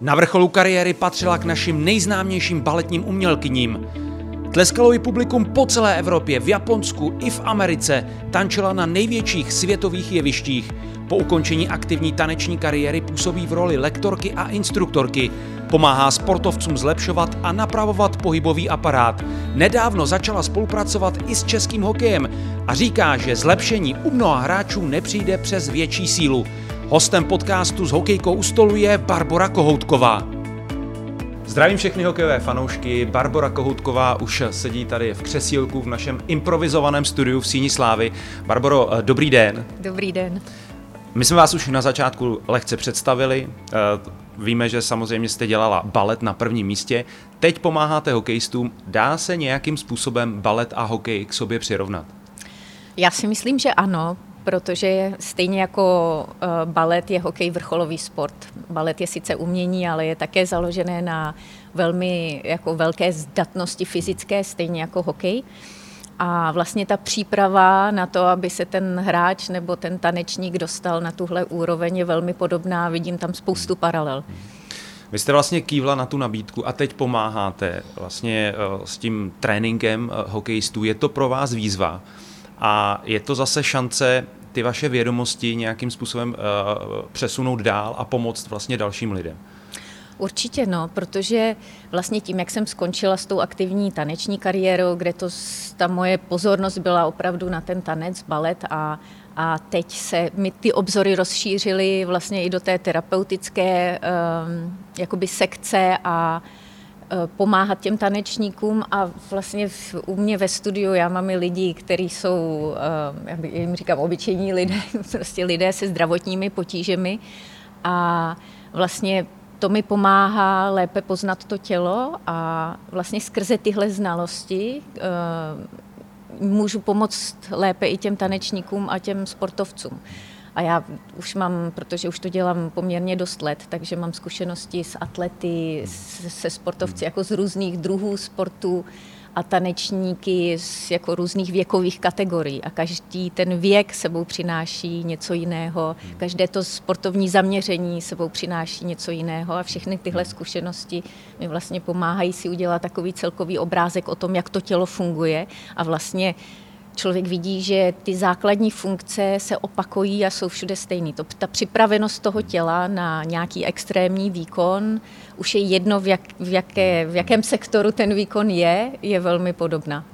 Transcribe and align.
Na 0.00 0.14
vrcholu 0.14 0.48
kariéry 0.48 0.94
patřila 0.94 1.38
k 1.38 1.44
našim 1.44 1.84
nejznámějším 1.84 2.60
baletním 2.60 3.04
umělkyním. 3.04 3.86
Tleskalo 4.52 4.92
ji 4.92 4.98
publikum 4.98 5.44
po 5.44 5.66
celé 5.66 5.98
Evropě, 5.98 6.40
v 6.40 6.48
Japonsku 6.48 7.14
i 7.18 7.30
v 7.30 7.40
Americe, 7.44 8.06
tančila 8.30 8.72
na 8.72 8.86
největších 8.86 9.52
světových 9.52 10.12
jevištích. 10.12 10.70
Po 11.08 11.16
ukončení 11.16 11.68
aktivní 11.68 12.12
taneční 12.12 12.58
kariéry 12.58 13.00
působí 13.00 13.46
v 13.46 13.52
roli 13.52 13.76
lektorky 13.76 14.32
a 14.32 14.48
instruktorky. 14.48 15.30
Pomáhá 15.70 16.10
sportovcům 16.10 16.78
zlepšovat 16.78 17.38
a 17.42 17.52
napravovat 17.52 18.22
pohybový 18.22 18.68
aparát. 18.68 19.24
Nedávno 19.54 20.06
začala 20.06 20.42
spolupracovat 20.42 21.18
i 21.26 21.34
s 21.34 21.44
českým 21.44 21.82
hokejem 21.82 22.28
a 22.66 22.74
říká, 22.74 23.16
že 23.16 23.36
zlepšení 23.36 23.94
u 23.94 24.10
mnoha 24.10 24.40
hráčů 24.40 24.86
nepřijde 24.86 25.38
přes 25.38 25.68
větší 25.68 26.08
sílu. 26.08 26.44
Hostem 26.90 27.24
podcastu 27.24 27.86
s 27.86 27.92
hokejkou 27.92 28.34
u 28.34 28.42
stolu 28.42 28.76
je 28.76 28.98
Barbora 28.98 29.48
Kohoutková. 29.48 30.22
Zdravím 31.46 31.78
všechny 31.78 32.04
hokejové 32.04 32.40
fanoušky. 32.40 33.04
Barbora 33.06 33.50
Kohoutková 33.50 34.20
už 34.20 34.42
sedí 34.50 34.84
tady 34.84 35.14
v 35.14 35.22
křesílku 35.22 35.82
v 35.82 35.86
našem 35.86 36.20
improvizovaném 36.26 37.04
studiu 37.04 37.40
v 37.40 37.46
Síni 37.46 37.70
Slávy. 37.70 38.12
Barboro, 38.46 38.90
dobrý 39.00 39.30
den. 39.30 39.66
Dobrý 39.80 40.12
den. 40.12 40.40
My 41.14 41.24
jsme 41.24 41.36
vás 41.36 41.54
už 41.54 41.68
na 41.68 41.82
začátku 41.82 42.40
lehce 42.48 42.76
představili. 42.76 43.48
Eh, 43.72 43.76
víme, 44.38 44.68
že 44.68 44.82
samozřejmě 44.82 45.28
jste 45.28 45.46
dělala 45.46 45.82
balet 45.84 46.22
na 46.22 46.32
prvním 46.32 46.66
místě. 46.66 47.04
Teď 47.40 47.58
pomáháte 47.58 48.12
hokejistům. 48.12 48.72
Dá 48.86 49.18
se 49.18 49.36
nějakým 49.36 49.76
způsobem 49.76 50.40
balet 50.40 50.72
a 50.76 50.82
hokej 50.82 51.24
k 51.24 51.32
sobě 51.32 51.58
přirovnat? 51.58 52.04
Já 52.96 53.10
si 53.10 53.26
myslím, 53.26 53.58
že 53.58 53.72
ano, 53.72 54.16
protože 54.48 55.12
stejně 55.20 55.60
jako 55.60 56.26
eh, 56.40 56.46
balet 56.64 57.10
je 57.10 57.20
hokej 57.20 57.50
vrcholový 57.50 57.98
sport. 57.98 58.34
Balet 58.70 59.00
je 59.00 59.06
sice 59.06 59.36
umění, 59.36 59.88
ale 59.88 60.06
je 60.06 60.16
také 60.16 60.46
založené 60.46 61.02
na 61.02 61.34
velmi 61.74 62.42
jako 62.44 62.74
velké 62.74 63.12
zdatnosti 63.12 63.84
fyzické, 63.84 64.44
stejně 64.44 64.80
jako 64.80 65.02
hokej. 65.02 65.42
A 66.18 66.52
vlastně 66.52 66.86
ta 66.86 66.96
příprava 66.96 67.90
na 67.90 68.06
to, 68.06 68.24
aby 68.24 68.50
se 68.50 68.64
ten 68.64 69.00
hráč 69.00 69.48
nebo 69.48 69.76
ten 69.76 69.98
tanečník 69.98 70.58
dostal 70.58 71.00
na 71.00 71.12
tuhle 71.12 71.44
úroveň 71.44 71.96
je 71.96 72.04
velmi 72.04 72.32
podobná. 72.32 72.88
Vidím 72.88 73.18
tam 73.18 73.34
spoustu 73.34 73.76
paralel. 73.76 74.24
Vy 75.12 75.18
jste 75.18 75.32
vlastně 75.32 75.60
kývla 75.60 75.94
na 75.94 76.06
tu 76.06 76.16
nabídku 76.16 76.68
a 76.68 76.72
teď 76.72 76.92
pomáháte 76.92 77.82
vlastně 77.96 78.54
eh, 78.56 78.80
s 78.84 78.98
tím 78.98 79.32
tréninkem 79.40 80.10
eh, 80.12 80.24
hokejistů. 80.28 80.84
Je 80.84 80.94
to 80.94 81.08
pro 81.08 81.28
vás 81.28 81.52
výzva 81.52 82.00
a 82.58 83.02
je 83.04 83.20
to 83.20 83.34
zase 83.34 83.62
šance 83.62 84.26
ty 84.58 84.62
vaše 84.62 84.88
vědomosti 84.88 85.56
nějakým 85.56 85.90
způsobem 85.90 86.28
uh, 86.28 87.02
přesunout 87.12 87.60
dál 87.60 87.94
a 87.98 88.04
pomoct 88.04 88.48
vlastně 88.48 88.76
dalším 88.76 89.12
lidem? 89.12 89.36
Určitě 90.18 90.66
no, 90.66 90.88
protože 90.94 91.56
vlastně 91.90 92.20
tím, 92.20 92.38
jak 92.38 92.50
jsem 92.50 92.66
skončila 92.66 93.16
s 93.16 93.26
tou 93.26 93.40
aktivní 93.40 93.92
taneční 93.92 94.38
kariérou, 94.38 94.94
kde 94.94 95.12
to, 95.12 95.28
ta 95.76 95.86
moje 95.86 96.18
pozornost 96.18 96.78
byla 96.78 97.06
opravdu 97.06 97.48
na 97.48 97.60
ten 97.60 97.82
tanec, 97.82 98.22
balet 98.22 98.64
a, 98.70 99.00
a 99.36 99.58
teď 99.58 99.90
se 99.92 100.30
mi 100.34 100.50
ty 100.50 100.72
obzory 100.72 101.14
rozšířily 101.14 102.04
vlastně 102.04 102.44
i 102.44 102.50
do 102.50 102.60
té 102.60 102.78
terapeutické 102.78 103.98
um, 103.98 104.78
jakoby 104.98 105.26
sekce 105.26 105.98
a 106.04 106.42
Eh, 106.42 106.67
pomáhat 107.36 107.80
těm 107.80 107.98
tanečníkům 107.98 108.82
a 108.90 109.10
vlastně 109.30 109.68
v, 109.68 109.94
u 110.06 110.16
mě 110.16 110.38
ve 110.38 110.48
studiu 110.48 110.94
já 110.94 111.08
mám 111.08 111.30
i 111.30 111.36
lidi, 111.36 111.74
kteří 111.74 112.08
jsou, 112.08 112.74
eh, 113.26 113.30
já 113.30 113.60
jim 113.60 113.76
říkám, 113.76 113.98
obyčejní 113.98 114.52
lidé, 114.52 114.74
prostě 115.12 115.44
lidé 115.44 115.72
se 115.72 115.88
zdravotními 115.88 116.50
potížemi 116.50 117.18
a 117.84 118.36
vlastně 118.72 119.26
to 119.58 119.68
mi 119.68 119.82
pomáhá 119.82 120.70
lépe 120.70 121.02
poznat 121.02 121.44
to 121.44 121.58
tělo 121.58 122.16
a 122.26 122.76
vlastně 122.90 123.20
skrze 123.20 123.58
tyhle 123.58 123.90
znalosti 123.90 124.82
uh, 124.96 126.48
můžu 126.48 126.80
pomoct 126.80 127.36
lépe 127.50 127.86
i 127.86 127.96
těm 127.96 128.16
tanečníkům 128.16 128.88
a 128.90 128.98
těm 128.98 129.26
sportovcům. 129.26 130.00
A 130.58 130.60
já 130.60 130.84
už 131.16 131.34
mám, 131.34 131.52
protože 131.74 132.08
už 132.08 132.18
to 132.18 132.28
dělám 132.28 132.70
poměrně 132.70 133.16
dost 133.16 133.42
let, 133.42 133.62
takže 133.68 133.96
mám 133.96 134.12
zkušenosti 134.12 134.84
s 134.84 134.98
atlety, 135.00 135.84
se 136.28 136.50
sportovci 136.50 137.04
jako 137.04 137.24
z 137.24 137.30
různých 137.30 137.76
druhů 137.76 138.16
sportů 138.16 138.84
a 139.34 139.42
tanečníky 139.42 140.58
z 140.58 140.90
jako 140.90 141.14
různých 141.14 141.52
věkových 141.52 142.00
kategorií. 142.00 142.64
A 142.64 142.70
každý 142.70 143.30
ten 143.30 143.58
věk 143.58 143.94
sebou 143.94 144.24
přináší 144.24 145.04
něco 145.04 145.34
jiného, 145.34 145.96
každé 146.16 146.48
to 146.48 146.64
sportovní 146.64 147.28
zaměření 147.28 148.02
sebou 148.02 148.28
přináší 148.28 148.84
něco 148.84 149.10
jiného. 149.10 149.54
A 149.54 149.62
všechny 149.62 149.98
tyhle 149.98 150.24
zkušenosti 150.24 151.02
mi 151.40 151.48
vlastně 151.48 151.80
pomáhají 151.80 152.32
si 152.32 152.48
udělat 152.48 152.82
takový 152.82 153.12
celkový 153.12 153.58
obrázek 153.58 154.08
o 154.08 154.14
tom, 154.14 154.34
jak 154.34 154.50
to 154.50 154.60
tělo 154.60 154.86
funguje. 154.86 155.46
A 155.76 155.82
vlastně 155.84 156.34
člověk 156.98 157.26
vidí, 157.26 157.62
že 157.62 157.94
ty 158.02 158.16
základní 158.16 158.70
funkce 158.70 159.34
se 159.38 159.56
opakují 159.56 160.26
a 160.26 160.30
jsou 160.30 160.48
všude 160.48 160.76
stejný. 160.76 161.12
To, 161.12 161.24
ta 161.24 161.46
připravenost 161.46 162.22
toho 162.22 162.42
těla 162.42 162.88
na 162.88 163.24
nějaký 163.24 163.66
extrémní 163.66 164.30
výkon, 164.30 165.00
už 165.36 165.54
je 165.54 165.60
jedno, 165.60 166.00
v, 166.00 166.06
jak, 166.06 166.20
v, 166.40 166.52
jaké, 166.52 167.06
v 167.06 167.16
jakém 167.16 167.42
sektoru 167.42 167.92
ten 167.92 168.14
výkon 168.14 168.50
je, 168.50 168.92
je 169.02 169.20
velmi 169.20 169.52
podobná. 169.52 170.04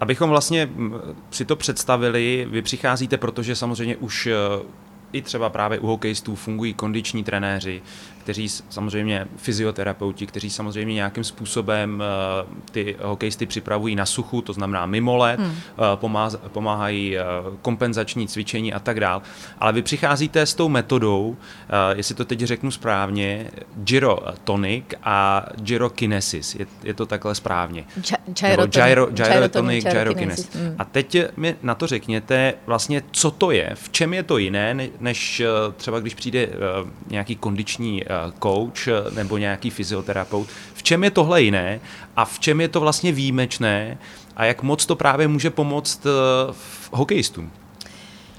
Abychom 0.00 0.30
vlastně 0.30 0.68
si 1.30 1.44
to 1.44 1.56
představili, 1.56 2.46
vy 2.50 2.62
přicházíte, 2.62 3.16
protože 3.16 3.56
samozřejmě 3.56 3.96
už 3.96 4.26
eh, 4.26 4.32
i 5.12 5.22
třeba 5.22 5.50
právě 5.50 5.78
u 5.78 5.86
hokejistů 5.86 6.34
fungují 6.34 6.74
kondiční 6.74 7.24
trenéři, 7.24 7.82
kteří 8.24 8.48
samozřejmě 8.48 9.26
fyzioterapeuti, 9.36 10.26
kteří 10.26 10.50
samozřejmě 10.50 10.94
nějakým 10.94 11.24
způsobem 11.24 12.02
uh, 12.46 12.54
ty 12.70 12.96
hokejisty 13.02 13.46
připravují 13.46 13.96
na 13.96 14.06
suchu, 14.06 14.42
to 14.42 14.52
znamená 14.52 14.86
mimo 14.86 15.16
let, 15.16 15.40
hmm. 15.40 15.50
uh, 15.50 16.10
pomáhají 16.48 17.16
uh, 17.16 17.54
kompenzační 17.62 18.28
cvičení 18.28 18.72
a 18.72 18.78
tak 18.78 19.00
dál. 19.00 19.22
Ale 19.58 19.72
vy 19.72 19.82
přicházíte 19.82 20.46
s 20.46 20.54
tou 20.54 20.68
metodou, 20.68 21.36
jestli 21.96 22.14
to 22.14 22.24
teď 22.24 22.40
řeknu 22.40 22.70
správně, 22.70 23.50
gyrotonic 23.76 24.84
a 25.02 25.46
gyrokinesis. 25.56 26.54
Je, 26.54 26.66
je 26.84 26.94
to 26.94 27.06
takhle 27.06 27.34
správně. 27.34 27.84
Gyro, 28.26 29.06
gyrotonic, 29.06 29.84
gyrokinesis. 29.84 30.54
Hmm. 30.54 30.74
A 30.78 30.84
teď 30.84 31.16
mi 31.36 31.56
na 31.62 31.74
to 31.74 31.86
řekněte 31.86 32.54
vlastně, 32.66 33.02
co 33.10 33.30
to 33.30 33.50
je, 33.50 33.70
v 33.74 33.88
čem 33.88 34.14
je 34.14 34.22
to 34.22 34.38
jiné, 34.38 34.76
než 35.00 35.42
třeba 35.76 36.00
když 36.00 36.14
přijde 36.14 36.48
nějaký 37.10 37.36
kondiční 37.36 38.04
Eh, 38.13 38.13
coach 38.42 38.88
eh, 38.88 39.10
nebo 39.14 39.38
nějaký 39.38 39.70
fyzioterapeut. 39.70 40.48
V 40.74 40.82
čem 40.82 41.04
je 41.04 41.10
tohle 41.10 41.42
jiné 41.42 41.80
a 42.16 42.24
v 42.24 42.38
čem 42.38 42.60
je 42.60 42.68
to 42.68 42.80
vlastně 42.80 43.12
výjimečné 43.12 43.98
a 44.36 44.44
jak 44.44 44.62
moc 44.62 44.86
to 44.86 44.96
právě 44.96 45.28
může 45.28 45.50
pomoct 45.50 46.06
eh, 46.06 46.54
hokejistům? 46.92 47.50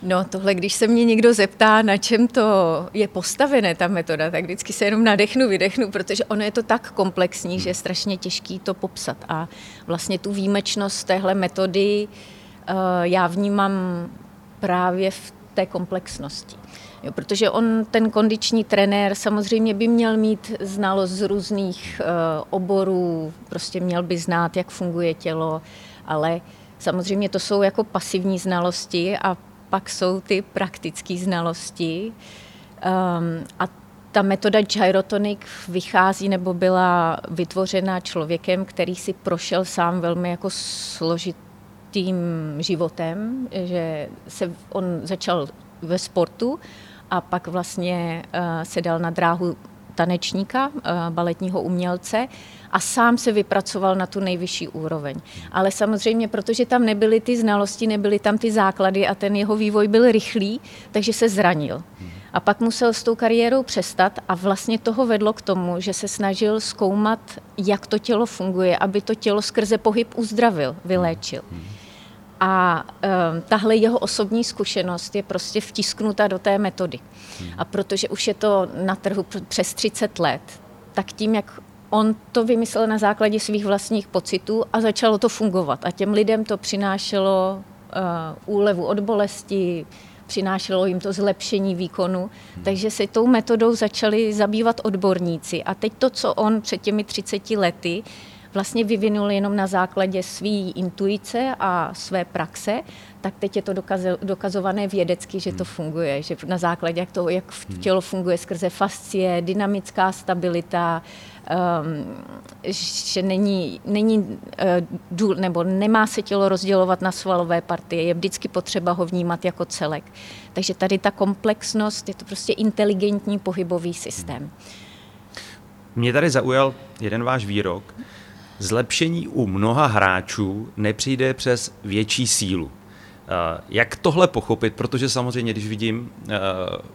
No 0.03 0.23
tohle, 0.23 0.55
když 0.55 0.73
se 0.73 0.87
mě 0.87 1.05
někdo 1.05 1.33
zeptá, 1.33 1.81
na 1.81 1.97
čem 1.97 2.27
to 2.27 2.41
je 2.93 3.07
postavené, 3.07 3.75
ta 3.75 3.87
metoda, 3.87 4.31
tak 4.31 4.43
vždycky 4.43 4.73
se 4.73 4.85
jenom 4.85 5.03
nadechnu, 5.03 5.49
vydechnu, 5.49 5.91
protože 5.91 6.25
ono 6.25 6.43
je 6.43 6.51
to 6.51 6.63
tak 6.63 6.91
komplexní, 6.91 7.59
že 7.59 7.69
je 7.69 7.73
strašně 7.73 8.17
těžký 8.17 8.59
to 8.59 8.73
popsat. 8.73 9.17
A 9.29 9.47
vlastně 9.87 10.19
tu 10.19 10.33
výjimečnost 10.33 11.07
téhle 11.07 11.35
metody 11.35 12.07
uh, 12.07 12.75
já 13.01 13.27
vnímám 13.27 13.71
právě 14.59 15.11
v 15.11 15.33
té 15.53 15.65
komplexnosti. 15.65 16.55
Jo, 17.05 17.11
protože 17.11 17.49
on, 17.49 17.85
ten 17.91 18.11
kondiční 18.11 18.63
trenér, 18.63 19.15
samozřejmě 19.15 19.73
by 19.73 19.87
měl 19.87 20.17
mít 20.17 20.51
znalost 20.59 21.11
z 21.11 21.21
různých 21.21 22.01
uh, 22.03 22.47
oborů, 22.49 23.33
prostě 23.49 23.79
měl 23.79 24.03
by 24.03 24.17
znát, 24.17 24.57
jak 24.57 24.69
funguje 24.69 25.13
tělo, 25.13 25.61
ale 26.05 26.41
samozřejmě 26.79 27.29
to 27.29 27.39
jsou 27.39 27.61
jako 27.61 27.83
pasivní 27.83 28.39
znalosti 28.39 29.17
a 29.17 29.37
pak 29.69 29.89
jsou 29.89 30.21
ty 30.21 30.41
praktické 30.41 31.17
znalosti. 31.17 32.11
Um, 32.85 33.43
a 33.59 33.67
ta 34.11 34.21
metoda 34.21 34.61
gyrotonic 34.61 35.39
vychází 35.67 36.29
nebo 36.29 36.53
byla 36.53 37.19
vytvořena 37.29 37.99
člověkem, 37.99 38.65
který 38.65 38.95
si 38.95 39.13
prošel 39.13 39.65
sám 39.65 40.01
velmi 40.01 40.29
jako 40.29 40.49
složitým 40.49 42.15
životem, 42.59 43.47
že 43.51 44.09
se 44.27 44.51
on 44.69 44.85
začal 45.03 45.47
ve 45.81 45.99
sportu 45.99 46.59
a 47.11 47.21
pak 47.21 47.47
vlastně 47.47 48.23
eh, 48.33 48.65
se 48.65 48.81
dal 48.81 48.99
na 48.99 49.09
dráhu 49.09 49.55
tanečníka, 49.95 50.71
eh, 50.75 50.81
baletního 51.09 51.61
umělce 51.61 52.27
a 52.71 52.79
sám 52.79 53.17
se 53.17 53.31
vypracoval 53.31 53.95
na 53.95 54.05
tu 54.07 54.19
nejvyšší 54.19 54.67
úroveň. 54.67 55.15
Ale 55.51 55.71
samozřejmě, 55.71 56.27
protože 56.27 56.65
tam 56.65 56.85
nebyly 56.85 57.21
ty 57.21 57.37
znalosti, 57.37 57.87
nebyly 57.87 58.19
tam 58.19 58.37
ty 58.37 58.51
základy 58.51 59.07
a 59.07 59.15
ten 59.15 59.35
jeho 59.35 59.55
vývoj 59.55 59.87
byl 59.87 60.11
rychlý, 60.11 60.61
takže 60.91 61.13
se 61.13 61.29
zranil. 61.29 61.83
A 62.33 62.39
pak 62.39 62.59
musel 62.59 62.93
s 62.93 63.03
tou 63.03 63.15
kariérou 63.15 63.63
přestat 63.63 64.19
a 64.27 64.35
vlastně 64.35 64.79
toho 64.79 65.05
vedlo 65.05 65.33
k 65.33 65.41
tomu, 65.41 65.79
že 65.79 65.93
se 65.93 66.07
snažil 66.07 66.59
zkoumat, 66.59 67.19
jak 67.57 67.87
to 67.87 67.99
tělo 67.99 68.25
funguje, 68.25 68.77
aby 68.77 69.01
to 69.01 69.15
tělo 69.15 69.41
skrze 69.41 69.77
pohyb 69.77 70.07
uzdravil, 70.15 70.75
vyléčil. 70.85 71.41
A 72.39 72.83
um, 72.83 73.41
tahle 73.41 73.75
jeho 73.75 73.99
osobní 73.99 74.43
zkušenost 74.43 75.15
je 75.15 75.23
prostě 75.23 75.61
vtisknuta 75.61 76.27
do 76.27 76.39
té 76.39 76.57
metody. 76.57 76.99
Hmm. 77.39 77.49
A 77.57 77.65
protože 77.65 78.09
už 78.09 78.27
je 78.27 78.33
to 78.33 78.67
na 78.83 78.95
trhu 78.95 79.25
přes 79.47 79.73
30 79.73 80.19
let, 80.19 80.41
tak 80.93 81.13
tím, 81.13 81.35
jak 81.35 81.59
on 81.89 82.15
to 82.31 82.45
vymyslel 82.45 82.87
na 82.87 82.97
základě 82.97 83.39
svých 83.39 83.65
vlastních 83.65 84.07
pocitů 84.07 84.63
a 84.73 84.81
začalo 84.81 85.17
to 85.17 85.29
fungovat. 85.29 85.85
A 85.85 85.91
těm 85.91 86.13
lidem 86.13 86.45
to 86.45 86.57
přinášelo 86.57 87.63
uh, 88.45 88.55
úlevu 88.55 88.85
od 88.85 88.99
bolesti, 88.99 89.85
přinášelo 90.27 90.85
jim 90.85 90.99
to 90.99 91.13
zlepšení 91.13 91.75
výkonu, 91.75 92.29
hmm. 92.55 92.63
takže 92.63 92.91
se 92.91 93.07
tou 93.07 93.27
metodou 93.27 93.75
začali 93.75 94.33
zabývat 94.33 94.81
odborníci. 94.83 95.63
A 95.63 95.73
teď 95.73 95.93
to, 95.97 96.09
co 96.09 96.33
on 96.33 96.61
před 96.61 96.81
těmi 96.81 97.03
30 97.03 97.49
lety 97.49 98.03
vlastně 98.55 98.83
vyvinul 98.83 99.31
jenom 99.31 99.55
na 99.55 99.67
základě 99.67 100.23
své 100.23 100.71
intuice 100.75 101.55
a 101.59 101.93
své 101.93 102.25
praxe, 102.25 102.81
tak 103.21 103.33
teď 103.39 103.55
je 103.55 103.61
to 103.61 103.73
dokazované 104.21 104.87
vědecky, 104.87 105.39
že 105.39 105.51
to 105.51 105.63
hmm. 105.63 105.73
funguje, 105.73 106.21
že 106.21 106.37
na 106.47 106.57
základě 106.57 106.99
jak 106.99 107.11
to, 107.11 107.29
jak 107.29 107.43
hmm. 107.69 107.79
tělo 107.79 108.01
funguje 108.01 108.37
skrze 108.37 108.69
fascie, 108.69 109.41
dynamická 109.41 110.11
stabilita, 110.11 111.01
um, 111.81 112.23
že 113.11 113.21
není, 113.21 113.81
není 113.85 114.39
uh, 115.21 115.35
nebo 115.35 115.63
nemá 115.63 116.07
se 116.07 116.21
tělo 116.21 116.49
rozdělovat 116.49 117.01
na 117.01 117.11
svalové 117.11 117.61
partie, 117.61 118.03
je 118.03 118.13
vždycky 118.13 118.47
potřeba 118.47 118.91
ho 118.91 119.05
vnímat 119.05 119.45
jako 119.45 119.65
celek. 119.65 120.03
Takže 120.53 120.73
tady 120.73 120.97
ta 120.97 121.11
komplexnost, 121.11 122.09
je 122.09 122.15
to 122.15 122.25
prostě 122.25 122.53
inteligentní 122.53 123.39
pohybový 123.39 123.93
systém. 123.93 124.51
Mě 125.95 126.13
tady 126.13 126.29
zaujal 126.29 126.73
jeden 127.01 127.23
váš 127.23 127.45
výrok. 127.45 127.95
Zlepšení 128.59 129.27
u 129.27 129.47
mnoha 129.47 129.85
hráčů 129.85 130.69
nepřijde 130.77 131.33
přes 131.33 131.75
větší 131.83 132.27
sílu. 132.27 132.71
Eh, 133.27 133.61
jak 133.69 133.95
tohle 133.95 134.27
pochopit? 134.27 134.73
Protože 134.73 135.09
samozřejmě, 135.09 135.53
když 135.53 135.67
vidím 135.67 135.99
uh, 135.99 136.31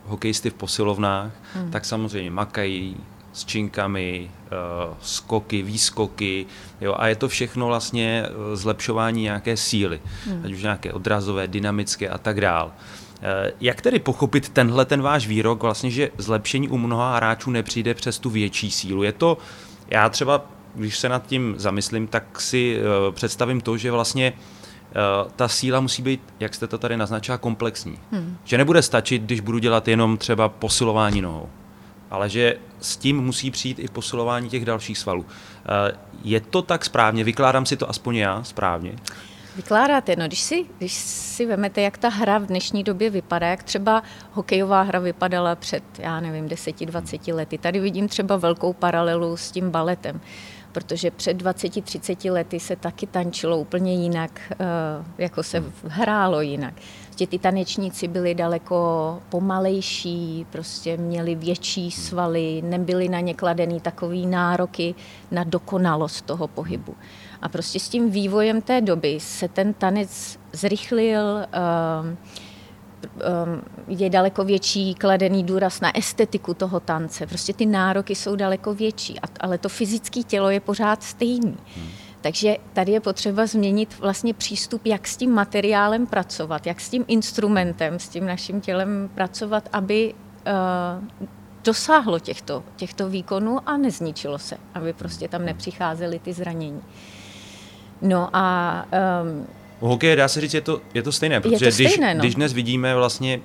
hokejisty 0.05 0.51
v 0.51 0.55
posilovnách, 0.55 1.33
hmm. 1.55 1.71
tak 1.71 1.85
samozřejmě 1.85 2.31
makají 2.31 2.97
s 3.33 3.45
činkami, 3.45 4.31
uh, 4.31 4.95
skoky, 5.01 5.63
výskoky, 5.63 6.47
jo, 6.81 6.95
a 6.99 7.07
je 7.07 7.17
to 7.17 7.29
všechno 7.29 7.67
vlastně 7.67 8.27
zlepšování 8.55 9.23
nějaké 9.23 9.57
síly, 9.57 10.01
hmm. 10.27 10.43
ať 10.45 10.53
už 10.53 10.63
nějaké 10.63 10.93
odrazové, 10.93 11.49
dynamické 11.49 12.09
a 12.09 12.19
tak 12.19 12.41
dál. 12.41 12.73
Jak 13.61 13.81
tedy 13.81 13.99
pochopit 13.99 14.49
tenhle 14.49 14.85
ten 14.85 15.03
váš 15.03 15.27
výrok, 15.27 15.63
vlastně, 15.63 15.91
že 15.91 16.11
zlepšení 16.19 16.69
u 16.69 16.79
mnoha 16.79 17.17
hráčů 17.17 17.51
nepřijde 17.51 17.95
přes 17.95 18.19
tu 18.19 18.31
větší 18.31 18.71
sílu? 18.71 19.03
Je 19.03 19.13
to, 19.13 19.39
já 19.91 20.09
třeba, 20.09 20.47
když 20.75 20.99
se 20.99 21.09
nad 21.09 21.27
tím 21.27 21.55
zamyslím, 21.59 22.07
tak 22.07 22.41
si 22.41 22.79
uh, 22.79 23.15
představím 23.15 23.61
to, 23.61 23.77
že 23.77 23.91
vlastně 23.91 24.33
uh, 24.33 24.39
Eh, 24.91 25.31
ta 25.37 25.49
síla 25.49 25.81
musí 25.81 26.03
být, 26.03 26.21
jak 26.41 26.55
jste 26.55 26.67
to 26.67 26.79
tady 26.79 26.97
naznačila, 26.97 27.39
komplexní. 27.39 27.99
Hmm. 28.13 28.37
Že 28.45 28.59
nebude 28.59 28.83
stačit, 28.83 29.23
když 29.23 29.41
budu 29.41 29.59
dělat 29.59 29.89
jenom 29.89 30.19
třeba 30.19 30.49
posilování 30.49 31.23
nohou, 31.23 31.49
ale 32.11 32.29
že 32.29 32.57
s 32.81 32.97
tím 32.97 33.21
musí 33.21 33.51
přijít 33.51 33.79
i 33.79 33.89
posilování 33.89 34.49
těch 34.49 34.65
dalších 34.65 34.99
svalů. 34.99 35.27
Eh, 35.29 35.93
je 36.25 36.41
to 36.41 36.63
tak 36.63 36.85
správně? 36.85 37.25
Vykládám 37.25 37.67
si 37.67 37.77
to 37.77 37.91
aspoň 37.91 38.17
já 38.17 38.45
správně? 38.45 38.93
Vykládáte, 39.57 40.17
no 40.17 40.27
když 40.27 40.41
si, 40.41 40.67
když 40.79 40.93
si 40.95 41.47
vemete, 41.47 41.81
jak 41.81 41.99
ta 41.99 42.09
hra 42.09 42.39
v 42.39 42.47
dnešní 42.47 42.85
době 42.85 43.11
vypadá, 43.11 43.47
jak 43.47 43.63
třeba 43.63 44.03
hokejová 44.33 44.83
hra 44.83 44.99
vypadala 44.99 45.55
před, 45.55 45.83
já 45.99 46.21
nevím, 46.21 46.49
10-20 46.49 47.35
lety. 47.35 47.59
Tady 47.59 47.81
vidím 47.81 48.09
třeba 48.09 48.37
velkou 48.37 48.73
paralelu 48.73 49.37
s 49.37 49.51
tím 49.51 49.71
baletem 49.71 50.21
protože 50.73 51.11
před 51.11 51.43
20-30 51.43 52.33
lety 52.33 52.61
se 52.61 52.77
taky 52.77 53.07
tančilo 53.07 53.59
úplně 53.59 53.95
jinak, 53.95 54.41
eh, 54.53 54.57
jako 55.19 55.43
se 55.43 55.65
hrálo 55.85 56.41
jinak. 56.41 56.75
Prostě 57.07 57.27
ty 57.27 57.39
tanečníci 57.39 58.09
byli 58.09 58.35
daleko 58.35 59.19
pomalejší, 59.29 60.47
prostě 60.51 60.97
měli 60.97 61.35
větší 61.35 61.91
svaly, 61.91 62.63
nebyly 62.65 63.09
na 63.09 63.21
ně 63.21 63.35
kladený 63.35 63.81
takový 63.81 64.27
nároky 64.27 64.95
na 65.31 65.45
dokonalost 65.45 66.25
toho 66.25 66.49
pohybu. 66.49 66.95
A 67.43 67.49
prostě 67.49 67.81
s 67.81 67.89
tím 67.89 68.11
vývojem 68.11 68.63
té 68.63 68.81
doby 68.81 69.21
se 69.21 69.49
ten 69.49 69.75
tanec 69.75 70.39
zrychlil, 70.53 71.25
uh, 71.25 72.17
je 73.89 74.11
daleko 74.11 74.45
větší 74.45 74.95
kladený 74.95 75.45
důraz 75.45 75.81
na 75.81 75.99
estetiku 75.99 76.55
toho 76.55 76.81
tance. 76.81 77.27
Prostě 77.27 77.53
ty 77.53 77.67
nároky 77.67 78.15
jsou 78.15 78.37
daleko 78.37 78.75
větší, 78.75 79.21
ale 79.41 79.59
to 79.59 79.69
fyzické 79.69 80.23
tělo 80.23 80.51
je 80.51 80.61
pořád 80.61 81.03
stejný. 81.03 81.57
Hmm. 81.77 81.89
Takže 82.21 82.57
tady 82.73 82.93
je 82.93 83.01
potřeba 83.01 83.47
změnit 83.47 83.99
vlastně 84.01 84.35
přístup, 84.35 84.87
jak 84.87 85.09
s 85.09 85.17
tím 85.17 85.31
materiálem 85.31 86.07
pracovat, 86.07 86.67
jak 86.67 86.81
s 86.81 86.91
tím 86.91 87.05
instrumentem, 87.09 87.99
s 87.99 88.09
tím 88.09 88.27
naším 88.27 88.61
tělem 88.61 89.11
pracovat, 89.15 89.69
aby 89.73 90.15
uh, 90.15 91.09
dosáhlo 91.65 92.19
těchto, 92.19 92.63
těchto 92.77 93.09
výkonů 93.09 93.69
a 93.69 93.77
nezničilo 93.77 94.39
se, 94.39 94.57
aby 94.75 94.93
prostě 94.93 95.29
tam 95.29 95.45
nepřicházely 95.45 96.19
ty 96.19 96.33
zranění. 96.33 96.83
No 98.03 98.29
a 98.33 98.87
um, 99.23 99.47
u 99.81 99.89
hokeje 99.89 100.17
dá 100.17 100.29
se 100.29 100.41
říct, 100.41 100.55
je 100.55 100.61
to, 100.61 100.81
je 100.95 101.03
to 101.03 101.13
stejné, 101.13 101.41
protože 101.41 101.67
to 101.67 101.73
stejné, 101.73 101.95
když, 101.95 102.15
no. 102.15 102.21
když 102.21 102.35
dnes 102.35 102.53
vidíme 102.53 102.95
vlastně, 102.95 103.41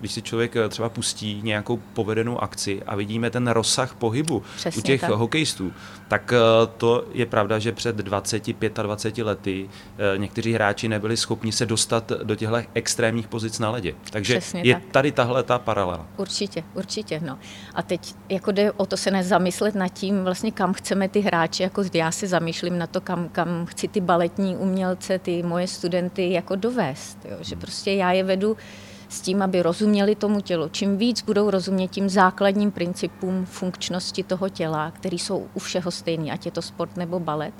když 0.00 0.12
si 0.12 0.22
člověk 0.22 0.56
eh, 0.56 0.68
třeba 0.68 0.88
pustí 0.88 1.40
nějakou 1.44 1.76
povedenou 1.76 2.42
akci 2.42 2.82
a 2.82 2.96
vidíme 2.96 3.30
ten 3.30 3.48
rozsah 3.48 3.94
pohybu 3.94 4.42
Přesně 4.56 4.80
u 4.80 4.82
těch 4.82 5.00
tak. 5.00 5.10
hokejistů, 5.10 5.72
tak 6.08 6.32
eh, 6.32 6.66
to 6.76 7.04
je 7.12 7.26
pravda, 7.26 7.58
že 7.58 7.72
před 7.72 7.96
20, 7.96 8.42
25 8.82 9.24
lety 9.24 9.70
eh, 10.14 10.18
někteří 10.18 10.52
hráči 10.52 10.88
nebyli 10.88 11.16
schopni 11.16 11.52
se 11.52 11.66
dostat 11.66 12.12
do 12.22 12.34
těchto 12.36 12.56
extrémních 12.74 13.28
pozic 13.28 13.58
na 13.58 13.70
ledě. 13.70 13.94
Takže 14.10 14.38
Přesně 14.38 14.62
je 14.64 14.74
tak. 14.74 14.82
tady 14.90 15.12
tahle 15.12 15.42
ta 15.42 15.58
paralela. 15.58 16.06
Určitě, 16.16 16.64
určitě. 16.74 17.20
No. 17.24 17.38
A 17.74 17.82
teď 17.82 18.14
jako 18.28 18.52
jde 18.52 18.72
o 18.72 18.86
to 18.86 18.96
se 18.96 19.10
nezamyslet 19.10 19.74
nad 19.74 19.88
tím, 19.88 20.24
vlastně 20.24 20.52
kam 20.52 20.72
chceme 20.72 21.08
ty 21.08 21.20
hráči, 21.20 21.62
jako 21.62 21.84
já 21.94 22.12
si 22.12 22.26
zamýšlím 22.26 22.78
na 22.78 22.86
to, 22.86 23.00
kam, 23.00 23.28
kam 23.28 23.66
chci 23.66 23.88
ty 23.88 24.00
baletní 24.00 24.56
umělce, 24.56 25.18
ty 25.18 25.42
moje 25.42 25.66
studenty 25.66 26.32
jako 26.32 26.56
dovést. 26.56 27.18
Jo? 27.24 27.36
Že 27.40 27.56
prostě 27.56 27.92
já 27.92 28.12
je 28.12 28.24
vedu 28.24 28.56
s 29.10 29.20
tím, 29.20 29.42
aby 29.42 29.62
rozuměli 29.62 30.14
tomu 30.14 30.40
tělu. 30.40 30.68
Čím 30.68 30.96
víc 30.96 31.22
budou 31.22 31.50
rozumět 31.50 31.88
tím 31.88 32.08
základním 32.08 32.70
principům 32.70 33.46
funkčnosti 33.46 34.22
toho 34.22 34.48
těla, 34.48 34.90
který 34.90 35.18
jsou 35.18 35.46
u 35.54 35.58
všeho 35.58 35.90
stejný, 35.90 36.32
ať 36.32 36.46
je 36.46 36.52
to 36.52 36.62
sport 36.62 36.96
nebo 36.96 37.20
balet, 37.20 37.54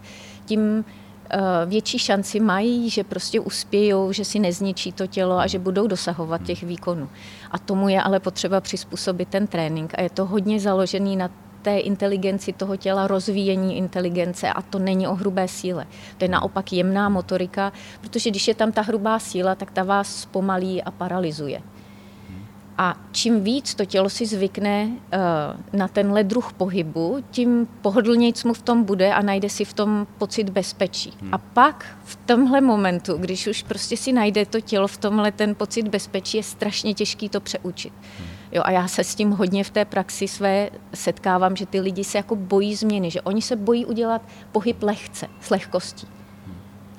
tím 0.45 0.85
eh, 1.31 1.39
větší 1.67 1.99
šanci 1.99 2.41
mají, 2.41 2.91
že 2.91 3.05
prostě 3.05 3.41
uspějou, 3.41 4.13
že 4.13 4.25
si 4.25 4.39
nezničí 4.39 4.93
to 4.93 5.07
tělo 5.07 5.39
a 5.39 5.47
že 5.47 5.59
budou 5.59 5.87
dosahovat 5.87 6.43
těch 6.43 6.63
výkonů. 6.63 7.09
A 7.51 7.59
tomu 7.59 7.89
je 7.89 8.03
ale 8.03 8.21
potřeba 8.21 8.61
přizpůsobit 8.61 9.29
ten 9.29 9.47
trénink 9.47 9.95
a 9.99 10.03
je 10.03 10.11
to 10.11 10.27
hodně 10.27 10.61
založený 10.61 11.17
na 11.17 11.31
té 11.63 11.79
inteligenci 11.79 12.53
toho 12.53 12.77
těla, 12.77 13.07
rozvíjení 13.07 13.77
inteligence 13.77 14.53
a 14.53 14.63
to 14.63 14.79
není 14.79 15.09
o 15.09 15.15
hrubé 15.15 15.49
síle. 15.49 15.87
To 16.19 16.25
je 16.25 16.29
naopak 16.29 16.73
jemná 16.73 17.09
motorika, 17.09 17.73
protože 18.01 18.31
když 18.31 18.49
je 18.49 18.55
tam 18.55 18.73
ta 18.73 18.83
hrubá 18.83 19.19
síla, 19.19 19.55
tak 19.55 19.71
ta 19.71 19.83
vás 19.83 20.21
zpomalí 20.21 20.83
a 20.83 20.91
paralyzuje. 20.91 21.63
A 22.83 22.97
čím 23.13 23.45
víc 23.45 23.75
to 23.75 23.85
tělo 23.85 24.09
si 24.09 24.27
zvykne 24.27 24.89
uh, 24.89 25.79
na 25.79 25.89
tenhle 25.89 26.25
druh 26.25 26.53
pohybu, 26.53 27.25
tím 27.31 27.69
pohodlnějc 27.83 28.45
mu 28.45 28.55
v 28.55 28.63
tom 28.63 28.85
bude 28.85 29.13
a 29.13 29.23
najde 29.23 29.49
si 29.49 29.65
v 29.65 29.73
tom 29.73 30.07
pocit 30.19 30.51
bezpečí. 30.51 31.13
Hmm. 31.21 31.35
A 31.35 31.39
pak 31.39 31.99
v 32.05 32.17
tomhle 32.17 32.61
momentu, 32.61 33.17
když 33.17 33.47
už 33.47 33.63
prostě 33.63 33.97
si 33.97 34.13
najde 34.13 34.47
to 34.47 34.61
tělo 34.61 34.89
v 34.89 34.97
tomhle 34.97 35.33
ten 35.33 35.55
pocit 35.55 35.89
bezpečí, 35.89 36.37
je 36.37 36.43
strašně 36.43 36.95
těžký 36.95 37.29
to 37.29 37.41
přeučit. 37.41 37.93
Hmm. 38.19 38.29
Jo, 38.53 38.63
a 38.65 38.71
já 38.71 38.89
se 38.89 39.05
s 39.05 39.15
tím 39.15 39.31
hodně 39.31 39.65
v 39.65 39.71
té 39.71 39.85
praxi 39.85 40.29
své 40.29 40.71
setkávám, 40.95 41.57
že 41.57 41.67
ty 41.67 41.81
lidi 41.81 42.05
se 42.05 42.19
jako 42.19 42.37
bojí 42.37 42.75
změny, 42.75 43.11
že 43.11 43.21
oni 43.21 43.43
se 43.43 43.57
bojí 43.57 43.87
udělat 43.87 44.23
pohyb 44.53 44.83
lehce, 44.83 45.27
s 45.41 45.51
lehkostí. 45.51 46.09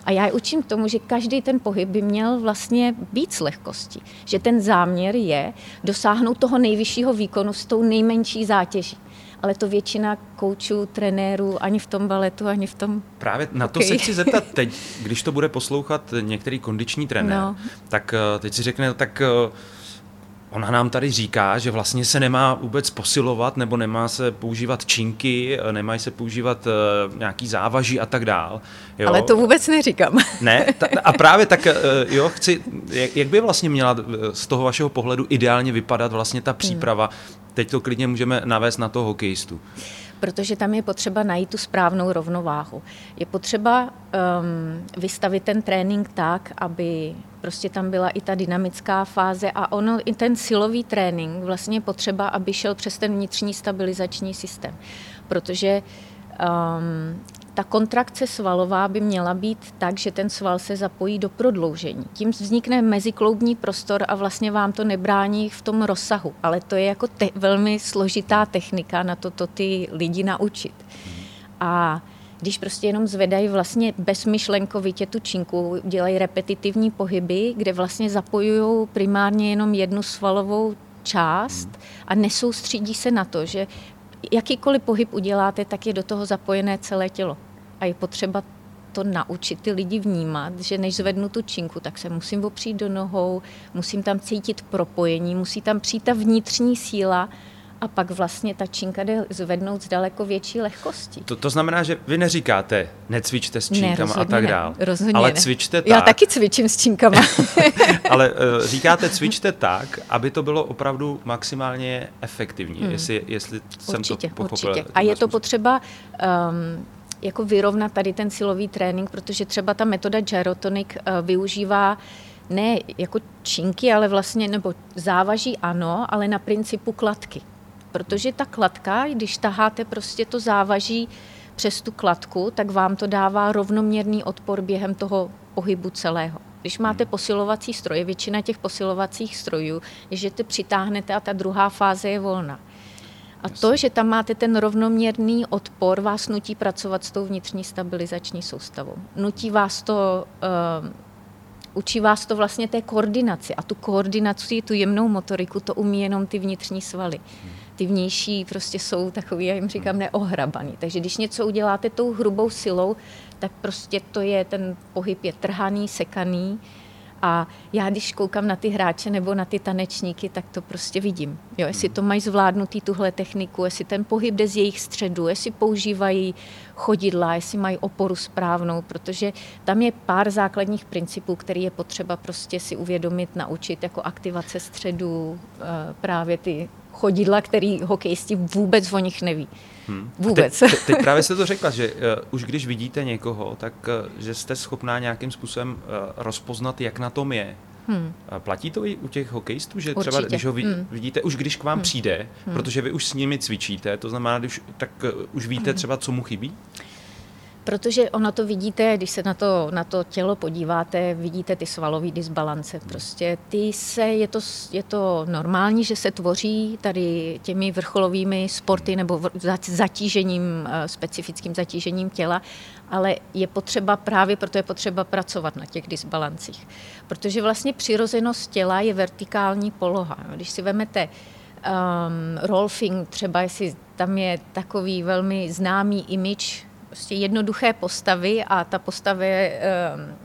A 0.06 0.12
já 0.12 0.26
je 0.26 0.32
učím 0.32 0.64
tomu, 0.64 0.88
že 0.88 1.00
každý 1.00 1.42
ten 1.42 1.60
pohyb 1.60 1.90
by 1.90 2.02
měl 2.02 2.40
vlastně 2.40 2.96
být 3.14 3.34
s 3.34 3.40
lehkostí. 3.40 4.02
Že 4.26 4.40
ten 4.40 4.62
záměr 4.62 5.16
je 5.16 5.54
dosáhnout 5.84 6.38
toho 6.38 6.58
nejvyššího 6.58 7.14
výkonu 7.14 7.54
s 7.54 7.66
tou 7.66 7.84
nejmenší 7.84 8.46
zátěží. 8.46 8.98
Ale 9.42 9.56
to 9.56 9.68
většina 9.68 10.18
koučů, 10.36 10.86
trenérů 10.86 11.64
ani 11.64 11.80
v 11.80 11.88
tom 11.88 12.08
baletu, 12.08 12.48
ani 12.48 12.68
v 12.68 12.76
tom. 12.76 13.02
Právě 13.18 13.48
na 13.52 13.68
to 13.68 13.80
okay. 13.80 13.88
se 13.88 13.98
chci 13.98 14.14
zeptat 14.14 14.44
teď, 14.54 14.70
když 15.04 15.24
to 15.24 15.32
bude 15.32 15.50
poslouchat 15.50 16.14
některý 16.22 16.60
kondiční 16.60 17.08
trenér, 17.08 17.40
no. 17.40 17.56
tak 17.90 18.14
eh, 18.14 18.40
teď 18.40 18.54
si 18.54 18.64
řekne, 18.64 18.94
tak 18.94 19.22
eh, 19.22 19.52
Ona 20.52 20.72
nám 20.72 20.90
tady 20.90 21.12
říká, 21.12 21.58
že 21.58 21.72
vlastně 21.72 22.06
se 22.06 22.20
nemá 22.20 22.54
vůbec 22.54 22.90
posilovat, 22.90 23.58
nebo 23.58 23.78
nemá 23.78 24.08
se 24.08 24.32
používat 24.32 24.86
činky, 24.86 25.60
nemají 25.72 26.00
se 26.00 26.12
používat 26.12 26.68
uh, 26.68 27.18
nějaký 27.18 27.48
závaží 27.48 28.00
a 28.00 28.06
tak 28.06 28.26
dál. 28.26 28.62
Jo. 29.00 29.08
Ale 29.08 29.22
to 29.22 29.36
vůbec 29.36 29.68
neříkám. 29.68 30.18
Ne, 30.42 30.66
ta, 30.78 30.88
a 31.04 31.14
právě 31.14 31.46
tak, 31.46 31.66
uh, 31.66 32.14
jo, 32.14 32.30
chci, 32.30 32.64
jak, 32.90 33.18
jak 33.18 33.28
by 33.28 33.40
vlastně 33.40 33.70
měla 33.70 33.96
eh, 34.00 34.36
z 34.36 34.48
toho 34.48 34.64
vašeho 34.64 34.90
pohledu 34.90 35.26
ideálně 35.30 35.72
vypadat 35.72 36.12
vlastně 36.12 36.42
ta 36.42 36.54
příprava? 36.54 37.06
Hmm. 37.06 37.36
Teď 37.54 37.72
to 37.72 37.82
klidně 37.82 38.08
můžeme 38.08 38.42
navést 38.46 38.80
na 38.80 38.90
toho 38.90 39.06
hokejistu. 39.06 39.62
Protože 40.22 40.56
tam 40.56 40.74
je 40.74 40.82
potřeba 40.82 41.24
najít 41.24 41.50
tu 41.50 41.58
správnou 41.58 42.14
rovnováhu. 42.14 42.82
Je 43.18 43.26
potřeba 43.26 43.90
um, 43.90 44.86
vystavit 44.98 45.44
ten 45.44 45.62
trénink 45.62 46.10
tak, 46.14 46.54
aby 46.58 47.16
prostě 47.42 47.70
tam 47.70 47.92
byla 47.92 48.10
i 48.10 48.22
ta 48.22 48.36
dynamická 48.36 49.06
fáze 49.06 49.52
a 49.52 49.72
ono, 49.72 50.00
i 50.06 50.14
ten 50.14 50.36
silový 50.36 50.84
trénink 50.84 51.44
vlastně 51.44 51.78
je 51.78 51.82
potřeba, 51.82 52.28
aby 52.28 52.54
šel 52.54 52.76
přes 52.76 52.98
ten 52.98 53.14
vnitřní 53.14 53.54
stabilizační 53.54 54.34
systém, 54.34 54.76
protože 55.28 55.82
um, 56.40 57.24
ta 57.54 57.64
kontrakce 57.64 58.28
svalová 58.28 58.88
by 58.88 59.02
měla 59.02 59.34
být 59.34 59.76
tak, 59.78 60.00
že 60.00 60.12
ten 60.12 60.30
sval 60.30 60.60
se 60.60 60.76
zapojí 60.76 61.20
do 61.20 61.30
prodloužení. 61.30 62.06
Tím 62.14 62.30
vznikne 62.30 62.82
mezikloubní 62.82 63.56
prostor 63.56 64.06
a 64.08 64.16
vlastně 64.16 64.52
vám 64.52 64.72
to 64.72 64.84
nebrání 64.84 65.50
v 65.50 65.62
tom 65.62 65.82
rozsahu. 65.82 66.34
Ale 66.44 66.62
to 66.62 66.76
je 66.76 66.84
jako 66.86 67.08
te- 67.08 67.30
velmi 67.36 67.80
složitá 67.80 68.46
technika 68.46 69.04
na 69.04 69.16
to, 69.16 69.32
to 69.32 69.48
ty 69.48 69.88
lidi 69.92 70.24
naučit. 70.24 70.74
A 71.60 72.02
když 72.40 72.58
prostě 72.58 72.88
jenom 72.88 73.08
zvedají 73.08 73.48
vlastně 73.48 73.94
bezmyšlenkovitě 73.98 75.06
tu 75.06 75.20
činku, 75.20 75.78
dělají 75.84 76.18
repetitivní 76.18 76.92
pohyby, 76.92 77.54
kde 77.58 77.74
vlastně 77.74 78.10
zapojují 78.10 78.88
primárně 78.88 79.50
jenom 79.50 79.74
jednu 79.74 80.04
svalovou 80.04 80.76
část 81.04 81.70
a 82.08 82.16
nesoustředí 82.16 82.94
se 82.94 83.12
na 83.12 83.26
to, 83.26 83.46
že 83.46 83.68
jakýkoliv 84.32 84.82
pohyb 84.82 85.14
uděláte, 85.14 85.66
tak 85.66 85.88
je 85.88 85.94
do 85.94 86.04
toho 86.04 86.26
zapojené 86.26 86.78
celé 86.78 87.10
tělo. 87.10 87.38
A 87.80 87.86
je 87.86 87.94
potřeba 87.94 88.44
to 88.92 89.04
naučit 89.04 89.62
ty 89.62 89.72
lidi 89.72 90.00
vnímat, 90.00 90.60
že 90.60 90.78
než 90.78 90.96
zvednu 90.96 91.30
tu 91.30 91.42
činku, 91.42 91.80
tak 91.80 91.98
se 91.98 92.10
musím 92.10 92.46
opřít 92.46 92.74
do 92.74 92.90
nohou, 92.90 93.42
musím 93.74 94.04
tam 94.04 94.20
cítit 94.20 94.62
propojení, 94.62 95.36
musí 95.36 95.62
tam 95.62 95.80
přijít 95.80 96.04
ta 96.04 96.14
vnitřní 96.14 96.76
síla 96.76 97.30
a 97.82 97.88
pak 97.88 98.12
vlastně 98.12 98.56
ta 98.56 98.66
činka 98.66 99.04
jde 99.04 99.26
zvednout 99.30 99.82
s 99.82 99.88
daleko 99.88 100.26
větší 100.26 100.62
lehkostí. 100.62 101.22
To, 101.24 101.36
to 101.36 101.50
znamená, 101.50 101.84
že 101.84 101.98
vy 102.08 102.18
neříkáte, 102.18 102.90
necvičte 103.10 103.62
s 103.62 103.70
činkama 103.70 104.14
ne, 104.16 104.22
a 104.22 104.26
tak 104.26 104.48
dál. 104.48 104.76
Rozhodně 104.80 105.14
ale 105.14 105.34
ne. 105.34 105.42
cvičte 105.42 105.82
tak. 105.82 105.90
Já 105.90 106.02
taky 106.02 106.28
cvičím 106.28 106.70
s 106.70 106.78
činkama. 106.78 107.22
ale 108.10 108.32
uh, 108.32 108.38
říkáte, 108.66 109.10
cvičte 109.10 109.52
tak, 109.52 110.00
aby 110.10 110.32
to 110.32 110.44
bylo 110.44 110.64
opravdu 110.64 111.22
maximálně 111.24 112.08
efektivní, 112.22 112.82
hmm. 112.82 112.92
jestli, 112.92 113.24
jestli 113.28 113.62
jsem 113.80 114.00
určitě, 114.00 114.28
to 114.28 114.36
pochopil. 114.36 114.70
Určitě. 114.70 114.92
A 114.94 115.02
je 115.02 115.16
to 115.16 115.28
potřeba 115.28 115.82
um, 115.82 116.86
jako 117.22 117.46
vyrovnat 117.46 117.92
tady 117.92 118.14
ten 118.14 118.30
silový 118.30 118.68
trénink, 118.68 119.10
protože 119.10 119.46
třeba 119.46 119.74
ta 119.74 119.86
metoda 119.86 120.22
Gyrotonic 120.22 120.88
uh, 120.88 121.26
využívá 121.26 121.98
ne 122.50 122.80
jako 122.98 123.20
činky, 123.42 123.94
ale 123.94 124.08
vlastně, 124.08 124.48
nebo 124.48 124.74
závaží 124.96 125.58
ano, 125.58 126.06
ale 126.10 126.28
na 126.28 126.40
principu 126.40 126.92
kladky. 126.92 127.42
Protože 127.92 128.34
ta 128.34 128.46
kladka, 128.46 129.08
když 129.08 129.38
taháte 129.38 129.86
prostě 129.86 130.26
to 130.26 130.40
závaží 130.40 131.10
přes 131.56 131.82
tu 131.82 131.92
kladku, 131.92 132.52
tak 132.56 132.72
vám 132.72 132.96
to 132.96 133.08
dává 133.08 133.52
rovnoměrný 133.52 134.24
odpor 134.24 134.62
během 134.62 134.96
toho 134.96 135.32
pohybu 135.54 135.90
celého. 135.90 136.40
Když 136.62 136.80
máte 136.80 137.06
posilovací 137.06 137.74
stroje, 137.74 138.06
většina 138.06 138.42
těch 138.42 138.58
posilovacích 138.58 139.38
strojů 139.38 139.82
je, 140.10 140.18
že 140.18 140.32
ty 140.32 140.44
přitáhnete 140.44 141.14
a 141.14 141.20
ta 141.20 141.34
druhá 141.34 141.70
fáze 141.70 142.10
je 142.10 142.20
volná. 142.20 142.60
A 143.44 143.50
to, 143.50 143.78
že 143.78 143.90
tam 143.90 144.08
máte 144.08 144.36
ten 144.36 144.56
rovnoměrný 144.56 145.46
odpor, 145.46 146.02
vás 146.02 146.28
nutí 146.28 146.56
pracovat 146.56 147.04
s 147.04 147.12
tou 147.12 147.26
vnitřní 147.26 147.64
stabilizační 147.64 148.42
soustavou. 148.42 148.96
Nutí 149.16 149.52
vás 149.52 149.82
to, 149.82 150.26
uh, 150.84 150.90
učí 151.74 152.00
vás 152.00 152.26
to 152.26 152.36
vlastně 152.36 152.68
té 152.68 152.82
koordinaci. 152.82 153.56
A 153.56 153.62
tu 153.62 153.76
koordinaci, 153.76 154.62
tu 154.62 154.74
jemnou 154.74 155.08
motoriku, 155.08 155.60
to 155.60 155.74
umí 155.74 156.02
jenom 156.02 156.28
ty 156.28 156.40
vnitřní 156.40 156.82
svaly. 156.82 157.20
Ty 157.82 157.88
vnější 157.88 158.46
prostě 158.46 158.80
jsou 158.80 159.12
takový, 159.12 159.46
já 159.46 159.54
jim 159.54 159.70
říkám, 159.70 159.98
neohrabaný. 159.98 160.76
Takže 160.80 161.00
když 161.00 161.18
něco 161.18 161.48
uděláte 161.48 161.90
tou 161.90 162.14
hrubou 162.14 162.50
silou, 162.50 162.96
tak 163.40 163.52
prostě 163.62 164.00
to 164.12 164.22
je, 164.22 164.46
ten 164.46 164.78
pohyb 164.94 165.24
je 165.24 165.34
trhaný, 165.34 165.88
sekaný, 165.88 166.60
a 167.22 167.48
já, 167.74 167.90
když 167.90 168.14
koukám 168.14 168.48
na 168.48 168.56
ty 168.56 168.70
hráče 168.70 169.10
nebo 169.10 169.36
na 169.36 169.46
ty 169.46 169.60
tanečníky, 169.60 170.30
tak 170.30 170.46
to 170.52 170.62
prostě 170.62 171.02
vidím. 171.02 171.40
Jo, 171.58 171.68
jestli 171.68 171.90
to 171.90 172.02
mají 172.02 172.22
zvládnutý 172.22 172.82
tuhle 172.82 173.12
techniku, 173.12 173.66
jestli 173.66 173.86
ten 173.86 174.06
pohyb 174.06 174.36
jde 174.36 174.48
z 174.48 174.58
jejich 174.58 174.80
středu, 174.80 175.28
jestli 175.28 175.52
používají 175.52 176.36
chodidla, 176.76 177.36
jestli 177.36 177.58
mají 177.58 177.78
oporu 177.78 178.16
správnou, 178.16 178.82
protože 178.82 179.34
tam 179.64 179.82
je 179.82 179.92
pár 179.92 180.32
základních 180.32 180.86
principů, 180.86 181.36
který 181.36 181.64
je 181.64 181.72
potřeba 181.72 182.18
prostě 182.18 182.60
si 182.60 182.76
uvědomit, 182.76 183.36
naučit, 183.36 183.84
jako 183.84 184.02
aktivace 184.02 184.60
středu, 184.60 185.40
eh, 185.60 185.64
právě 186.02 186.38
ty 186.38 186.70
chodidla, 186.92 187.42
který 187.42 187.82
hokejisti 187.82 188.36
vůbec 188.36 188.94
o 188.94 189.00
nich 189.00 189.22
neví. 189.22 189.48
Hmm. 189.88 190.12
Vůbec. 190.20 190.60
Teď, 190.60 190.86
teď 190.86 190.98
právě 191.02 191.24
jste 191.24 191.36
to 191.36 191.46
řekla, 191.46 191.70
že 191.70 191.94
uh, 191.94 192.00
už 192.32 192.44
když 192.44 192.68
vidíte 192.68 193.04
někoho, 193.04 193.56
tak 193.60 193.74
uh, 194.04 194.22
že 194.22 194.34
jste 194.34 194.56
schopná 194.56 195.00
nějakým 195.00 195.32
způsobem 195.32 195.72
uh, 195.72 195.78
rozpoznat, 196.18 196.82
jak 196.82 197.00
na 197.00 197.10
tom 197.10 197.32
je. 197.32 197.56
Hmm. 197.88 198.14
Platí 198.40 198.72
to 198.72 198.86
i 198.86 198.96
u 198.96 199.08
těch 199.08 199.32
hokejistů, 199.32 199.80
že 199.80 199.96
třeba 199.96 200.18
Určitě. 200.18 200.36
když 200.36 200.46
ho 200.46 200.54
vid, 200.54 200.66
hmm. 200.66 200.88
vidíte, 200.92 201.22
už 201.22 201.36
když 201.36 201.56
k 201.56 201.64
vám 201.64 201.78
hmm. 201.78 201.84
přijde, 201.84 202.28
hmm. 202.46 202.56
protože 202.56 202.82
vy 202.82 202.92
už 202.92 203.06
s 203.06 203.14
nimi 203.14 203.40
cvičíte, 203.40 203.98
to 203.98 204.10
znamená, 204.10 204.40
když, 204.40 204.62
tak 204.78 204.90
uh, 205.04 205.10
už 205.34 205.48
víte 205.48 205.70
hmm. 205.70 205.78
třeba, 205.78 205.98
co 205.98 206.12
mu 206.12 206.24
chybí? 206.24 206.54
Protože 207.64 208.10
ono 208.10 208.32
to 208.32 208.46
vidíte, 208.46 208.98
když 208.98 209.10
se 209.10 209.24
na 209.24 209.34
to, 209.34 209.68
na 209.72 209.84
to 209.84 210.04
tělo 210.04 210.36
podíváte, 210.36 211.14
vidíte 211.14 211.56
ty 211.56 211.66
svalové 211.66 212.12
disbalance. 212.12 212.80
Prostě 212.80 213.38
ty 213.50 213.74
se, 213.74 214.02
je 214.02 214.28
to, 214.28 214.40
je 214.72 214.84
to 214.84 215.26
normální, 215.30 215.84
že 215.84 215.96
se 215.96 216.12
tvoří 216.12 216.78
tady 216.82 217.40
těmi 217.44 217.72
vrcholovými 217.72 218.50
sporty 218.50 218.96
nebo 218.96 219.22
zatížením, 219.68 220.42
eh, 220.70 220.88
specifickým 220.88 221.56
zatížením 221.56 222.10
těla, 222.10 222.42
ale 222.90 223.16
je 223.34 223.48
potřeba, 223.48 223.98
právě 223.98 224.36
proto 224.36 224.58
je 224.58 224.64
potřeba 224.64 225.04
pracovat 225.04 225.56
na 225.56 225.66
těch 225.66 225.88
disbalancích. 225.88 226.68
Protože 227.08 227.42
vlastně 227.42 227.74
přirozenost 227.74 228.52
těla 228.52 228.82
je 228.82 228.94
vertikální 228.94 229.72
poloha. 229.72 230.18
Když 230.36 230.50
si 230.50 230.62
vezmete 230.62 231.08
um, 231.08 232.38
Rolfing, 232.42 233.10
třeba 233.10 233.42
jestli 233.42 233.76
tam 233.96 234.18
je 234.18 234.40
takový 234.52 235.04
velmi 235.04 235.52
známý 235.52 236.14
image 236.14 236.71
prostě 236.92 237.16
jednoduché 237.16 237.74
postavy 237.74 238.44
a 238.44 238.64
ta 238.64 238.80
postava 238.80 239.24
je, 239.24 239.60
ehm, 239.62 240.16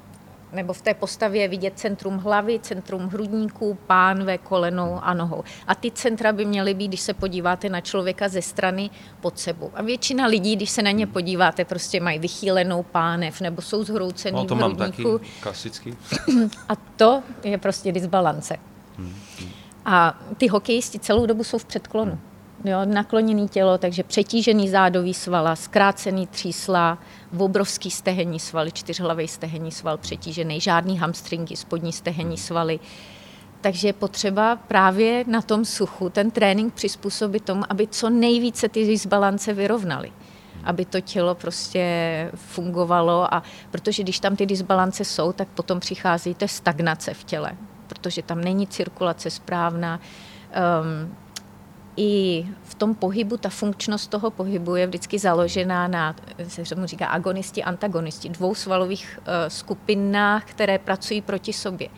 nebo 0.52 0.72
v 0.72 0.82
té 0.82 0.94
postavě 0.94 1.42
je 1.42 1.48
vidět 1.48 1.72
centrum 1.76 2.18
hlavy, 2.18 2.58
centrum 2.62 3.02
hrudníků, 3.02 3.78
pánve, 3.86 4.38
kolenou 4.38 4.98
a 5.02 5.14
nohou. 5.14 5.44
A 5.66 5.74
ty 5.74 5.90
centra 5.90 6.32
by 6.32 6.44
měly 6.44 6.74
být, 6.74 6.88
když 6.88 7.00
se 7.00 7.14
podíváte 7.14 7.68
na 7.68 7.80
člověka 7.80 8.28
ze 8.28 8.42
strany 8.42 8.90
pod 9.20 9.38
sebou. 9.38 9.70
A 9.74 9.82
většina 9.82 10.26
lidí, 10.26 10.56
když 10.56 10.70
se 10.70 10.82
na 10.82 10.90
ně 10.90 11.06
podíváte, 11.06 11.64
prostě 11.64 12.00
mají 12.00 12.18
vychýlenou 12.18 12.82
pánev 12.82 13.40
nebo 13.40 13.62
jsou 13.62 13.84
zhroucený 13.84 14.36
no, 14.36 14.44
to 14.44 14.54
v 14.54 14.58
hrudníku. 14.58 15.08
mám 15.08 15.18
taky, 15.18 15.30
klasicky. 15.40 15.96
A 16.68 16.76
to 16.96 17.22
je 17.44 17.58
prostě 17.58 17.92
disbalance. 17.92 18.56
Hmm, 18.96 19.14
hmm. 19.40 19.50
A 19.84 20.18
ty 20.36 20.46
hokejisti 20.46 20.98
celou 20.98 21.26
dobu 21.26 21.44
jsou 21.44 21.58
v 21.58 21.64
předklonu. 21.64 22.12
Hmm 22.12 22.35
jo, 22.64 22.78
nakloněný 22.84 23.48
tělo, 23.48 23.78
takže 23.78 24.02
přetížený 24.02 24.68
zádový 24.68 25.14
svala, 25.14 25.56
zkrácený 25.56 26.26
třísla, 26.26 26.98
obrovský 27.38 27.90
stehenní 27.90 28.40
svaly, 28.40 28.72
čtyřhlavý 28.72 29.28
stehenní 29.28 29.72
sval 29.72 29.96
přetížený, 29.98 30.60
žádný 30.60 30.98
hamstringy, 30.98 31.56
spodní 31.56 31.92
stehenní 31.92 32.36
svaly. 32.36 32.80
Takže 33.60 33.88
je 33.88 33.92
potřeba 33.92 34.56
právě 34.56 35.24
na 35.26 35.42
tom 35.42 35.64
suchu 35.64 36.10
ten 36.10 36.30
trénink 36.30 36.74
přizpůsobit 36.74 37.44
tomu, 37.44 37.62
aby 37.68 37.86
co 37.86 38.10
nejvíce 38.10 38.68
ty 38.68 38.86
disbalance 38.86 39.52
vyrovnaly 39.52 40.12
aby 40.64 40.84
to 40.84 41.00
tělo 41.00 41.34
prostě 41.34 42.30
fungovalo 42.34 43.34
a 43.34 43.42
protože 43.70 44.02
když 44.02 44.20
tam 44.20 44.36
ty 44.36 44.46
disbalance 44.46 45.04
jsou, 45.04 45.32
tak 45.32 45.48
potom 45.48 45.80
přichází 45.80 46.34
to 46.34 46.48
stagnace 46.48 47.14
v 47.14 47.24
těle, 47.24 47.52
protože 47.86 48.22
tam 48.22 48.40
není 48.40 48.66
cirkulace 48.66 49.30
správná, 49.30 50.00
um, 50.00 51.16
i 51.96 52.46
v 52.62 52.74
tom 52.74 52.94
pohybu, 52.94 53.36
ta 53.36 53.48
funkčnost 53.48 54.10
toho 54.10 54.30
pohybu 54.30 54.76
je 54.76 54.86
vždycky 54.86 55.18
založená 55.18 55.88
na, 55.88 56.16
se 56.48 56.74
mu 56.74 56.86
říká 56.86 57.06
agonisti, 57.06 57.62
antagonisti, 57.62 58.28
dvou 58.28 58.54
svalových 58.54 59.18
uh, 59.18 59.24
skupinách, 59.48 60.44
které 60.44 60.78
pracují 60.78 61.20
proti 61.20 61.52
sobě. 61.52 61.88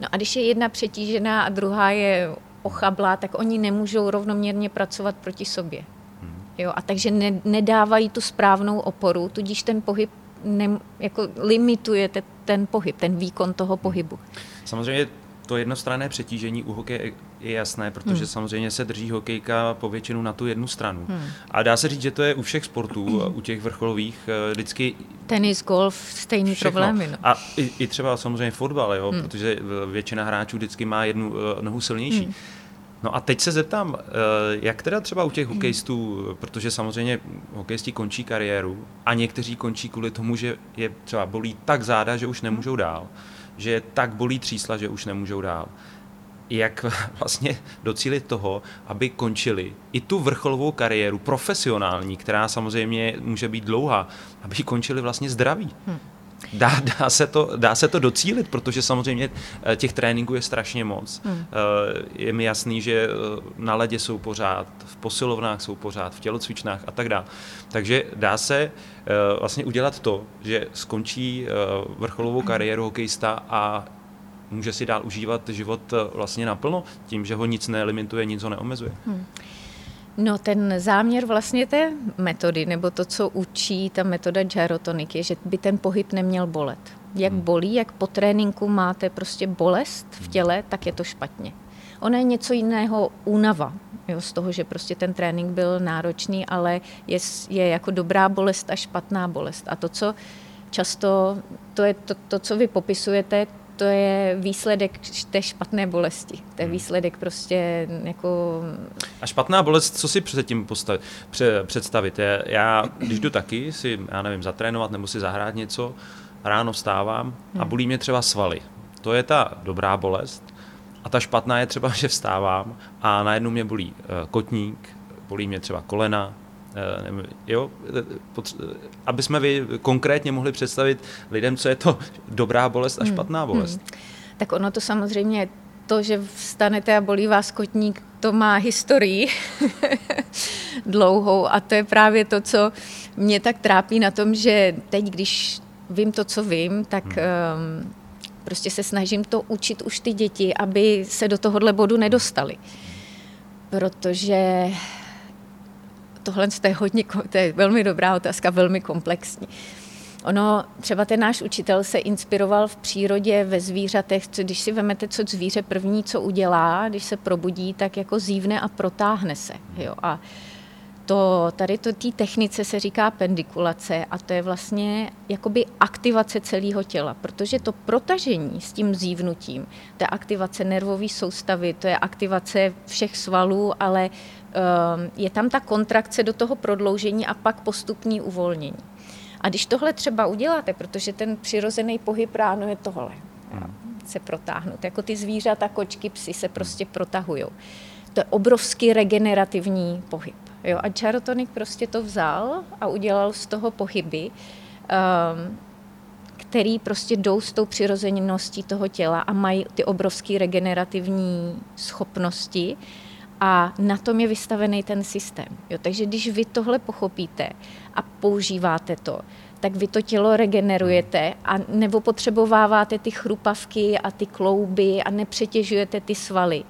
No 0.00 0.08
a 0.12 0.16
když 0.16 0.36
je 0.36 0.42
jedna 0.42 0.68
přetížená 0.68 1.42
a 1.42 1.48
druhá 1.48 1.90
je 1.90 2.36
ochablá, 2.62 3.16
tak 3.16 3.38
oni 3.38 3.58
nemůžou 3.58 4.10
rovnoměrně 4.10 4.68
pracovat 4.68 5.16
proti 5.16 5.44
sobě. 5.44 5.84
Hmm. 6.20 6.42
Jo, 6.58 6.72
a 6.76 6.82
takže 6.82 7.10
ne, 7.10 7.40
nedávají 7.44 8.10
tu 8.10 8.20
správnou 8.20 8.80
oporu, 8.80 9.28
tudíž 9.28 9.62
ten 9.62 9.82
pohyb 9.82 10.10
ne, 10.44 10.78
jako 10.98 11.28
limituje 11.36 12.08
te, 12.08 12.22
ten 12.44 12.66
pohyb, 12.66 12.96
ten 12.96 13.16
výkon 13.16 13.54
toho 13.54 13.76
pohybu. 13.76 14.18
Samozřejmě 14.64 15.06
to 15.50 15.56
jednostranné 15.56 16.08
přetížení 16.08 16.62
u 16.62 16.72
hokeje 16.72 17.12
je 17.40 17.52
jasné, 17.52 17.90
protože 17.90 18.18
hmm. 18.18 18.26
samozřejmě 18.26 18.70
se 18.70 18.84
drží 18.84 19.10
hokejka 19.10 19.74
povětšinu 19.80 20.22
na 20.22 20.32
tu 20.32 20.46
jednu 20.46 20.66
stranu. 20.66 21.04
Hmm. 21.08 21.26
A 21.50 21.62
dá 21.62 21.76
se 21.76 21.88
říct, 21.88 22.02
že 22.02 22.10
to 22.10 22.22
je 22.22 22.34
u 22.34 22.42
všech 22.42 22.64
sportů, 22.64 23.22
u 23.34 23.40
těch 23.40 23.60
vrcholových 23.60 24.18
eh, 24.28 24.52
vždycky... 24.52 24.94
Tenis, 25.26 25.64
golf, 25.64 25.94
stejný 25.94 26.54
všechno. 26.54 26.70
problémy. 26.70 27.08
No. 27.12 27.18
A 27.22 27.38
i, 27.56 27.70
i 27.78 27.86
třeba 27.86 28.16
samozřejmě 28.16 28.50
fotbal, 28.50 28.94
jo, 28.94 29.10
hmm. 29.10 29.22
protože 29.22 29.58
většina 29.90 30.24
hráčů 30.24 30.56
vždycky 30.56 30.84
má 30.84 31.04
jednu 31.04 31.28
uh, 31.28 31.36
nohu 31.60 31.80
silnější. 31.80 32.24
Hmm. 32.24 32.34
No 33.02 33.14
a 33.14 33.20
teď 33.20 33.40
se 33.40 33.52
zeptám, 33.52 33.96
eh, 33.98 34.02
jak 34.62 34.82
teda 34.82 35.00
třeba 35.00 35.24
u 35.24 35.30
těch 35.30 35.46
hokejistů, 35.46 36.26
protože 36.40 36.70
samozřejmě 36.70 37.20
hokejisti 37.54 37.92
končí 37.92 38.24
kariéru 38.24 38.84
a 39.06 39.14
někteří 39.14 39.56
končí 39.56 39.88
kvůli 39.88 40.10
tomu, 40.10 40.36
že 40.36 40.56
je 40.76 40.90
třeba 41.04 41.26
bolí 41.26 41.56
tak 41.64 41.82
záda, 41.82 42.16
že 42.16 42.26
už 42.26 42.42
nemůžou 42.42 42.76
dál, 42.76 43.06
že 43.60 43.70
je 43.70 43.80
tak 43.80 44.14
bolí 44.14 44.38
třísla, 44.38 44.76
že 44.76 44.88
už 44.88 45.04
nemůžou 45.04 45.40
dál. 45.40 45.68
Jak 46.50 46.84
vlastně 47.18 47.58
docílit 47.82 48.26
toho, 48.26 48.62
aby 48.86 49.10
končili 49.10 49.72
i 49.92 50.00
tu 50.00 50.18
vrcholovou 50.18 50.72
kariéru 50.72 51.18
profesionální, 51.18 52.16
která 52.16 52.48
samozřejmě 52.48 53.16
může 53.20 53.48
být 53.48 53.64
dlouhá, 53.64 54.08
aby 54.42 54.62
končili 54.62 55.00
vlastně 55.00 55.30
zdraví. 55.30 55.70
Hmm. 55.86 55.98
Dá, 56.52 56.80
dá, 56.98 57.10
se 57.10 57.26
to, 57.26 57.50
dá 57.56 57.74
se 57.74 57.88
to 57.88 57.98
docílit, 57.98 58.48
protože 58.48 58.82
samozřejmě 58.82 59.30
eh, 59.62 59.76
těch 59.76 59.92
tréninků 59.92 60.34
je 60.34 60.42
strašně 60.42 60.84
moc. 60.84 61.20
Hmm. 61.24 61.44
Eh, 61.44 62.02
je 62.14 62.32
mi 62.32 62.44
jasný, 62.44 62.80
že 62.80 63.08
eh, 63.08 63.42
na 63.56 63.74
ledě 63.74 63.98
jsou 63.98 64.18
pořád, 64.18 64.66
v 64.84 64.96
posilovnách 64.96 65.60
jsou 65.60 65.74
pořád, 65.74 66.14
v 66.14 66.20
tělocvičnách 66.20 66.84
a 66.86 66.90
tak 66.90 67.08
dále. 67.08 67.24
Takže 67.72 68.04
dá 68.16 68.38
se 68.38 68.70
vlastně 69.38 69.64
udělat 69.64 70.00
to, 70.00 70.24
že 70.42 70.66
skončí 70.72 71.46
vrcholovou 71.98 72.42
kariéru 72.42 72.82
hokejista 72.82 73.42
a 73.48 73.84
může 74.50 74.72
si 74.72 74.86
dál 74.86 75.00
užívat 75.04 75.48
život 75.48 75.80
vlastně 76.14 76.46
naplno, 76.46 76.84
tím, 77.06 77.24
že 77.24 77.34
ho 77.34 77.46
nic 77.46 77.68
nelimituje, 77.68 78.24
nic 78.24 78.42
ho 78.42 78.48
neomezuje. 78.48 78.92
Hmm. 79.06 79.26
No 80.16 80.38
ten 80.38 80.74
záměr 80.76 81.26
vlastně 81.26 81.66
té 81.66 81.92
metody, 82.18 82.66
nebo 82.66 82.90
to, 82.90 83.04
co 83.04 83.28
učí 83.28 83.90
ta 83.90 84.02
metoda 84.02 84.42
gyrotonic, 84.42 85.14
je, 85.14 85.22
že 85.22 85.36
by 85.44 85.58
ten 85.58 85.78
pohyb 85.78 86.12
neměl 86.12 86.46
bolet. 86.46 86.78
Jak 87.14 87.32
hmm. 87.32 87.42
bolí, 87.42 87.74
jak 87.74 87.92
po 87.92 88.06
tréninku 88.06 88.68
máte 88.68 89.10
prostě 89.10 89.46
bolest 89.46 90.06
v 90.10 90.28
těle, 90.28 90.64
tak 90.68 90.86
je 90.86 90.92
to 90.92 91.04
špatně. 91.04 91.52
Ono 92.00 92.18
je 92.18 92.24
něco 92.24 92.52
jiného 92.52 93.12
únava, 93.24 93.72
jo, 94.08 94.20
z 94.20 94.32
toho, 94.32 94.52
že 94.52 94.64
prostě 94.64 94.94
ten 94.94 95.14
trénink 95.14 95.50
byl 95.50 95.80
náročný, 95.80 96.46
ale 96.46 96.80
je, 97.06 97.18
je 97.48 97.68
jako 97.68 97.90
dobrá 97.90 98.28
bolest 98.28 98.70
a 98.70 98.76
špatná 98.76 99.28
bolest. 99.28 99.64
A 99.68 99.76
to, 99.76 99.88
co 99.88 100.14
často, 100.70 101.38
to 101.74 101.82
je 101.82 101.94
to, 101.94 102.14
to 102.28 102.38
co 102.38 102.56
vy 102.56 102.66
popisujete, 102.66 103.46
to 103.80 103.84
je 103.84 104.36
výsledek 104.38 105.00
té 105.30 105.42
špatné 105.42 105.86
bolesti. 105.86 106.36
To 106.36 106.62
je 106.62 106.64
hmm. 106.64 106.72
výsledek 106.72 107.16
prostě 107.16 107.88
jako... 108.04 108.62
A 109.22 109.26
špatná 109.26 109.62
bolest, 109.62 109.96
co 109.96 110.08
si 110.08 110.20
předtím 110.20 110.66
postavit, 110.66 111.00
pře, 111.30 111.64
představit? 111.64 112.20
Já, 112.46 112.84
když 112.98 113.20
jdu 113.20 113.30
taky 113.30 113.72
si, 113.72 114.00
já 114.08 114.22
nevím, 114.22 114.42
zatrénovat 114.42 114.90
nebo 114.90 115.06
si 115.06 115.20
zahrát 115.20 115.54
něco, 115.54 115.94
ráno 116.44 116.72
vstávám 116.72 117.34
a 117.54 117.58
hmm. 117.58 117.68
bolí 117.68 117.86
mě 117.86 117.98
třeba 117.98 118.22
svaly. 118.22 118.60
To 119.00 119.12
je 119.12 119.22
ta 119.22 119.58
dobrá 119.62 119.96
bolest. 119.96 120.54
A 121.04 121.08
ta 121.08 121.20
špatná 121.20 121.60
je 121.60 121.66
třeba, 121.66 121.88
že 121.94 122.08
vstávám 122.08 122.76
a 123.02 123.22
najednou 123.22 123.50
mě 123.50 123.64
bolí 123.64 123.94
eh, 123.98 124.06
kotník, 124.30 124.88
bolí 125.28 125.48
mě 125.48 125.60
třeba 125.60 125.82
kolena, 125.86 126.34
Eh, 126.74 127.26
jo, 127.46 127.70
aby 129.06 129.22
jsme 129.22 129.40
vy 129.40 129.66
konkrétně 129.82 130.32
mohli 130.32 130.52
představit 130.52 131.02
lidem, 131.30 131.56
co 131.56 131.68
je 131.68 131.76
to 131.76 131.98
dobrá 132.28 132.68
bolest 132.68 132.98
a 132.98 133.04
hmm, 133.04 133.12
špatná 133.12 133.46
bolest. 133.46 133.76
Hmm. 133.76 134.00
Tak 134.36 134.52
ono 134.52 134.70
to 134.70 134.80
samozřejmě 134.80 135.48
to, 135.86 136.02
že 136.02 136.22
vstanete 136.36 136.96
a 136.96 137.00
bolí 137.00 137.26
vás 137.26 137.50
kotník, 137.50 138.02
to 138.20 138.32
má 138.32 138.56
historii 138.56 139.26
dlouhou 140.86 141.46
a 141.46 141.60
to 141.60 141.74
je 141.74 141.84
právě 141.84 142.24
to, 142.24 142.40
co 142.40 142.72
mě 143.16 143.40
tak 143.40 143.58
trápí 143.58 144.00
na 144.00 144.10
tom, 144.10 144.34
že 144.34 144.74
teď, 144.90 145.04
když 145.04 145.60
vím 145.90 146.12
to, 146.12 146.24
co 146.24 146.44
vím, 146.44 146.84
tak 146.84 147.04
hmm. 147.04 147.82
um, 147.82 147.94
prostě 148.44 148.70
se 148.70 148.82
snažím 148.82 149.24
to 149.24 149.42
učit 149.48 149.82
už 149.82 150.00
ty 150.00 150.12
děti, 150.12 150.54
aby 150.54 151.04
se 151.08 151.28
do 151.28 151.38
tohohle 151.38 151.72
bodu 151.72 151.96
nedostali. 151.96 152.56
Protože 153.70 154.70
tohle 156.22 156.48
je 156.64 156.74
hodně, 156.74 157.04
to 157.30 157.38
je 157.38 157.52
velmi 157.52 157.84
dobrá 157.84 158.16
otázka, 158.16 158.50
velmi 158.50 158.80
komplexní. 158.80 159.48
Ono, 160.24 160.64
třeba 160.80 161.04
ten 161.04 161.20
náš 161.20 161.42
učitel 161.42 161.84
se 161.84 161.98
inspiroval 161.98 162.68
v 162.68 162.76
přírodě 162.76 163.44
ve 163.44 163.60
zvířatech, 163.60 164.28
co, 164.28 164.42
když 164.42 164.60
si 164.60 164.72
vemete, 164.72 165.08
co 165.08 165.22
zvíře 165.28 165.62
první, 165.62 166.04
co 166.04 166.20
udělá, 166.20 166.88
když 166.88 167.04
se 167.04 167.16
probudí, 167.16 167.74
tak 167.74 167.96
jako 167.96 168.18
zívne 168.18 168.60
a 168.60 168.68
protáhne 168.68 169.36
se. 169.36 169.54
Jo? 169.76 169.94
A 170.02 170.20
to, 171.10 171.52
tady 171.56 171.78
to 171.78 171.92
té 171.92 172.12
technice 172.16 172.64
se 172.64 172.80
říká 172.80 173.10
pendikulace 173.10 174.04
a 174.10 174.18
to 174.18 174.32
je 174.32 174.42
vlastně 174.42 175.10
jakoby 175.28 175.66
aktivace 175.80 176.40
celého 176.40 176.82
těla, 176.82 177.14
protože 177.14 177.58
to 177.58 177.72
protažení 177.72 178.60
s 178.60 178.72
tím 178.72 178.94
zívnutím, 178.94 179.66
to 179.96 180.04
je 180.04 180.06
aktivace 180.06 180.64
nervové 180.64 181.08
soustavy, 181.08 181.74
to 181.74 181.86
je 181.86 181.98
aktivace 181.98 182.74
všech 182.86 183.16
svalů, 183.16 183.82
ale 183.82 184.10
je 185.16 185.30
tam 185.30 185.48
ta 185.48 185.60
kontrakce 185.60 186.22
do 186.22 186.32
toho 186.32 186.56
prodloužení 186.56 187.26
a 187.26 187.34
pak 187.34 187.60
postupní 187.60 188.20
uvolnění. 188.20 188.78
A 189.40 189.48
když 189.48 189.66
tohle 189.66 189.92
třeba 189.92 190.26
uděláte, 190.26 190.72
protože 190.72 191.12
ten 191.12 191.36
přirozený 191.36 191.98
pohyb 191.98 192.34
ráno 192.34 192.68
je 192.68 192.76
tohle, 192.76 193.12
hmm. 193.52 193.74
se 194.06 194.20
protáhnout, 194.20 194.84
jako 194.84 195.02
ty 195.02 195.16
zvířata, 195.16 195.68
kočky, 195.68 196.10
psy 196.10 196.34
se 196.34 196.48
prostě 196.48 196.86
protahují. 196.86 197.44
To 198.12 198.20
je 198.20 198.24
obrovský 198.30 198.92
regenerativní 198.92 200.02
pohyb. 200.08 200.34
Jo? 200.64 200.78
A 200.82 200.88
Charotonic 201.00 201.50
prostě 201.54 201.86
to 201.86 202.02
vzal 202.02 202.64
a 202.80 202.86
udělal 202.86 203.32
z 203.32 203.46
toho 203.46 203.70
pohyby, 203.70 204.30
um, 204.30 205.58
který 206.36 206.78
prostě 206.78 207.16
jdou 207.16 207.40
s 207.40 207.52
tou 207.52 207.66
přirozeností 207.66 208.62
toho 208.62 208.88
těla 208.88 209.20
a 209.20 209.32
mají 209.32 209.66
ty 209.74 209.84
obrovské 209.84 210.38
regenerativní 210.38 211.62
schopnosti 211.76 212.76
a 213.40 213.74
na 213.78 213.96
tom 213.96 214.20
je 214.20 214.28
vystavený 214.28 214.82
ten 214.82 215.04
systém. 215.04 215.46
Jo? 215.70 215.78
Takže 215.82 216.06
když 216.06 216.28
vy 216.28 216.44
tohle 216.44 216.78
pochopíte 216.78 217.50
a 217.94 218.02
používáte 218.02 218.96
to, 218.96 219.20
tak 219.60 219.76
vy 219.76 219.86
to 219.86 220.02
tělo 220.02 220.36
regenerujete 220.36 221.34
a 221.44 221.54
nebo 221.68 222.00
potřebováváte 222.00 222.98
ty 222.98 223.10
chrupavky 223.10 223.98
a 223.98 224.10
ty 224.10 224.26
klouby 224.26 225.02
a 225.02 225.10
nepřetěžujete 225.10 226.00
ty 226.00 226.14
svaly. 226.14 226.64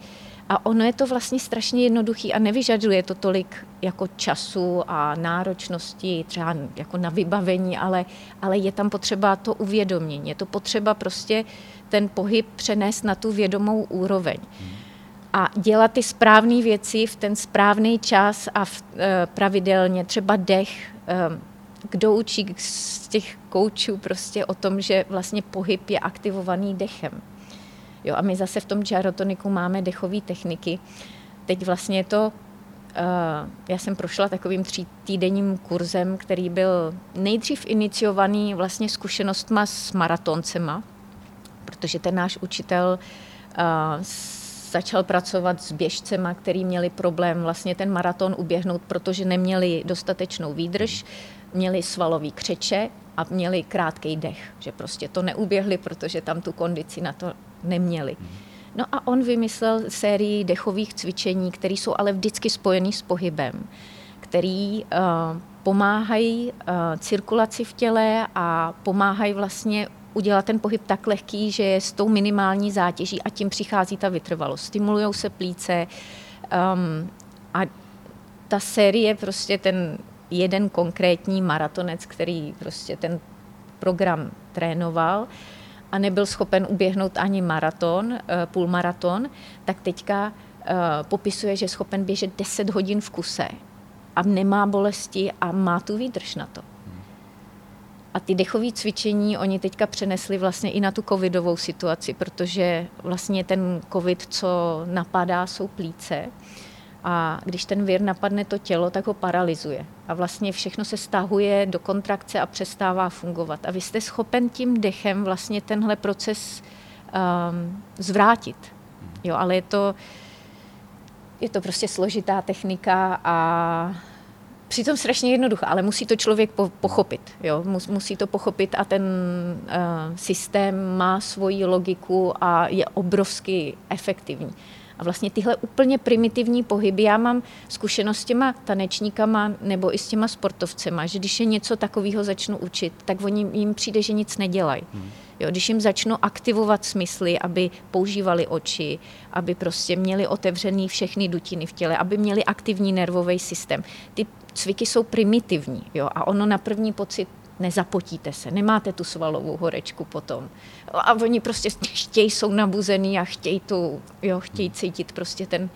A 0.48 0.66
ono 0.66 0.84
je 0.84 0.92
to 0.92 1.06
vlastně 1.06 1.38
strašně 1.38 1.82
jednoduchý 1.82 2.32
a 2.32 2.38
nevyžaduje 2.38 3.02
to 3.02 3.14
tolik 3.14 3.66
jako 3.82 4.06
času 4.06 4.82
a 4.86 5.14
náročnosti, 5.14 6.24
třeba 6.28 6.56
jako 6.76 6.96
na 6.96 7.10
vybavení, 7.10 7.78
ale, 7.78 8.04
ale 8.42 8.58
je 8.58 8.72
tam 8.72 8.90
potřeba 8.90 9.36
to 9.36 9.54
uvědomění. 9.54 10.28
Je 10.28 10.34
to 10.34 10.46
potřeba 10.46 10.94
prostě 10.94 11.44
ten 11.88 12.08
pohyb 12.08 12.46
přenést 12.56 13.02
na 13.02 13.14
tu 13.14 13.32
vědomou 13.32 13.82
úroveň. 13.82 14.36
A 15.32 15.48
dělat 15.56 15.92
ty 15.92 16.02
správné 16.02 16.62
věci 16.62 17.06
v 17.06 17.16
ten 17.16 17.36
správný 17.36 17.98
čas 17.98 18.48
a 18.54 18.64
v, 18.64 18.82
e, 18.96 19.26
pravidelně, 19.26 20.04
třeba 20.04 20.36
dech. 20.36 20.94
E, 21.08 21.50
kdo 21.90 22.14
učí 22.14 22.54
z 22.56 23.08
těch 23.08 23.38
koučů 23.48 23.96
prostě 23.96 24.46
o 24.46 24.54
tom, 24.54 24.80
že 24.80 25.04
vlastně 25.08 25.42
pohyb 25.42 25.90
je 25.90 25.98
aktivovaný 25.98 26.74
dechem. 26.74 27.22
Jo, 28.04 28.14
a 28.16 28.22
my 28.22 28.36
zase 28.36 28.60
v 28.60 28.64
tom 28.64 28.80
gyrotoniku 28.80 29.50
máme 29.50 29.82
dechové 29.82 30.20
techniky. 30.20 30.78
Teď 31.46 31.66
vlastně 31.66 32.04
to, 32.04 32.32
uh, 32.32 33.50
já 33.68 33.78
jsem 33.78 33.96
prošla 33.96 34.28
takovým 34.28 34.64
tří 34.64 34.86
týdenním 35.04 35.58
kurzem, 35.58 36.16
který 36.16 36.48
byl 36.48 36.94
nejdřív 37.14 37.66
iniciovaný 37.66 38.54
vlastně 38.54 38.88
zkušenostma 38.88 39.66
s 39.66 39.92
maratoncema, 39.92 40.82
protože 41.64 41.98
ten 41.98 42.14
náš 42.14 42.38
učitel 42.40 42.98
uh, 43.58 44.02
začal 44.70 45.02
pracovat 45.02 45.62
s 45.62 45.72
běžcema, 45.72 46.34
který 46.34 46.64
měli 46.64 46.90
problém 46.90 47.42
vlastně 47.42 47.74
ten 47.74 47.92
maraton 47.92 48.34
uběhnout, 48.38 48.82
protože 48.86 49.24
neměli 49.24 49.82
dostatečnou 49.86 50.52
výdrž, 50.52 51.04
měli 51.54 51.82
svalový 51.82 52.32
křeče 52.32 52.88
a 53.16 53.24
měli 53.30 53.62
krátký 53.62 54.16
dech, 54.16 54.54
že 54.58 54.72
prostě 54.72 55.08
to 55.08 55.22
neuběhli, 55.22 55.78
protože 55.78 56.20
tam 56.20 56.40
tu 56.40 56.52
kondici 56.52 57.00
na 57.00 57.12
to 57.12 57.32
neměli. 57.64 58.16
No 58.74 58.84
a 58.92 59.06
on 59.06 59.22
vymyslel 59.22 59.80
sérii 59.88 60.44
dechových 60.44 60.94
cvičení, 60.94 61.50
které 61.50 61.74
jsou 61.74 61.94
ale 61.98 62.12
vždycky 62.12 62.50
spojený 62.50 62.92
s 62.92 63.02
pohybem, 63.02 63.52
který 64.20 64.84
uh, 64.84 64.88
pomáhají 65.62 66.52
uh, 66.52 66.74
cirkulaci 66.98 67.64
v 67.64 67.72
těle 67.72 68.26
a 68.34 68.72
pomáhají 68.82 69.32
vlastně 69.32 69.88
udělat 70.14 70.44
ten 70.44 70.60
pohyb 70.60 70.82
tak 70.86 71.06
lehký, 71.06 71.52
že 71.52 71.62
je 71.62 71.80
s 71.80 71.92
tou 71.92 72.08
minimální 72.08 72.70
zátěží 72.70 73.22
a 73.22 73.30
tím 73.30 73.48
přichází 73.48 73.96
ta 73.96 74.08
vytrvalost. 74.08 74.64
Stimulují 74.64 75.14
se 75.14 75.30
plíce 75.30 75.86
um, 75.86 77.10
a 77.54 77.60
ta 78.48 78.60
série, 78.60 79.14
prostě 79.14 79.58
ten 79.58 79.98
jeden 80.30 80.68
konkrétní 80.68 81.42
maratonec, 81.42 82.06
který 82.06 82.54
prostě 82.58 82.96
ten 82.96 83.20
program 83.78 84.30
trénoval, 84.52 85.26
a 85.92 85.98
nebyl 85.98 86.26
schopen 86.26 86.66
uběhnout 86.70 87.18
ani 87.18 87.42
maraton, 87.42 88.12
eh, 88.12 88.46
půlmaraton, 88.46 89.30
tak 89.64 89.80
teďka 89.80 90.32
eh, 90.64 90.74
popisuje, 91.08 91.56
že 91.56 91.64
je 91.64 91.68
schopen 91.68 92.04
běžet 92.04 92.38
10 92.38 92.70
hodin 92.70 93.00
v 93.00 93.10
kuse 93.10 93.48
a 94.16 94.22
nemá 94.22 94.66
bolesti 94.66 95.32
a 95.40 95.52
má 95.52 95.80
tu 95.80 95.96
výdrž 95.96 96.34
na 96.34 96.46
to. 96.46 96.62
A 98.14 98.20
ty 98.20 98.34
dechové 98.34 98.72
cvičení 98.72 99.38
oni 99.38 99.58
teďka 99.58 99.86
přenesli 99.86 100.38
vlastně 100.38 100.70
i 100.70 100.80
na 100.80 100.90
tu 100.90 101.02
covidovou 101.02 101.56
situaci, 101.56 102.14
protože 102.14 102.86
vlastně 103.02 103.44
ten 103.44 103.80
covid, 103.92 104.26
co 104.28 104.82
napadá, 104.84 105.46
jsou 105.46 105.68
plíce. 105.68 106.26
A 107.04 107.40
když 107.44 107.64
ten 107.64 107.84
vir 107.84 108.00
napadne 108.00 108.44
to 108.44 108.58
tělo, 108.58 108.90
tak 108.90 109.06
ho 109.06 109.14
paralyzuje. 109.14 109.86
A 110.08 110.14
vlastně 110.14 110.52
všechno 110.52 110.84
se 110.84 110.96
stahuje 110.96 111.66
do 111.66 111.78
kontrakce 111.78 112.40
a 112.40 112.46
přestává 112.46 113.08
fungovat. 113.08 113.60
A 113.66 113.70
vy 113.70 113.80
jste 113.80 114.00
schopen 114.00 114.48
tím 114.48 114.80
dechem 114.80 115.24
vlastně 115.24 115.60
tenhle 115.60 115.96
proces 115.96 116.62
um, 116.62 117.82
zvrátit. 117.98 118.56
Jo, 119.24 119.36
ale 119.36 119.54
je 119.54 119.62
to, 119.62 119.94
je 121.40 121.48
to 121.48 121.60
prostě 121.60 121.88
složitá 121.88 122.42
technika 122.42 123.20
a 123.24 123.94
přitom 124.70 124.96
strašně 124.96 125.30
jednoduchá, 125.30 125.66
ale 125.66 125.82
musí 125.82 126.06
to 126.06 126.16
člověk 126.16 126.50
po, 126.50 126.70
pochopit. 126.80 127.20
Jo? 127.42 127.62
Mus, 127.66 127.86
musí 127.86 128.16
to 128.16 128.26
pochopit 128.26 128.74
a 128.78 128.84
ten 128.84 129.02
uh, 129.02 130.16
systém 130.16 130.96
má 130.96 131.20
svoji 131.20 131.64
logiku 131.64 132.32
a 132.40 132.68
je 132.68 132.84
obrovsky 132.84 133.74
efektivní. 133.90 134.50
A 135.00 135.04
vlastně 135.04 135.30
tyhle 135.30 135.56
úplně 135.56 135.98
primitivní 135.98 136.62
pohyby, 136.62 137.02
já 137.02 137.18
mám 137.18 137.42
zkušenost 137.68 138.18
s 138.18 138.24
těma 138.24 138.52
tanečníkama 138.52 139.52
nebo 139.60 139.94
i 139.94 139.98
s 139.98 140.08
těma 140.08 140.28
sportovcema, 140.28 141.06
že 141.06 141.18
když 141.18 141.40
je 141.40 141.46
něco 141.46 141.76
takového 141.76 142.24
začnu 142.24 142.58
učit, 142.58 142.92
tak 143.04 143.24
oni 143.24 143.46
jim 143.52 143.74
přijde, 143.74 144.02
že 144.02 144.12
nic 144.12 144.38
nedělají. 144.38 144.82
Hmm. 144.92 145.10
Jo, 145.40 145.50
když 145.50 145.68
jim 145.68 145.80
začnu 145.80 146.16
aktivovat 146.22 146.84
smysly, 146.84 147.38
aby 147.38 147.70
používali 147.90 148.46
oči, 148.46 148.98
aby 149.32 149.54
prostě 149.54 149.96
měli 149.96 150.26
otevřený 150.26 150.88
všechny 150.88 151.28
dutiny 151.28 151.66
v 151.66 151.72
těle, 151.72 151.96
aby 151.96 152.18
měli 152.18 152.44
aktivní 152.44 152.92
nervový 152.92 153.38
systém. 153.38 153.84
Ty 154.14 154.26
cviky 154.54 154.86
jsou 154.86 155.02
primitivní 155.02 155.82
jo, 155.94 156.08
a 156.14 156.26
ono 156.26 156.46
na 156.46 156.58
první 156.58 156.92
pocit 156.92 157.28
nezapotíte 157.60 158.32
se, 158.32 158.50
nemáte 158.50 158.92
tu 158.92 159.04
svalovou 159.04 159.56
horečku 159.56 160.04
potom. 160.04 160.48
A 160.94 161.12
oni 161.12 161.40
prostě 161.40 161.68
chtějí, 161.82 162.30
jsou 162.30 162.50
nabuzený 162.50 163.18
a 163.18 163.24
chtějí, 163.24 163.60
tu, 163.60 164.02
jo, 164.22 164.40
chtějí 164.40 164.70
cítit 164.70 165.12
prostě 165.12 165.46
ten... 165.46 165.70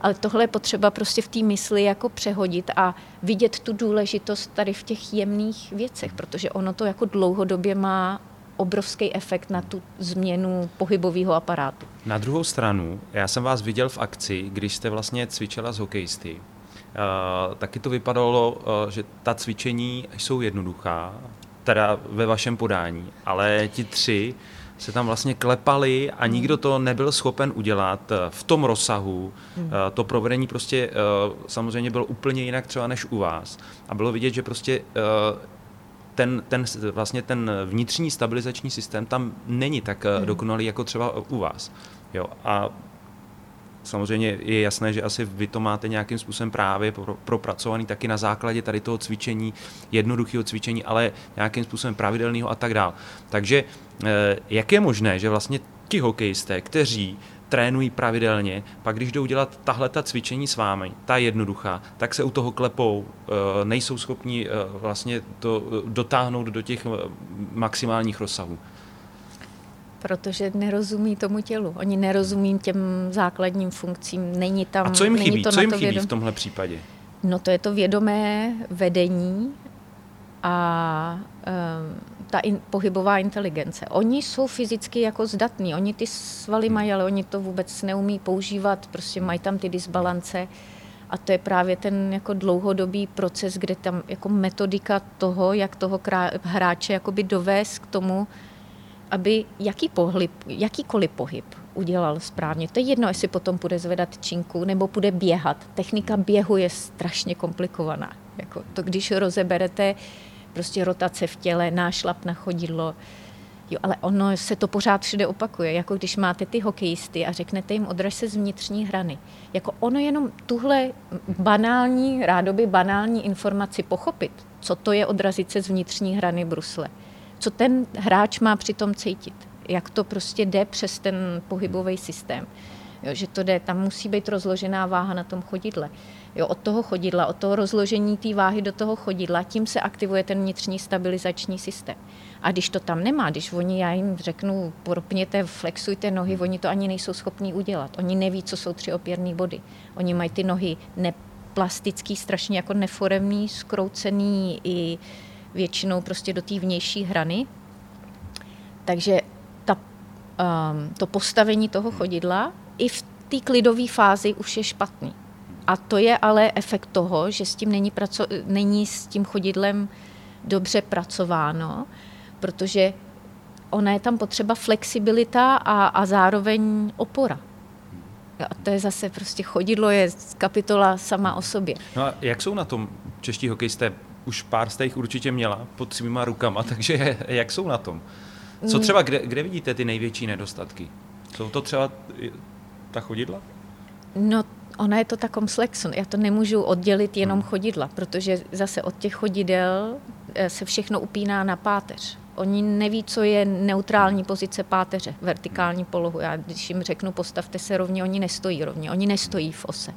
Ale 0.00 0.14
tohle 0.14 0.44
je 0.44 0.48
potřeba 0.48 0.90
prostě 0.90 1.22
v 1.22 1.28
té 1.28 1.42
mysli 1.42 1.82
jako 1.82 2.08
přehodit 2.08 2.70
a 2.76 2.94
vidět 3.22 3.58
tu 3.58 3.72
důležitost 3.72 4.50
tady 4.54 4.72
v 4.72 4.82
těch 4.82 5.14
jemných 5.14 5.72
věcech, 5.72 6.12
protože 6.12 6.50
ono 6.50 6.72
to 6.72 6.84
jako 6.84 7.04
dlouhodobě 7.04 7.74
má 7.74 8.20
obrovský 8.56 9.14
efekt 9.14 9.50
na 9.50 9.62
tu 9.62 9.82
změnu 9.98 10.70
pohybového 10.76 11.34
aparátu. 11.34 11.86
Na 12.06 12.18
druhou 12.18 12.44
stranu, 12.44 13.00
já 13.12 13.28
jsem 13.28 13.42
vás 13.42 13.62
viděl 13.62 13.88
v 13.88 13.98
akci, 13.98 14.42
když 14.52 14.76
jste 14.76 14.90
vlastně 14.90 15.26
cvičila 15.26 15.72
s 15.72 15.78
hokejisty. 15.78 16.40
Uh, 16.88 17.54
taky 17.54 17.78
to 17.78 17.90
vypadalo, 17.90 18.52
uh, 18.52 18.90
že 18.90 19.04
ta 19.22 19.34
cvičení 19.34 20.08
jsou 20.16 20.40
jednoduchá, 20.40 21.14
teda 21.64 22.00
ve 22.10 22.26
vašem 22.26 22.56
podání, 22.56 23.06
ale 23.26 23.68
ti 23.72 23.84
tři 23.84 24.34
se 24.78 24.92
tam 24.92 25.06
vlastně 25.06 25.34
klepali 25.34 26.10
a 26.10 26.24
hmm. 26.24 26.32
nikdo 26.32 26.56
to 26.56 26.78
nebyl 26.78 27.12
schopen 27.12 27.52
udělat 27.54 28.12
eh, 28.12 28.16
v 28.30 28.42
tom 28.42 28.64
rozsahu. 28.64 29.32
Hmm. 29.56 29.70
To 29.94 30.04
provedení 30.04 30.46
prostě 30.46 30.90
samozřejmě 31.46 31.90
bylo 31.90 32.04
úplně 32.04 32.42
jinak 32.42 32.66
třeba 32.66 32.86
než 32.86 33.06
u 33.10 33.18
vás. 33.18 33.58
A 33.88 33.94
bylo 33.94 34.12
vidět, 34.12 34.34
že 34.34 34.42
prostě 34.42 34.82
ten, 36.14 36.42
ten, 36.48 36.64
vlastně 36.92 37.22
ten 37.22 37.50
vnitřní 37.64 38.10
stabilizační 38.10 38.70
systém 38.70 39.06
tam 39.06 39.32
není 39.46 39.80
tak 39.80 40.04
hmm. 40.04 40.26
dokonalý 40.26 40.64
jako 40.64 40.84
třeba 40.84 41.16
u 41.28 41.38
vás. 41.38 41.72
Jo, 42.14 42.26
a 42.44 42.68
samozřejmě 43.82 44.38
je 44.40 44.60
jasné, 44.60 44.92
že 44.92 45.02
asi 45.02 45.24
vy 45.24 45.46
to 45.46 45.60
máte 45.60 45.88
nějakým 45.88 46.18
způsobem 46.18 46.50
právě 46.50 46.92
propracovaný 47.24 47.86
taky 47.86 48.08
na 48.08 48.16
základě 48.16 48.62
tady 48.62 48.80
toho 48.80 48.98
cvičení, 48.98 49.54
jednoduchého 49.92 50.44
cvičení, 50.44 50.84
ale 50.84 51.12
nějakým 51.36 51.64
způsobem 51.64 51.94
pravidelného 51.94 52.50
a 52.50 52.54
tak 52.54 52.74
dále. 52.74 52.92
Takže 53.28 53.64
eh, 54.04 54.36
jak 54.50 54.72
je 54.72 54.80
možné, 54.80 55.18
že 55.18 55.30
vlastně 55.30 55.60
ti 55.88 56.00
hokejisté, 56.00 56.60
kteří 56.60 57.18
trénují 57.48 57.90
pravidelně, 57.90 58.62
pak 58.82 58.96
když 58.96 59.12
jdou 59.12 59.26
dělat 59.26 59.60
tahle 59.64 59.88
ta 59.88 60.02
cvičení 60.02 60.46
s 60.46 60.56
vámi, 60.56 60.92
ta 61.04 61.16
jednoduchá, 61.16 61.82
tak 61.96 62.14
se 62.14 62.24
u 62.24 62.30
toho 62.30 62.52
klepou, 62.52 63.04
eh, 63.08 63.64
nejsou 63.64 63.98
schopni 63.98 64.46
eh, 64.46 64.50
vlastně 64.72 65.20
to 65.38 65.62
dotáhnout 65.86 66.46
do 66.46 66.62
těch 66.62 66.86
maximálních 67.52 68.20
rozsahů. 68.20 68.58
Protože 69.98 70.52
nerozumí 70.54 71.16
tomu 71.16 71.40
tělu. 71.40 71.74
Oni 71.78 71.96
nerozumí 71.96 72.58
těm 72.58 72.76
základním 73.10 73.70
funkcím. 73.70 74.38
Není 74.38 74.66
tam. 74.66 74.86
A 74.86 74.90
co 74.90 75.04
jim 75.04 75.18
chybí? 75.18 75.42
To 75.42 75.52
co 75.52 75.60
jim 75.60 75.70
chybí 75.70 75.84
vědom... 75.84 76.04
v 76.04 76.08
tomhle 76.08 76.32
případě? 76.32 76.78
No 77.22 77.38
to 77.38 77.50
je 77.50 77.58
to 77.58 77.74
vědomé 77.74 78.54
vedení 78.70 79.54
a 80.42 81.20
um, 81.20 82.00
ta 82.30 82.38
in, 82.38 82.60
pohybová 82.70 83.18
inteligence. 83.18 83.86
Oni 83.86 84.22
jsou 84.22 84.46
fyzicky 84.46 85.00
jako 85.00 85.26
zdatní, 85.26 85.74
oni 85.74 85.94
ty 85.94 86.06
svaly 86.06 86.68
mají, 86.68 86.92
ale 86.92 87.04
oni 87.04 87.24
to 87.24 87.40
vůbec 87.40 87.82
neumí 87.82 88.18
používat, 88.18 88.86
prostě 88.86 89.20
mají 89.20 89.38
tam 89.38 89.58
ty 89.58 89.68
disbalance. 89.68 90.48
A 91.10 91.16
to 91.18 91.32
je 91.32 91.38
právě 91.38 91.76
ten 91.76 92.12
jako 92.12 92.34
dlouhodobý 92.34 93.06
proces, 93.06 93.54
kde 93.54 93.76
tam 93.76 94.02
jako 94.08 94.28
metodika 94.28 95.00
toho, 95.18 95.52
jak 95.52 95.76
toho 95.76 96.00
hráče 96.42 96.92
jakoby 96.92 97.22
dovést 97.22 97.78
k 97.78 97.86
tomu, 97.86 98.26
aby 99.10 99.44
jaký 99.58 99.88
pohyb, 99.88 100.30
jakýkoliv 100.46 101.10
pohyb 101.10 101.44
udělal 101.74 102.20
správně. 102.20 102.68
To 102.68 102.80
je 102.80 102.86
jedno, 102.86 103.08
jestli 103.08 103.28
potom 103.28 103.58
bude 103.62 103.78
zvedat 103.78 104.18
činku 104.24 104.64
nebo 104.64 104.88
bude 104.88 105.10
běhat. 105.10 105.56
Technika 105.74 106.16
běhu 106.16 106.56
je 106.56 106.70
strašně 106.70 107.34
komplikovaná. 107.34 108.12
Jako 108.38 108.62
to, 108.74 108.82
když 108.82 109.10
rozeberete 109.10 109.94
prostě 110.52 110.84
rotace 110.84 111.26
v 111.26 111.36
těle, 111.36 111.70
nášlap 111.70 112.24
na 112.24 112.34
chodidlo, 112.34 112.94
Jo, 113.70 113.78
ale 113.82 113.96
ono 114.00 114.36
se 114.36 114.56
to 114.56 114.68
pořád 114.68 115.02
všude 115.02 115.26
opakuje, 115.26 115.72
jako 115.72 115.96
když 115.96 116.16
máte 116.16 116.46
ty 116.46 116.60
hokejisty 116.60 117.26
a 117.26 117.32
řeknete 117.32 117.74
jim 117.74 117.86
odraž 117.86 118.14
se 118.14 118.28
z 118.28 118.36
vnitřní 118.36 118.86
hrany. 118.86 119.18
Jako 119.54 119.74
ono 119.80 119.98
jenom 119.98 120.32
tuhle 120.46 120.92
banální, 121.38 122.26
rádoby 122.26 122.66
banální 122.66 123.26
informaci 123.26 123.82
pochopit, 123.82 124.32
co 124.60 124.76
to 124.76 124.92
je 124.92 125.06
odrazit 125.06 125.50
se 125.50 125.62
z 125.62 125.68
vnitřní 125.68 126.16
hrany 126.16 126.44
brusle 126.44 126.88
co 127.38 127.50
ten 127.50 127.86
hráč 127.96 128.40
má 128.40 128.56
přitom 128.56 128.94
cítit. 128.94 129.34
Jak 129.68 129.90
to 129.90 130.04
prostě 130.04 130.46
jde 130.46 130.64
přes 130.64 130.98
ten 130.98 131.14
pohybový 131.48 131.96
systém. 131.96 132.46
Jo, 133.02 133.14
že 133.14 133.26
to 133.26 133.42
jde, 133.42 133.60
tam 133.60 133.80
musí 133.80 134.08
být 134.08 134.28
rozložená 134.28 134.86
váha 134.86 135.14
na 135.14 135.24
tom 135.24 135.42
chodidle. 135.42 135.90
Jo, 136.36 136.46
od 136.46 136.58
toho 136.58 136.82
chodidla, 136.82 137.26
od 137.26 137.36
toho 137.36 137.56
rozložení 137.56 138.16
té 138.16 138.34
váhy 138.34 138.62
do 138.62 138.72
toho 138.72 138.96
chodidla, 138.96 139.42
tím 139.42 139.66
se 139.66 139.80
aktivuje 139.80 140.24
ten 140.24 140.40
vnitřní 140.40 140.78
stabilizační 140.78 141.58
systém. 141.58 141.96
A 142.42 142.52
když 142.52 142.68
to 142.68 142.80
tam 142.80 143.04
nemá, 143.04 143.30
když 143.30 143.52
oni, 143.52 143.80
já 143.80 143.92
jim 143.92 144.16
řeknu, 144.16 144.72
propněte, 144.82 145.44
flexujte 145.44 146.10
nohy, 146.10 146.38
oni 146.38 146.58
to 146.58 146.68
ani 146.68 146.88
nejsou 146.88 147.12
schopní 147.12 147.54
udělat. 147.54 147.98
Oni 147.98 148.16
neví, 148.16 148.42
co 148.42 148.56
jsou 148.56 148.72
tři 148.72 148.92
opěrné 148.92 149.34
body. 149.34 149.60
Oni 149.96 150.14
mají 150.14 150.30
ty 150.30 150.44
nohy 150.44 150.76
neplastický, 150.96 152.16
strašně 152.16 152.56
jako 152.56 152.74
neforemný, 152.74 153.48
skroucený 153.48 154.60
i 154.64 154.98
většinou 155.58 156.00
prostě 156.00 156.32
do 156.32 156.42
té 156.42 156.58
vnější 156.58 157.04
hrany. 157.04 157.46
Takže 158.84 159.20
ta, 159.64 159.74
um, 159.74 160.94
to 160.98 161.06
postavení 161.06 161.68
toho 161.68 161.90
chodidla 161.90 162.52
i 162.78 162.88
v 162.88 163.02
té 163.28 163.40
klidové 163.40 163.88
fázi 163.88 164.34
už 164.34 164.56
je 164.56 164.64
špatný. 164.64 165.14
A 165.66 165.76
to 165.76 165.96
je 165.98 166.18
ale 166.18 166.52
efekt 166.54 166.88
toho, 166.92 167.30
že 167.30 167.44
s 167.44 167.54
tím 167.54 167.72
není, 167.72 167.90
praco- 167.90 168.30
není 168.46 168.86
s 168.86 169.06
tím 169.06 169.24
chodidlem 169.24 169.88
dobře 170.44 170.82
pracováno, 170.82 171.86
protože 172.40 172.94
ona 173.70 173.92
je 173.92 174.00
tam 174.00 174.18
potřeba 174.18 174.54
flexibilita 174.54 175.56
a, 175.56 175.86
a 175.86 176.06
zároveň 176.06 176.92
opora. 176.96 177.40
A 178.50 178.54
to 178.54 178.70
je 178.70 178.78
zase 178.78 179.10
prostě 179.10 179.42
chodidlo 179.42 179.90
je 179.90 180.08
kapitola 180.38 180.96
sama 180.96 181.34
o 181.34 181.42
sobě. 181.42 181.74
No 181.96 182.02
a 182.02 182.14
jak 182.22 182.42
jsou 182.42 182.54
na 182.54 182.64
tom 182.64 182.88
čeští 183.20 183.48
hokejisté? 183.48 183.92
Už 184.28 184.42
pár 184.42 184.70
jste 184.70 184.84
jich 184.84 184.96
určitě 184.96 185.32
měla 185.32 185.66
pod 185.76 185.94
svýma 185.94 186.24
rukama, 186.24 186.62
takže 186.68 187.18
jak 187.28 187.52
jsou 187.52 187.68
na 187.68 187.78
tom? 187.78 188.02
Co 188.68 188.76
mm. 188.76 188.82
třeba, 188.82 189.02
kde, 189.02 189.26
kde 189.26 189.42
vidíte 189.42 189.74
ty 189.74 189.84
největší 189.84 190.26
nedostatky? 190.26 190.88
Jsou 191.36 191.50
to 191.50 191.60
třeba 191.60 191.92
ta 192.90 193.00
chodidla? 193.00 193.42
No, 194.14 194.44
ona 194.78 194.98
je 194.98 195.04
to 195.04 195.16
ta 195.16 195.28
komplexon. 195.28 195.92
Já 195.94 196.04
to 196.04 196.16
nemůžu 196.16 196.62
oddělit 196.62 197.16
jenom 197.16 197.38
hmm. 197.38 197.48
chodidla, 197.48 197.88
protože 197.94 198.40
zase 198.52 198.82
od 198.82 198.98
těch 198.98 199.14
chodidel 199.14 199.96
eh, 200.34 200.50
se 200.50 200.64
všechno 200.64 201.00
upíná 201.00 201.44
na 201.44 201.56
páteř. 201.56 202.18
Oni 202.34 202.62
neví, 202.62 203.04
co 203.04 203.22
je 203.22 203.44
neutrální 203.44 204.24
pozice 204.24 204.62
páteře, 204.62 205.14
vertikální 205.22 205.84
polohu. 205.84 206.20
Já 206.20 206.36
když 206.36 206.70
jim 206.70 206.82
řeknu, 206.82 207.12
postavte 207.12 207.58
se 207.58 207.76
rovně, 207.76 208.02
oni 208.02 208.20
nestojí 208.20 208.64
rovně, 208.64 208.90
oni 208.90 209.06
nestojí 209.06 209.52
v 209.52 209.64
ose 209.64 209.94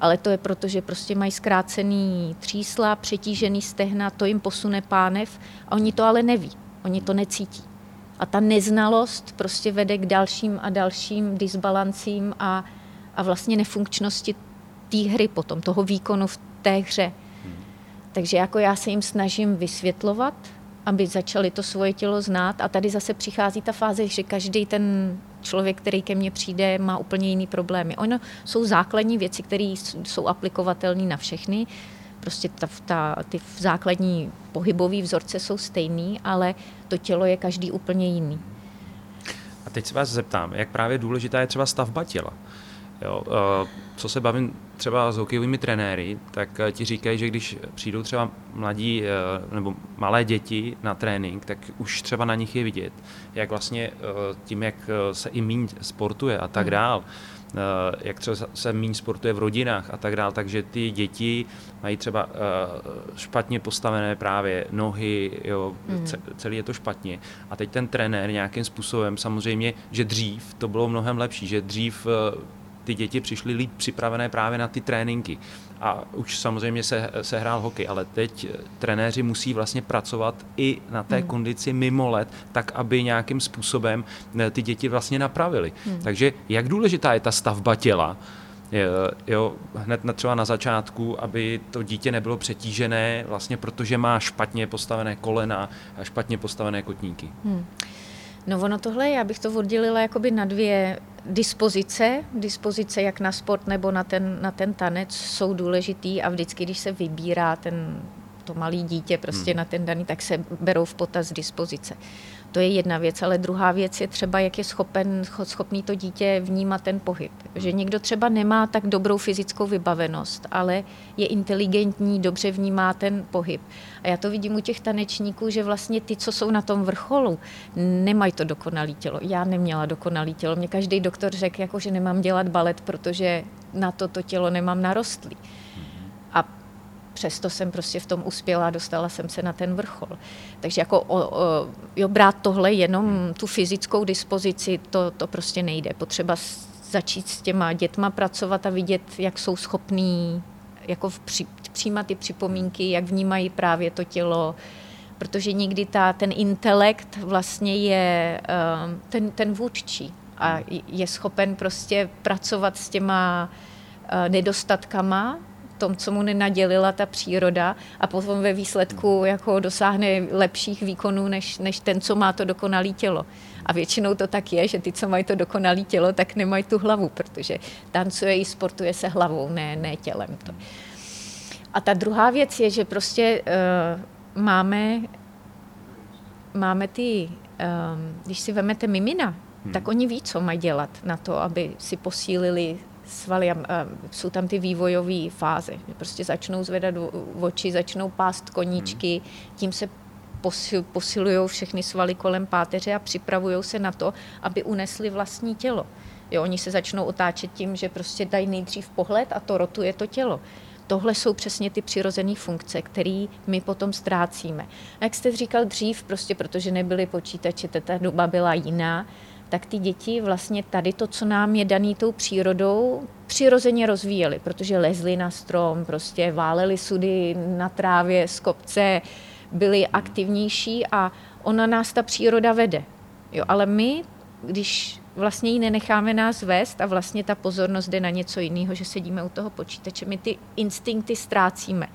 ale 0.00 0.16
to 0.16 0.30
je 0.30 0.38
proto, 0.38 0.68
že 0.68 0.82
prostě 0.82 1.14
mají 1.14 1.30
zkrácený 1.30 2.36
třísla, 2.38 2.96
přetížený 2.96 3.62
stehna, 3.62 4.10
to 4.10 4.24
jim 4.24 4.40
posune 4.40 4.82
pánev 4.82 5.40
a 5.68 5.72
oni 5.72 5.92
to 5.92 6.04
ale 6.04 6.22
neví, 6.22 6.50
oni 6.84 7.00
to 7.00 7.14
necítí. 7.14 7.62
A 8.18 8.26
ta 8.26 8.40
neznalost 8.40 9.32
prostě 9.36 9.72
vede 9.72 9.98
k 9.98 10.06
dalším 10.06 10.58
a 10.62 10.70
dalším 10.70 11.38
disbalancím 11.38 12.34
a, 12.38 12.64
a 13.16 13.22
vlastně 13.22 13.56
nefunkčnosti 13.56 14.34
té 14.88 14.98
hry 14.98 15.28
potom, 15.28 15.60
toho 15.60 15.82
výkonu 15.82 16.26
v 16.26 16.38
té 16.62 16.76
hře. 16.78 17.12
Takže 18.12 18.36
jako 18.36 18.58
já 18.58 18.76
se 18.76 18.90
jim 18.90 19.02
snažím 19.02 19.56
vysvětlovat, 19.56 20.34
aby 20.86 21.06
začali 21.06 21.50
to 21.50 21.62
svoje 21.62 21.92
tělo 21.92 22.22
znát. 22.22 22.60
A 22.60 22.68
tady 22.68 22.90
zase 22.90 23.14
přichází 23.14 23.62
ta 23.62 23.72
fáze, 23.72 24.08
že 24.08 24.22
každý 24.22 24.66
ten 24.66 25.16
člověk, 25.42 25.76
který 25.76 26.02
ke 26.02 26.14
mně 26.14 26.30
přijde, 26.30 26.78
má 26.78 26.98
úplně 26.98 27.28
jiný 27.28 27.46
problémy. 27.46 27.96
Ono 27.96 28.20
jsou 28.44 28.64
základní 28.64 29.18
věci, 29.18 29.42
které 29.42 29.74
jsou 30.04 30.26
aplikovatelné 30.26 31.02
na 31.02 31.16
všechny. 31.16 31.66
Prostě 32.20 32.48
ta, 32.48 32.68
ta, 32.86 33.16
ty 33.28 33.40
základní 33.58 34.32
pohybové 34.52 35.02
vzorce 35.02 35.40
jsou 35.40 35.58
stejný, 35.58 36.20
ale 36.24 36.54
to 36.88 36.98
tělo 36.98 37.24
je 37.24 37.36
každý 37.36 37.70
úplně 37.70 38.08
jiný. 38.08 38.40
A 39.66 39.70
teď 39.70 39.86
se 39.86 39.94
vás 39.94 40.08
zeptám, 40.08 40.52
jak 40.54 40.68
právě 40.68 40.98
důležitá 40.98 41.40
je 41.40 41.46
třeba 41.46 41.66
stavba 41.66 42.04
těla. 42.04 42.32
Jo, 43.02 43.22
uh, 43.26 43.68
co 43.96 44.08
se 44.08 44.20
bavím 44.20 44.56
třeba 44.76 45.12
s 45.12 45.16
hokejovými 45.16 45.58
trenéry, 45.58 46.18
tak 46.30 46.48
uh, 46.58 46.70
ti 46.70 46.84
říkají, 46.84 47.18
že 47.18 47.26
když 47.26 47.56
přijdou 47.74 48.02
třeba 48.02 48.30
mladí 48.54 49.02
uh, 49.02 49.54
nebo 49.54 49.74
malé 49.96 50.24
děti 50.24 50.76
na 50.82 50.94
trénink, 50.94 51.44
tak 51.44 51.58
už 51.78 52.02
třeba 52.02 52.24
na 52.24 52.34
nich 52.34 52.56
je 52.56 52.64
vidět, 52.64 52.92
jak 53.34 53.50
vlastně 53.50 53.90
tím, 54.44 54.62
jak 54.62 54.74
se 55.12 55.28
i 55.28 55.40
míň 55.40 55.68
sportuje 55.80 56.38
a 56.38 56.48
tak 56.48 56.66
hmm. 56.66 56.70
dál, 56.70 57.04
jak 58.00 58.20
třeba 58.20 58.36
se 58.54 58.72
méně 58.72 58.94
sportuje 58.94 59.32
v 59.32 59.38
rodinách 59.38 59.90
a 59.94 59.96
tak 59.96 60.16
dále, 60.16 60.32
takže 60.32 60.62
ty 60.62 60.90
děti 60.90 61.46
mají 61.82 61.96
třeba 61.96 62.28
špatně 63.16 63.60
postavené 63.60 64.16
právě 64.16 64.66
nohy, 64.70 65.40
jo, 65.44 65.76
mm. 65.88 66.06
celý 66.36 66.56
je 66.56 66.62
to 66.62 66.72
špatně. 66.72 67.18
A 67.50 67.56
teď 67.56 67.70
ten 67.70 67.88
trenér 67.88 68.30
nějakým 68.30 68.64
způsobem, 68.64 69.16
samozřejmě, 69.16 69.74
že 69.90 70.04
dřív 70.04 70.54
to 70.54 70.68
bylo 70.68 70.88
mnohem 70.88 71.18
lepší, 71.18 71.46
že 71.46 71.60
dřív 71.60 72.06
ty 72.90 72.94
děti 72.94 73.20
přišly 73.20 73.54
líp 73.54 73.70
připravené 73.76 74.28
právě 74.28 74.58
na 74.58 74.68
ty 74.68 74.80
tréninky. 74.80 75.38
A 75.80 76.04
už 76.12 76.38
samozřejmě 76.38 76.82
se, 76.82 77.10
se 77.22 77.38
hrál 77.38 77.60
hokej, 77.60 77.88
ale 77.88 78.04
teď 78.04 78.44
eh, 78.44 78.56
trenéři 78.78 79.22
musí 79.22 79.54
vlastně 79.54 79.82
pracovat 79.82 80.46
i 80.56 80.78
na 80.90 81.02
té 81.02 81.16
hmm. 81.16 81.26
kondici 81.26 81.72
mimo 81.72 82.08
let, 82.08 82.28
tak 82.52 82.72
aby 82.74 83.02
nějakým 83.02 83.40
způsobem 83.40 84.04
eh, 84.38 84.50
ty 84.50 84.62
děti 84.62 84.88
vlastně 84.88 85.18
napravili. 85.18 85.72
Hmm. 85.86 86.00
Takže 86.02 86.32
jak 86.48 86.68
důležitá 86.68 87.14
je 87.14 87.20
ta 87.20 87.32
stavba 87.32 87.74
těla, 87.74 88.16
jo, 89.26 89.54
hned 89.74 90.04
na, 90.04 90.12
třeba 90.12 90.34
na 90.34 90.44
začátku, 90.44 91.22
aby 91.22 91.60
to 91.70 91.82
dítě 91.82 92.12
nebylo 92.12 92.36
přetížené, 92.36 93.24
vlastně 93.28 93.56
protože 93.56 93.98
má 93.98 94.18
špatně 94.18 94.66
postavené 94.66 95.16
kolena 95.16 95.70
a 95.98 96.04
špatně 96.04 96.38
postavené 96.38 96.82
kotníky. 96.82 97.28
Hmm. 97.44 97.66
No 98.46 98.60
ono 98.60 98.78
tohle, 98.78 99.10
já 99.10 99.24
bych 99.24 99.38
to 99.38 99.52
oddělila 99.52 100.00
jakoby 100.00 100.30
na 100.30 100.44
dvě 100.44 100.98
dispozice. 101.26 102.24
Dispozice 102.34 103.02
jak 103.02 103.20
na 103.20 103.32
sport 103.32 103.66
nebo 103.66 103.90
na 103.90 104.04
ten, 104.04 104.38
na 104.42 104.50
ten 104.50 104.74
tanec 104.74 105.14
jsou 105.14 105.54
důležitý 105.54 106.22
a 106.22 106.28
vždycky, 106.28 106.64
když 106.64 106.78
se 106.78 106.92
vybírá 106.92 107.56
ten, 107.56 108.02
to 108.44 108.54
malý 108.54 108.82
dítě 108.82 109.18
prostě 109.18 109.50
hmm. 109.50 109.58
na 109.58 109.64
ten 109.64 109.84
daný, 109.84 110.04
tak 110.04 110.22
se 110.22 110.44
berou 110.60 110.84
v 110.84 110.94
potaz 110.94 111.32
dispozice. 111.32 111.96
To 112.52 112.60
je 112.60 112.68
jedna 112.68 112.98
věc, 112.98 113.22
ale 113.22 113.38
druhá 113.38 113.72
věc 113.72 114.00
je 114.00 114.08
třeba, 114.08 114.40
jak 114.40 114.58
je 114.58 114.64
schopen, 114.64 115.22
schopný 115.42 115.82
to 115.82 115.94
dítě 115.94 116.40
vnímat 116.44 116.82
ten 116.82 117.00
pohyb. 117.00 117.32
Že 117.54 117.72
někdo 117.72 118.00
třeba 118.00 118.28
nemá 118.28 118.66
tak 118.66 118.86
dobrou 118.86 119.16
fyzickou 119.16 119.66
vybavenost, 119.66 120.46
ale 120.50 120.84
je 121.16 121.26
inteligentní, 121.26 122.20
dobře 122.20 122.50
vnímá 122.50 122.94
ten 122.94 123.26
pohyb. 123.30 123.60
A 124.04 124.08
já 124.08 124.16
to 124.16 124.30
vidím 124.30 124.54
u 124.54 124.60
těch 124.60 124.80
tanečníků, 124.80 125.50
že 125.50 125.64
vlastně 125.64 126.00
ty, 126.00 126.16
co 126.16 126.32
jsou 126.32 126.50
na 126.50 126.62
tom 126.62 126.82
vrcholu, 126.82 127.38
nemají 127.76 128.32
to 128.32 128.44
dokonalé 128.44 128.92
tělo. 128.92 129.18
Já 129.22 129.44
neměla 129.44 129.86
dokonalé 129.86 130.32
tělo. 130.32 130.56
Mě 130.56 130.68
každý 130.68 131.00
doktor 131.00 131.32
řekl, 131.32 131.60
jako, 131.60 131.78
že 131.78 131.90
nemám 131.90 132.20
dělat 132.20 132.48
balet, 132.48 132.80
protože 132.80 133.44
na 133.74 133.92
to 133.92 134.08
to 134.08 134.22
tělo 134.22 134.50
nemám 134.50 134.82
narostlý. 134.82 135.36
A 136.32 136.48
přesto 137.12 137.50
jsem 137.50 137.70
prostě 137.70 138.00
v 138.00 138.06
tom 138.06 138.22
uspěla 138.24 138.66
a 138.66 138.70
dostala 138.70 139.08
jsem 139.08 139.28
se 139.28 139.42
na 139.42 139.52
ten 139.52 139.74
vrchol. 139.74 140.18
Takže 140.60 140.80
jako 140.80 141.00
o, 141.00 141.40
o, 141.40 141.68
jo, 141.96 142.08
brát 142.08 142.36
tohle 142.42 142.72
jenom 142.72 143.34
tu 143.38 143.46
fyzickou 143.46 144.04
dispozici, 144.04 144.80
to, 144.90 145.10
to 145.10 145.26
prostě 145.26 145.62
nejde. 145.62 145.90
Potřeba 145.98 146.36
začít 146.90 147.28
s 147.28 147.42
těma 147.42 147.72
dětma 147.72 148.10
pracovat 148.10 148.66
a 148.66 148.70
vidět, 148.70 149.02
jak 149.18 149.38
jsou 149.38 149.56
schopní 149.56 150.42
jako 150.88 151.10
při, 151.24 151.46
přijímat 151.72 152.06
ty 152.06 152.14
připomínky, 152.14 152.90
jak 152.90 153.04
vnímají 153.04 153.50
právě 153.50 153.90
to 153.90 154.04
tělo, 154.04 154.54
protože 155.18 155.52
někdy 155.52 155.86
ta, 155.86 156.12
ten 156.12 156.32
intelekt 156.36 157.16
vlastně 157.16 157.76
je 157.76 158.40
um, 158.40 159.00
ten, 159.08 159.30
ten 159.30 159.52
vůdčí 159.52 160.14
a 160.38 160.58
je 160.88 161.06
schopen 161.06 161.56
prostě 161.56 162.10
pracovat 162.22 162.76
s 162.76 162.88
těma 162.88 163.50
uh, 164.02 164.28
nedostatkama 164.28 165.38
tom, 165.80 165.96
co 165.96 166.12
mu 166.12 166.22
nenadělila 166.22 166.92
ta 166.92 167.06
příroda 167.06 167.76
a 168.00 168.06
potom 168.06 168.40
ve 168.40 168.52
výsledku 168.52 169.22
jako 169.24 169.60
dosáhne 169.60 170.28
lepších 170.30 170.82
výkonů 170.82 171.28
než, 171.28 171.58
než 171.58 171.80
ten, 171.80 172.00
co 172.00 172.16
má 172.16 172.32
to 172.32 172.44
dokonalé 172.44 172.88
tělo. 172.88 173.26
A 173.66 173.72
většinou 173.72 174.14
to 174.14 174.26
tak 174.26 174.52
je, 174.52 174.68
že 174.68 174.78
ty, 174.78 174.92
co 174.92 175.08
mají 175.08 175.24
to 175.24 175.34
dokonalé 175.34 175.82
tělo, 175.82 176.12
tak 176.12 176.36
nemají 176.36 176.64
tu 176.64 176.78
hlavu, 176.78 177.08
protože 177.08 177.58
tancuje 177.90 178.38
i 178.38 178.44
sportuje 178.44 178.94
se 178.94 179.08
hlavou, 179.08 179.48
ne, 179.48 179.76
ne 179.76 179.96
tělem. 179.96 180.36
To. 180.44 180.52
A 181.74 181.80
ta 181.80 181.94
druhá 181.94 182.30
věc 182.30 182.60
je, 182.60 182.70
že 182.70 182.84
prostě 182.84 183.42
uh, 183.42 184.42
máme, 184.42 185.00
máme 186.54 186.88
ty, 186.88 187.28
um, 187.30 188.20
když 188.24 188.40
si 188.40 188.52
vemete 188.52 188.86
mimina, 188.86 189.34
hmm. 189.64 189.72
tak 189.72 189.88
oni 189.88 190.06
ví, 190.06 190.22
co 190.22 190.40
mají 190.40 190.58
dělat 190.58 190.90
na 191.04 191.16
to, 191.16 191.42
aby 191.42 191.72
si 191.78 191.96
posílili 191.96 192.78
svaly 193.10 193.50
a, 193.50 193.56
jsou 194.10 194.30
tam 194.30 194.48
ty 194.48 194.58
vývojové 194.58 195.30
fáze. 195.30 195.72
Prostě 195.96 196.24
začnou 196.24 196.64
zvedat 196.64 196.94
oči, 197.40 197.72
začnou 197.72 198.08
pást 198.08 198.50
koníčky, 198.50 199.20
hmm. 199.24 199.56
tím 199.56 199.72
se 199.72 199.88
posil, 200.40 200.82
posilují 200.82 201.48
všechny 201.48 201.82
svaly 201.82 202.14
kolem 202.14 202.46
páteře 202.46 202.94
a 202.94 202.98
připravují 202.98 203.62
se 203.62 203.78
na 203.78 203.92
to, 203.92 204.14
aby 204.42 204.62
unesli 204.62 205.10
vlastní 205.10 205.54
tělo. 205.54 205.86
Jo, 206.30 206.42
oni 206.42 206.58
se 206.58 206.70
začnou 206.70 207.04
otáčet 207.04 207.52
tím, 207.52 207.76
že 207.76 207.88
prostě 207.88 208.24
dají 208.24 208.46
nejdřív 208.46 208.90
pohled 208.90 209.32
a 209.32 209.40
to 209.40 209.58
rotuje 209.58 209.92
to 209.92 210.06
tělo. 210.06 210.40
Tohle 210.86 211.14
jsou 211.14 211.34
přesně 211.34 211.70
ty 211.70 211.82
přirozené 211.82 212.34
funkce, 212.34 212.82
které 212.82 213.26
my 213.46 213.60
potom 213.60 213.92
ztrácíme. 213.92 214.66
A 215.00 215.04
jak 215.04 215.14
jste 215.14 215.36
říkal 215.36 215.64
dřív, 215.64 216.02
prostě 216.02 216.34
protože 216.34 216.70
nebyly 216.70 217.06
počítače, 217.06 217.68
ta 217.68 217.98
doba 217.98 218.26
byla 218.26 218.54
jiná, 218.54 219.06
tak 219.50 219.66
ty 219.66 219.78
děti 219.78 220.20
vlastně 220.20 220.62
tady 220.62 220.92
to, 220.92 221.06
co 221.06 221.24
nám 221.24 221.54
je 221.54 221.64
daný 221.64 221.94
tou 221.94 222.12
přírodou, 222.12 223.02
přirozeně 223.26 223.86
rozvíjeli, 223.86 224.38
protože 224.38 224.78
lezli 224.78 225.16
na 225.16 225.30
strom, 225.30 225.84
prostě 225.84 226.32
váleli 226.32 226.78
sudy 226.78 227.36
na 227.56 227.68
trávě 227.68 228.28
z 228.28 228.40
kopce, 228.40 229.02
byli 229.52 229.86
aktivnější 229.86 230.86
a 230.92 231.12
ona 231.42 231.66
nás 231.66 231.92
ta 231.92 232.02
příroda 232.02 232.52
vede. 232.52 232.84
Jo, 233.32 233.44
ale 233.48 233.66
my, 233.66 234.02
když 234.42 235.00
vlastně 235.16 235.50
ji 235.50 235.58
nenecháme 235.58 236.14
nás 236.14 236.42
vést 236.42 236.80
a 236.80 236.86
vlastně 236.86 237.24
ta 237.24 237.34
pozornost 237.34 237.88
jde 237.88 238.00
na 238.00 238.10
něco 238.10 238.40
jiného, 238.40 238.74
že 238.74 238.84
sedíme 238.84 239.22
u 239.22 239.28
toho 239.28 239.50
počítače, 239.50 240.06
my 240.06 240.18
ty 240.18 240.38
instinkty 240.56 241.16
ztrácíme. 241.16 241.88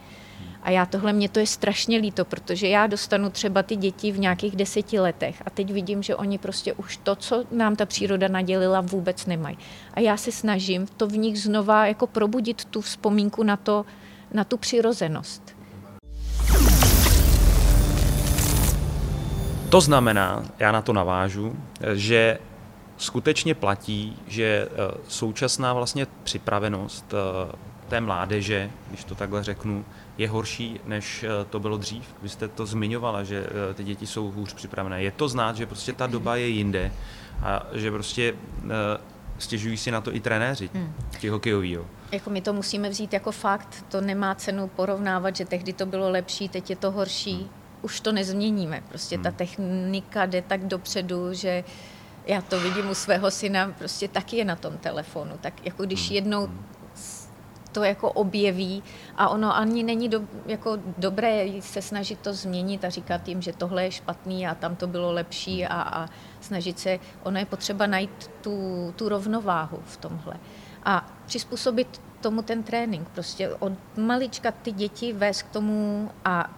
A 0.65 0.71
já 0.71 0.85
tohle, 0.85 1.13
mě 1.13 1.29
to 1.29 1.39
je 1.39 1.47
strašně 1.47 1.97
líto, 1.97 2.25
protože 2.25 2.67
já 2.67 2.87
dostanu 2.87 3.29
třeba 3.29 3.63
ty 3.63 3.75
děti 3.75 4.11
v 4.11 4.19
nějakých 4.19 4.55
deseti 4.55 4.99
letech 4.99 5.43
a 5.45 5.49
teď 5.49 5.71
vidím, 5.71 6.03
že 6.03 6.15
oni 6.15 6.37
prostě 6.37 6.73
už 6.73 6.97
to, 6.97 7.15
co 7.15 7.43
nám 7.51 7.75
ta 7.75 7.85
příroda 7.85 8.27
nadělila, 8.27 8.81
vůbec 8.81 9.25
nemají. 9.25 9.57
A 9.93 9.99
já 9.99 10.17
se 10.17 10.31
snažím 10.31 10.87
to 10.97 11.07
v 11.07 11.17
nich 11.17 11.41
znova 11.41 11.87
jako 11.87 12.07
probudit 12.07 12.65
tu 12.65 12.81
vzpomínku 12.81 13.43
na, 13.43 13.57
to, 13.57 13.85
na 14.33 14.43
tu 14.43 14.57
přirozenost. 14.57 15.55
To 19.69 19.81
znamená, 19.81 20.45
já 20.59 20.71
na 20.71 20.81
to 20.81 20.93
navážu, 20.93 21.55
že 21.93 22.39
skutečně 22.97 23.55
platí, 23.55 24.17
že 24.27 24.45
eh, 24.45 24.97
současná 25.07 25.73
vlastně 25.73 26.07
připravenost 26.23 27.13
eh, 27.13 27.55
té 27.87 28.01
mládeže, 28.01 28.69
když 28.87 29.03
to 29.03 29.15
takhle 29.15 29.43
řeknu, 29.43 29.85
je 30.17 30.29
horší, 30.29 30.79
než 30.85 31.23
eh, 31.23 31.45
to 31.49 31.59
bylo 31.59 31.77
dřív. 31.77 32.15
Vy 32.21 32.29
jste 32.29 32.47
to 32.47 32.65
zmiňovala, 32.65 33.23
že 33.23 33.47
eh, 33.69 33.73
ty 33.73 33.83
děti 33.83 34.07
jsou 34.07 34.31
hůř 34.31 34.53
připravené. 34.53 35.03
Je 35.03 35.11
to 35.11 35.29
znát, 35.29 35.57
že 35.57 35.65
prostě 35.65 35.93
ta 35.93 36.07
doba 36.07 36.35
je 36.35 36.47
jinde 36.47 36.91
a 37.43 37.63
že 37.73 37.91
prostě 37.91 38.33
eh, 38.63 38.69
stěžují 39.37 39.77
si 39.77 39.91
na 39.91 40.01
to 40.01 40.15
i 40.15 40.19
trenéři, 40.19 40.69
hmm. 40.73 40.93
ti 41.19 41.29
hokejoví. 41.29 41.77
Jako 42.11 42.29
my 42.29 42.41
to 42.41 42.53
musíme 42.53 42.89
vzít 42.89 43.13
jako 43.13 43.31
fakt, 43.31 43.85
to 43.89 44.01
nemá 44.01 44.35
cenu 44.35 44.67
porovnávat, 44.67 45.35
že 45.35 45.45
tehdy 45.45 45.73
to 45.73 45.85
bylo 45.85 46.09
lepší, 46.09 46.49
teď 46.49 46.69
je 46.69 46.75
to 46.75 46.91
horší. 46.91 47.35
Hmm. 47.35 47.49
Už 47.81 47.99
to 47.99 48.11
nezměníme. 48.11 48.83
Prostě 48.89 49.15
hmm. 49.15 49.23
ta 49.23 49.31
technika 49.31 50.25
jde 50.25 50.41
tak 50.41 50.67
dopředu, 50.67 51.33
že 51.33 51.63
já 52.25 52.41
to 52.41 52.59
vidím 52.59 52.89
u 52.89 52.93
svého 52.93 53.31
syna, 53.31 53.73
prostě 53.77 54.07
taky 54.07 54.37
je 54.37 54.45
na 54.45 54.55
tom 54.55 54.77
telefonu. 54.77 55.31
Tak 55.41 55.65
jako 55.65 55.83
když 55.83 56.07
hmm. 56.07 56.15
jednou 56.15 56.45
hmm 56.45 56.74
to 57.75 57.83
jako 57.83 58.11
objeví 58.11 58.83
a 59.17 59.29
ono 59.29 59.55
ani 59.55 59.83
není 59.83 60.09
do, 60.09 60.21
jako 60.45 60.77
dobré 60.97 61.45
se 61.59 61.81
snažit 61.81 62.19
to 62.19 62.33
změnit 62.33 62.85
a 62.85 62.89
říkat 62.89 63.27
jim, 63.27 63.41
že 63.41 63.53
tohle 63.53 63.83
je 63.83 63.91
špatný 63.91 64.47
a 64.47 64.55
tam 64.55 64.75
to 64.75 64.87
bylo 64.87 65.11
lepší 65.11 65.65
a, 65.65 65.81
a 65.81 66.09
snažit 66.41 66.79
se, 66.79 66.99
ono 67.23 67.39
je 67.39 67.45
potřeba 67.45 67.87
najít 67.87 68.31
tu, 68.41 68.93
tu 68.95 69.09
rovnováhu 69.09 69.79
v 69.85 69.97
tomhle 69.97 70.33
a 70.85 71.05
přizpůsobit 71.25 72.01
tomu 72.21 72.41
ten 72.41 72.63
trénink. 72.63 73.09
Prostě 73.09 73.49
od 73.49 73.73
malička 73.97 74.51
ty 74.51 74.71
děti 74.71 75.13
vést 75.13 75.43
k 75.43 75.49
tomu 75.49 76.11
a 76.25 76.49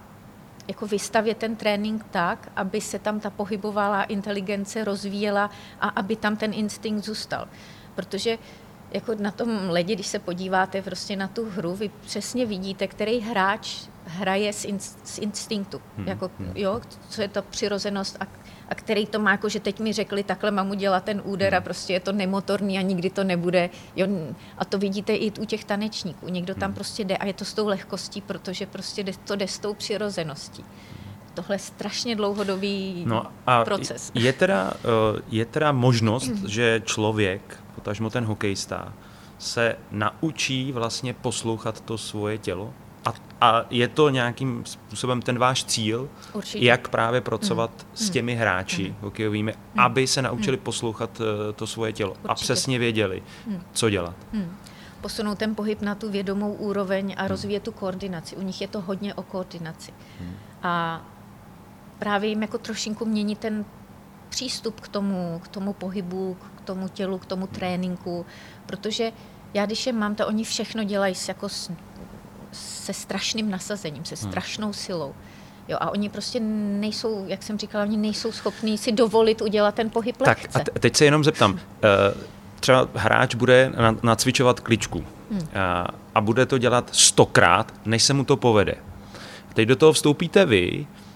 jako 0.67 0.87
vystavět 0.87 1.37
ten 1.37 1.55
trénink 1.55 2.05
tak, 2.11 2.51
aby 2.55 2.81
se 2.81 2.99
tam 2.99 3.19
ta 3.19 3.29
pohybovala 3.29 4.03
inteligence 4.03 4.83
rozvíjela 4.83 5.49
a 5.81 5.87
aby 5.87 6.15
tam 6.15 6.35
ten 6.35 6.53
instinkt 6.53 7.05
zůstal. 7.05 7.47
Protože 7.95 8.37
jako 8.91 9.15
na 9.19 9.31
tom 9.31 9.69
ledě, 9.69 9.95
když 9.95 10.07
se 10.07 10.19
podíváte 10.19 10.81
prostě 10.81 11.15
na 11.15 11.27
tu 11.27 11.49
hru, 11.49 11.75
vy 11.75 11.91
přesně 12.05 12.45
vidíte, 12.45 12.87
který 12.87 13.19
hráč 13.19 13.87
hraje 14.05 14.53
z, 14.53 14.65
in, 14.65 14.79
z 15.03 15.19
instinktu. 15.19 15.81
Hmm. 15.97 16.07
Jako, 16.07 16.31
hmm. 16.39 16.51
jo, 16.55 16.81
co 17.09 17.21
je 17.21 17.27
to 17.27 17.41
přirozenost 17.41 18.17
a, 18.19 18.27
a 18.69 18.75
který 18.75 19.05
to 19.05 19.19
má, 19.19 19.31
jako 19.31 19.49
že 19.49 19.59
teď 19.59 19.79
mi 19.79 19.93
řekli, 19.93 20.23
takhle 20.23 20.51
mám 20.51 20.69
udělat 20.69 21.03
ten 21.03 21.21
úder 21.25 21.55
a 21.55 21.57
hmm. 21.57 21.63
prostě 21.63 21.93
je 21.93 21.99
to 21.99 22.11
nemotorný 22.11 22.77
a 22.77 22.81
nikdy 22.81 23.09
to 23.09 23.23
nebude. 23.23 23.69
Jo, 23.95 24.07
a 24.57 24.65
to 24.65 24.77
vidíte 24.77 25.15
i 25.15 25.31
u 25.39 25.45
těch 25.45 25.63
tanečníků. 25.63 26.27
Někdo 26.29 26.55
tam 26.55 26.69
hmm. 26.69 26.75
prostě 26.75 27.03
jde 27.03 27.17
a 27.17 27.25
je 27.25 27.33
to 27.33 27.45
s 27.45 27.53
tou 27.53 27.67
lehkostí, 27.67 28.21
protože 28.21 28.65
prostě 28.65 29.03
jde, 29.03 29.11
to 29.25 29.35
jde 29.35 29.47
s 29.47 29.59
tou 29.59 29.73
přirozeností 29.73 30.65
tohle 31.33 31.55
je 31.55 31.59
strašně 31.59 32.15
dlouhodobý 32.15 33.03
no 33.07 33.25
a 33.45 33.65
proces. 33.65 34.11
Je 34.13 34.33
teda, 34.33 34.73
eh, 35.17 35.21
je 35.29 35.45
teda 35.45 35.71
možnost, 35.71 36.31
že 36.47 36.81
člověk 36.85 37.59
potažmo 37.77 38.09
ten 38.09 38.25
hokejista, 38.25 38.93
se 39.37 39.75
naučí 39.91 40.71
vlastně 40.71 41.13
poslouchat 41.13 41.81
to 41.81 41.97
svoje 41.97 42.37
tělo? 42.37 42.73
A, 43.05 43.13
a 43.41 43.65
je 43.69 43.87
to 43.87 44.09
nějakým 44.09 44.65
způsobem 44.65 45.21
ten 45.21 45.37
váš 45.39 45.63
cíl, 45.63 46.09
Určitě. 46.33 46.65
jak 46.65 46.87
právě 46.87 47.21
pracovat 47.21 47.71
mm. 47.77 47.97
s 47.97 48.09
těmi 48.09 48.35
hráči 48.35 48.89
mm. 48.89 48.95
hokejovými, 49.01 49.53
mm. 49.53 49.79
aby 49.79 50.07
se 50.07 50.21
naučili 50.21 50.57
mm. 50.57 50.63
poslouchat 50.63 51.19
uh, 51.19 51.25
to 51.55 51.67
svoje 51.67 51.93
tělo 51.93 52.11
Určitě. 52.11 52.27
a 52.27 52.35
přesně 52.35 52.79
věděli, 52.79 53.23
mm. 53.47 53.61
co 53.73 53.89
dělat? 53.89 54.15
Mm. 54.33 54.57
Posunout 55.01 55.37
ten 55.37 55.55
pohyb 55.55 55.81
na 55.81 55.95
tu 55.95 56.11
vědomou 56.11 56.53
úroveň 56.53 57.15
a 57.17 57.23
mm. 57.23 57.29
rozvíjet 57.29 57.63
tu 57.63 57.71
koordinaci. 57.71 58.35
U 58.35 58.41
nich 58.41 58.61
je 58.61 58.67
to 58.67 58.81
hodně 58.81 59.13
o 59.13 59.23
koordinaci. 59.23 59.93
Mm. 60.21 60.33
A 60.63 61.01
právě 61.99 62.29
jim 62.29 62.41
jako 62.41 62.57
trošinku 62.57 63.05
mění 63.05 63.35
ten 63.35 63.65
přístup 64.29 64.79
k 64.79 64.87
tomu, 64.87 65.41
k 65.43 65.47
tomu 65.47 65.73
pohybu, 65.73 66.37
k 66.56 66.56
tomu 66.67 66.87
tělu, 66.87 67.17
k 67.17 67.25
tomu 67.25 67.47
tréninku, 67.47 68.25
protože 68.65 69.11
já 69.53 69.65
když 69.65 69.87
je 69.87 69.93
mám, 69.93 70.15
to 70.15 70.27
oni 70.27 70.43
všechno 70.43 70.83
dělají 70.83 71.15
s, 71.15 71.27
jako 71.27 71.49
s, 71.49 71.71
se 72.51 72.93
strašným 72.93 73.49
nasazením, 73.49 74.05
se 74.05 74.15
hmm. 74.15 74.31
strašnou 74.31 74.73
silou. 74.73 75.15
Jo, 75.67 75.77
a 75.81 75.89
oni 75.91 76.09
prostě 76.09 76.39
nejsou, 76.39 77.25
jak 77.27 77.43
jsem 77.43 77.57
říkala, 77.57 77.83
oni 77.83 77.97
nejsou 77.97 78.31
schopní 78.31 78.77
si 78.77 78.91
dovolit 78.91 79.41
udělat 79.41 79.75
ten 79.75 79.89
pohyb 79.89 80.17
tak 80.17 80.27
lehce. 80.27 80.47
Tak 80.47 80.75
a 80.75 80.79
teď 80.79 80.95
se 80.95 81.05
jenom 81.05 81.23
zeptám. 81.23 81.59
Eh, 81.59 82.13
třeba 82.59 82.87
hráč 82.95 83.35
bude 83.35 83.71
nacvičovat 84.03 84.59
kličku 84.59 85.03
hmm. 85.31 85.47
a, 85.55 85.87
a 86.15 86.21
bude 86.21 86.45
to 86.45 86.57
dělat 86.57 86.89
stokrát, 86.91 87.73
než 87.85 88.03
se 88.03 88.13
mu 88.13 88.23
to 88.23 88.37
povede. 88.37 88.75
Teď 89.53 89.67
do 89.67 89.75
toho 89.75 89.93
vstoupíte 89.93 90.45
vy, 90.45 90.87
Eh, 90.87 91.06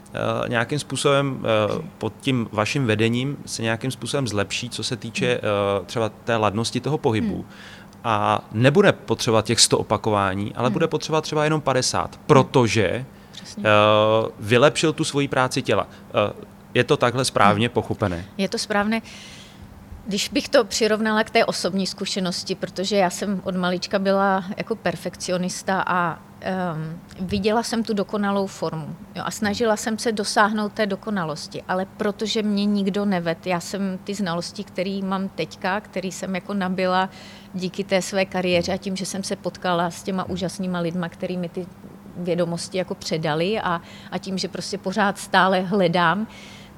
nějakým 0.47 0.80
způsobem 0.80 1.43
eh, 1.43 1.82
pod 1.97 2.13
tím 2.21 2.50
vaším 2.52 2.86
vedením 2.86 3.38
se 3.45 3.62
nějakým 3.62 3.91
způsobem 3.91 4.28
zlepší, 4.28 4.69
co 4.69 4.84
se 4.84 4.95
týče 4.95 5.28
eh, 5.28 5.41
třeba 5.86 6.10
té 6.10 6.36
ladnosti 6.36 6.80
toho 6.80 6.97
pohybu. 6.97 7.36
Hmm. 7.36 7.45
A 8.04 8.45
nebude 8.52 8.91
potřebovat 8.91 9.45
těch 9.45 9.60
100 9.60 9.78
opakování, 9.78 10.54
ale 10.56 10.67
hmm. 10.67 10.74
bude 10.74 10.88
potřebovat 10.88 11.21
třeba 11.21 11.43
jenom 11.43 11.62
50, 11.62 12.19
protože 12.26 13.06
Přesně. 13.32 13.63
vylepšil 14.39 14.93
tu 14.93 15.04
svoji 15.04 15.28
práci 15.28 15.62
těla. 15.62 15.88
Je 16.74 16.84
to 16.84 16.97
takhle 16.97 17.26
správně 17.26 17.67
hmm. 17.67 17.74
pochopené? 17.74 18.26
Je 18.38 18.50
to 18.50 18.58
správné. 18.58 19.02
Když 20.12 20.30
bych 20.30 20.50
to 20.50 20.63
přirovnala 20.63 21.24
k 21.24 21.30
té 21.30 21.45
osobní 21.45 21.88
zkušenosti, 21.88 22.56
protože 22.56 22.95
já 22.95 23.10
jsem 23.10 23.41
od 23.43 23.56
malička 23.56 24.00
byla 24.00 24.43
jako 24.58 24.76
perfekcionista 24.76 25.84
a 25.88 26.15
um, 26.15 27.00
viděla 27.28 27.63
jsem 27.63 27.84
tu 27.84 27.93
dokonalou 27.93 28.47
formu 28.47 28.95
jo, 29.15 29.24
a 29.26 29.32
snažila 29.32 29.78
jsem 29.78 30.00
se 30.00 30.12
dosáhnout 30.12 30.74
té 30.74 30.86
dokonalosti, 30.86 31.63
ale 31.67 31.86
protože 31.97 32.43
mě 32.43 32.65
nikdo 32.65 33.06
neved, 33.06 33.47
já 33.47 33.60
jsem 33.60 34.00
ty 34.04 34.13
znalosti, 34.13 34.63
které 34.63 35.00
mám 35.04 35.30
teďka, 35.30 35.82
který 35.82 36.12
jsem 36.12 36.36
jako 36.36 36.54
nabila 36.54 37.10
díky 37.54 37.84
té 37.84 38.02
své 38.02 38.26
kariéře 38.26 38.74
a 38.74 38.78
tím, 38.78 38.95
že 38.95 39.06
jsem 39.06 39.24
se 39.24 39.36
potkala 39.36 39.91
s 39.91 40.04
těma 40.04 40.30
úžasnýma 40.30 40.80
lidma, 40.80 41.10
kterými 41.10 41.50
ty 41.50 41.67
vědomosti 42.17 42.78
jako 42.78 42.95
předali 42.95 43.60
a, 43.60 43.82
a 44.12 44.17
tím, 44.17 44.38
že 44.38 44.47
prostě 44.47 44.78
pořád 44.78 45.17
stále 45.17 45.62
hledám, 45.62 46.28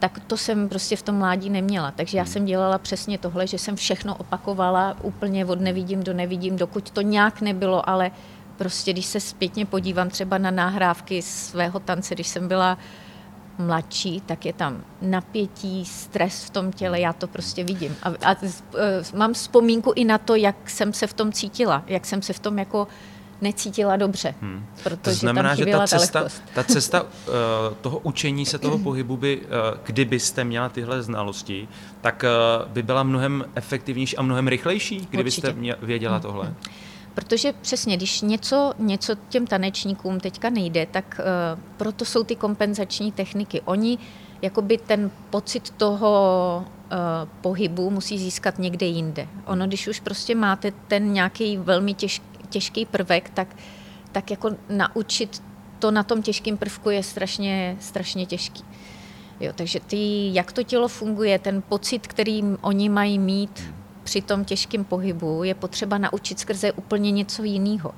tak 0.04 0.20
to 0.28 0.38
jsem 0.38 0.70
prostě 0.70 0.96
v 0.96 1.02
tom 1.02 1.16
mládí 1.16 1.50
neměla. 1.50 1.92
Takže 1.92 2.18
já 2.18 2.24
hmm. 2.24 2.34
jsem 2.34 2.46
dělala 2.46 2.78
přesně 2.78 3.18
tohle, 3.18 3.48
že 3.48 3.58
jsem 3.58 3.76
všechno 3.76 4.16
opakovala 4.16 4.98
úplně 5.02 5.46
od 5.46 5.62
nevidím 5.62 6.04
do 6.04 6.14
nevidím, 6.14 6.58
dokud 6.58 6.92
to 6.92 7.02
nějak 7.02 7.42
nebylo, 7.42 7.90
ale 7.90 8.12
prostě 8.58 8.94
když 8.94 9.06
se 9.06 9.20
zpětně 9.20 9.66
podívám 9.66 10.10
třeba 10.10 10.38
na 10.38 10.52
nahrávky 10.52 11.22
svého 11.22 11.80
tance, 11.80 12.16
když 12.16 12.28
jsem 12.28 12.48
byla 12.48 12.78
mladší, 13.58 14.22
tak 14.22 14.46
je 14.46 14.54
tam 14.54 14.84
napětí, 15.02 15.86
stres 15.86 16.44
v 16.44 16.50
tom 16.50 16.72
těle, 16.72 17.00
já 17.00 17.14
to 17.14 17.28
prostě 17.28 17.64
vidím. 17.64 17.96
A, 18.04 18.32
a 18.32 18.32
e, 18.32 19.18
mám 19.18 19.34
vzpomínku 19.34 19.92
i 19.96 20.06
na 20.06 20.18
to, 20.18 20.36
jak 20.36 20.70
jsem 20.70 20.94
se 20.94 21.08
v 21.08 21.14
tom 21.14 21.32
cítila, 21.32 21.84
jak 21.88 22.06
jsem 22.06 22.22
se 22.22 22.34
v 22.34 22.40
tom 22.40 22.60
jako 22.60 22.88
necítila 23.44 23.96
dobře, 23.96 24.36
hmm. 24.42 24.66
protože 24.84 25.02
to 25.02 25.12
znamená, 25.12 25.50
tam 25.50 25.58
že 25.58 25.66
ta 25.66 25.88
cesta, 25.88 26.24
ta, 26.24 26.30
ta 26.54 26.64
cesta 26.64 27.02
uh, 27.02 27.10
toho 27.82 28.00
učení 28.00 28.46
se 28.46 28.60
toho 28.60 28.78
pohybu 28.84 29.18
by, 29.18 29.42
uh, 29.42 29.48
kdybyste 29.84 30.44
měla 30.44 30.70
tyhle 30.70 31.04
znalosti, 31.04 31.68
tak 32.02 32.26
uh, 32.64 32.72
by 32.72 32.84
byla 32.84 33.04
mnohem 33.04 33.46
efektivnější 33.56 34.18
a 34.18 34.22
mnohem 34.22 34.48
rychlejší, 34.48 35.08
kdybyste 35.10 35.54
mě, 35.54 35.76
věděla 35.82 36.14
hmm. 36.14 36.22
tohle. 36.22 36.46
Hmm. 36.46 36.56
Protože 37.14 37.54
přesně, 37.62 37.98
když 37.98 38.22
něco, 38.22 38.74
něco 38.80 39.16
těm 39.30 39.48
tanečníkům 39.48 40.20
teďka 40.20 40.50
nejde, 40.50 40.86
tak 40.92 41.20
uh, 41.20 41.60
proto 41.78 42.06
jsou 42.06 42.24
ty 42.24 42.36
kompenzační 42.36 43.12
techniky. 43.12 43.62
Oni 43.62 43.98
jakoby 44.42 44.78
ten 44.78 45.12
pocit 45.30 45.70
toho 45.70 46.66
uh, 46.66 47.00
pohybu 47.42 47.90
musí 47.90 48.20
získat 48.20 48.60
někde 48.60 48.86
jinde. 48.86 49.28
Ono, 49.46 49.68
když 49.68 49.88
už 49.88 50.00
prostě 50.00 50.36
máte 50.36 50.72
ten 50.88 51.14
nějaký 51.14 51.58
velmi 51.58 51.94
těžký, 51.94 52.33
těžký 52.54 52.86
prvek, 52.86 53.30
tak, 53.30 53.56
tak 54.12 54.32
jako 54.32 54.56
naučit 54.70 55.44
to 55.80 55.92
na 55.92 56.04
tom 56.04 56.22
těžkém 56.22 56.58
prvku 56.58 56.90
je 56.90 57.04
strašně, 57.04 57.78
strašně 57.80 58.26
těžký. 58.26 58.64
Jo, 59.40 59.52
takže 59.56 59.80
ty, 59.80 60.30
jak 60.34 60.52
to 60.52 60.64
tělo 60.64 60.88
funguje, 60.88 61.40
ten 61.40 61.62
pocit, 61.62 62.08
který 62.08 62.44
oni 62.62 62.90
mají 62.90 63.20
mít 63.20 63.74
při 64.04 64.22
tom 64.22 64.46
těžkém 64.46 64.84
pohybu, 64.84 65.44
je 65.44 65.54
potřeba 65.54 65.98
naučit 65.98 66.40
skrze 66.40 66.72
úplně 66.72 67.12
něco 67.12 67.44
jiného. 67.44 67.94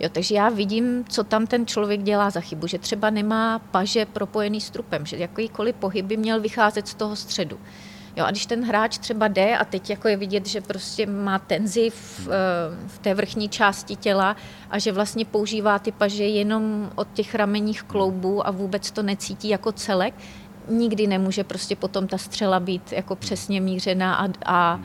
Jo, 0.00 0.08
takže 0.12 0.34
já 0.34 0.48
vidím, 0.48 1.04
co 1.08 1.24
tam 1.24 1.46
ten 1.46 1.66
člověk 1.66 2.02
dělá 2.02 2.30
za 2.30 2.40
chybu, 2.40 2.66
že 2.66 2.78
třeba 2.78 3.10
nemá 3.10 3.58
paže 3.58 4.06
propojený 4.06 4.60
s 4.60 4.70
trupem, 4.70 5.06
že 5.06 5.16
jakýkoliv 5.16 5.74
pohyb 5.74 6.06
by 6.06 6.16
měl 6.16 6.40
vycházet 6.40 6.88
z 6.88 6.94
toho 6.94 7.16
středu. 7.16 7.58
Jo, 8.16 8.24
a 8.24 8.30
když 8.30 8.46
ten 8.46 8.64
hráč 8.64 8.98
třeba 8.98 9.28
jde 9.28 9.58
a 9.58 9.64
teď 9.64 9.90
jako 9.90 10.08
je 10.08 10.16
vidět, 10.16 10.46
že 10.46 10.60
prostě 10.60 11.06
má 11.06 11.38
tenzi 11.38 11.90
v, 11.90 12.28
eh, 12.28 12.32
v 12.86 12.98
té 12.98 13.14
vrchní 13.14 13.48
části 13.48 13.96
těla 13.96 14.36
a 14.70 14.78
že 14.78 14.92
vlastně 14.92 15.24
používá 15.24 15.78
ty 15.78 15.92
paže 15.92 16.24
jenom 16.24 16.90
od 16.94 17.08
těch 17.12 17.34
ramenních 17.34 17.82
kloubů 17.82 18.46
a 18.46 18.50
vůbec 18.50 18.90
to 18.90 19.02
necítí 19.02 19.48
jako 19.48 19.72
celek, 19.72 20.14
nikdy 20.68 21.06
nemůže 21.06 21.44
prostě 21.44 21.76
potom 21.76 22.06
ta 22.06 22.18
střela 22.18 22.60
být 22.60 22.92
jako 22.92 23.16
přesně 23.16 23.60
mířená 23.60 24.14
a, 24.14 24.28
a 24.46 24.80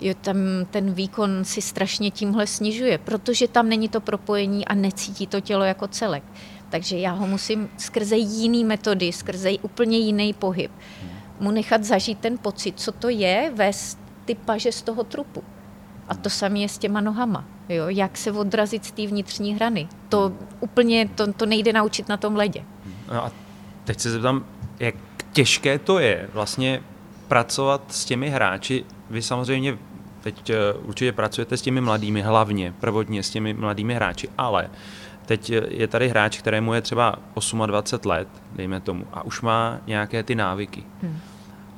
jo, 0.00 0.14
tam 0.20 0.36
ten 0.70 0.92
výkon 0.92 1.44
si 1.44 1.62
strašně 1.62 2.10
tímhle 2.10 2.46
snižuje, 2.46 2.98
protože 2.98 3.48
tam 3.48 3.68
není 3.68 3.88
to 3.88 4.00
propojení 4.00 4.64
a 4.64 4.74
necítí 4.74 5.26
to 5.26 5.40
tělo 5.40 5.64
jako 5.64 5.88
celek. 5.88 6.24
Takže 6.68 6.98
já 6.98 7.12
ho 7.12 7.26
musím 7.26 7.68
skrze 7.78 8.16
jiný 8.16 8.64
metody, 8.64 9.12
skrze 9.12 9.50
úplně 9.62 9.98
jiný 9.98 10.32
pohyb 10.32 10.70
mu 11.40 11.50
nechat 11.50 11.84
zažít 11.84 12.18
ten 12.18 12.38
pocit, 12.38 12.80
co 12.80 12.92
to 12.92 13.08
je 13.08 13.52
vést 13.54 13.98
ty 14.24 14.34
paže 14.34 14.72
z 14.72 14.82
toho 14.82 15.04
trupu. 15.04 15.44
A 16.08 16.14
to 16.14 16.30
samé 16.30 16.58
je 16.58 16.68
s 16.68 16.78
těma 16.78 17.00
nohama. 17.00 17.44
Jo? 17.68 17.84
Jak 17.88 18.18
se 18.18 18.32
odrazit 18.32 18.84
z 18.84 18.92
té 18.92 19.06
vnitřní 19.06 19.54
hrany. 19.54 19.88
To 20.08 20.32
úplně, 20.60 21.08
to, 21.14 21.32
to 21.32 21.46
nejde 21.46 21.72
naučit 21.72 22.08
na 22.08 22.16
tom 22.16 22.36
ledě. 22.36 22.64
No 23.12 23.24
a 23.24 23.32
teď 23.84 24.00
se 24.00 24.10
zeptám, 24.10 24.44
jak 24.80 24.94
těžké 25.32 25.78
to 25.78 25.98
je 25.98 26.28
vlastně 26.32 26.82
pracovat 27.28 27.82
s 27.88 28.04
těmi 28.04 28.28
hráči. 28.28 28.84
Vy 29.10 29.22
samozřejmě 29.22 29.78
teď 30.20 30.50
eh, 30.50 30.72
určitě 30.72 31.12
pracujete 31.12 31.56
s 31.56 31.62
těmi 31.62 31.80
mladými, 31.80 32.22
hlavně 32.22 32.74
prvotně 32.80 33.22
s 33.22 33.30
těmi 33.30 33.54
mladými 33.54 33.94
hráči, 33.94 34.28
ale 34.38 34.70
teď 35.26 35.50
je 35.68 35.86
tady 35.88 36.08
hráč, 36.08 36.38
kterému 36.38 36.74
je 36.74 36.80
třeba 36.80 37.18
28 37.66 38.10
let, 38.10 38.28
dejme 38.56 38.80
tomu, 38.80 39.06
a 39.12 39.22
už 39.22 39.40
má 39.40 39.78
nějaké 39.86 40.22
ty 40.22 40.34
návyky. 40.34 40.84
Hmm. 41.02 41.18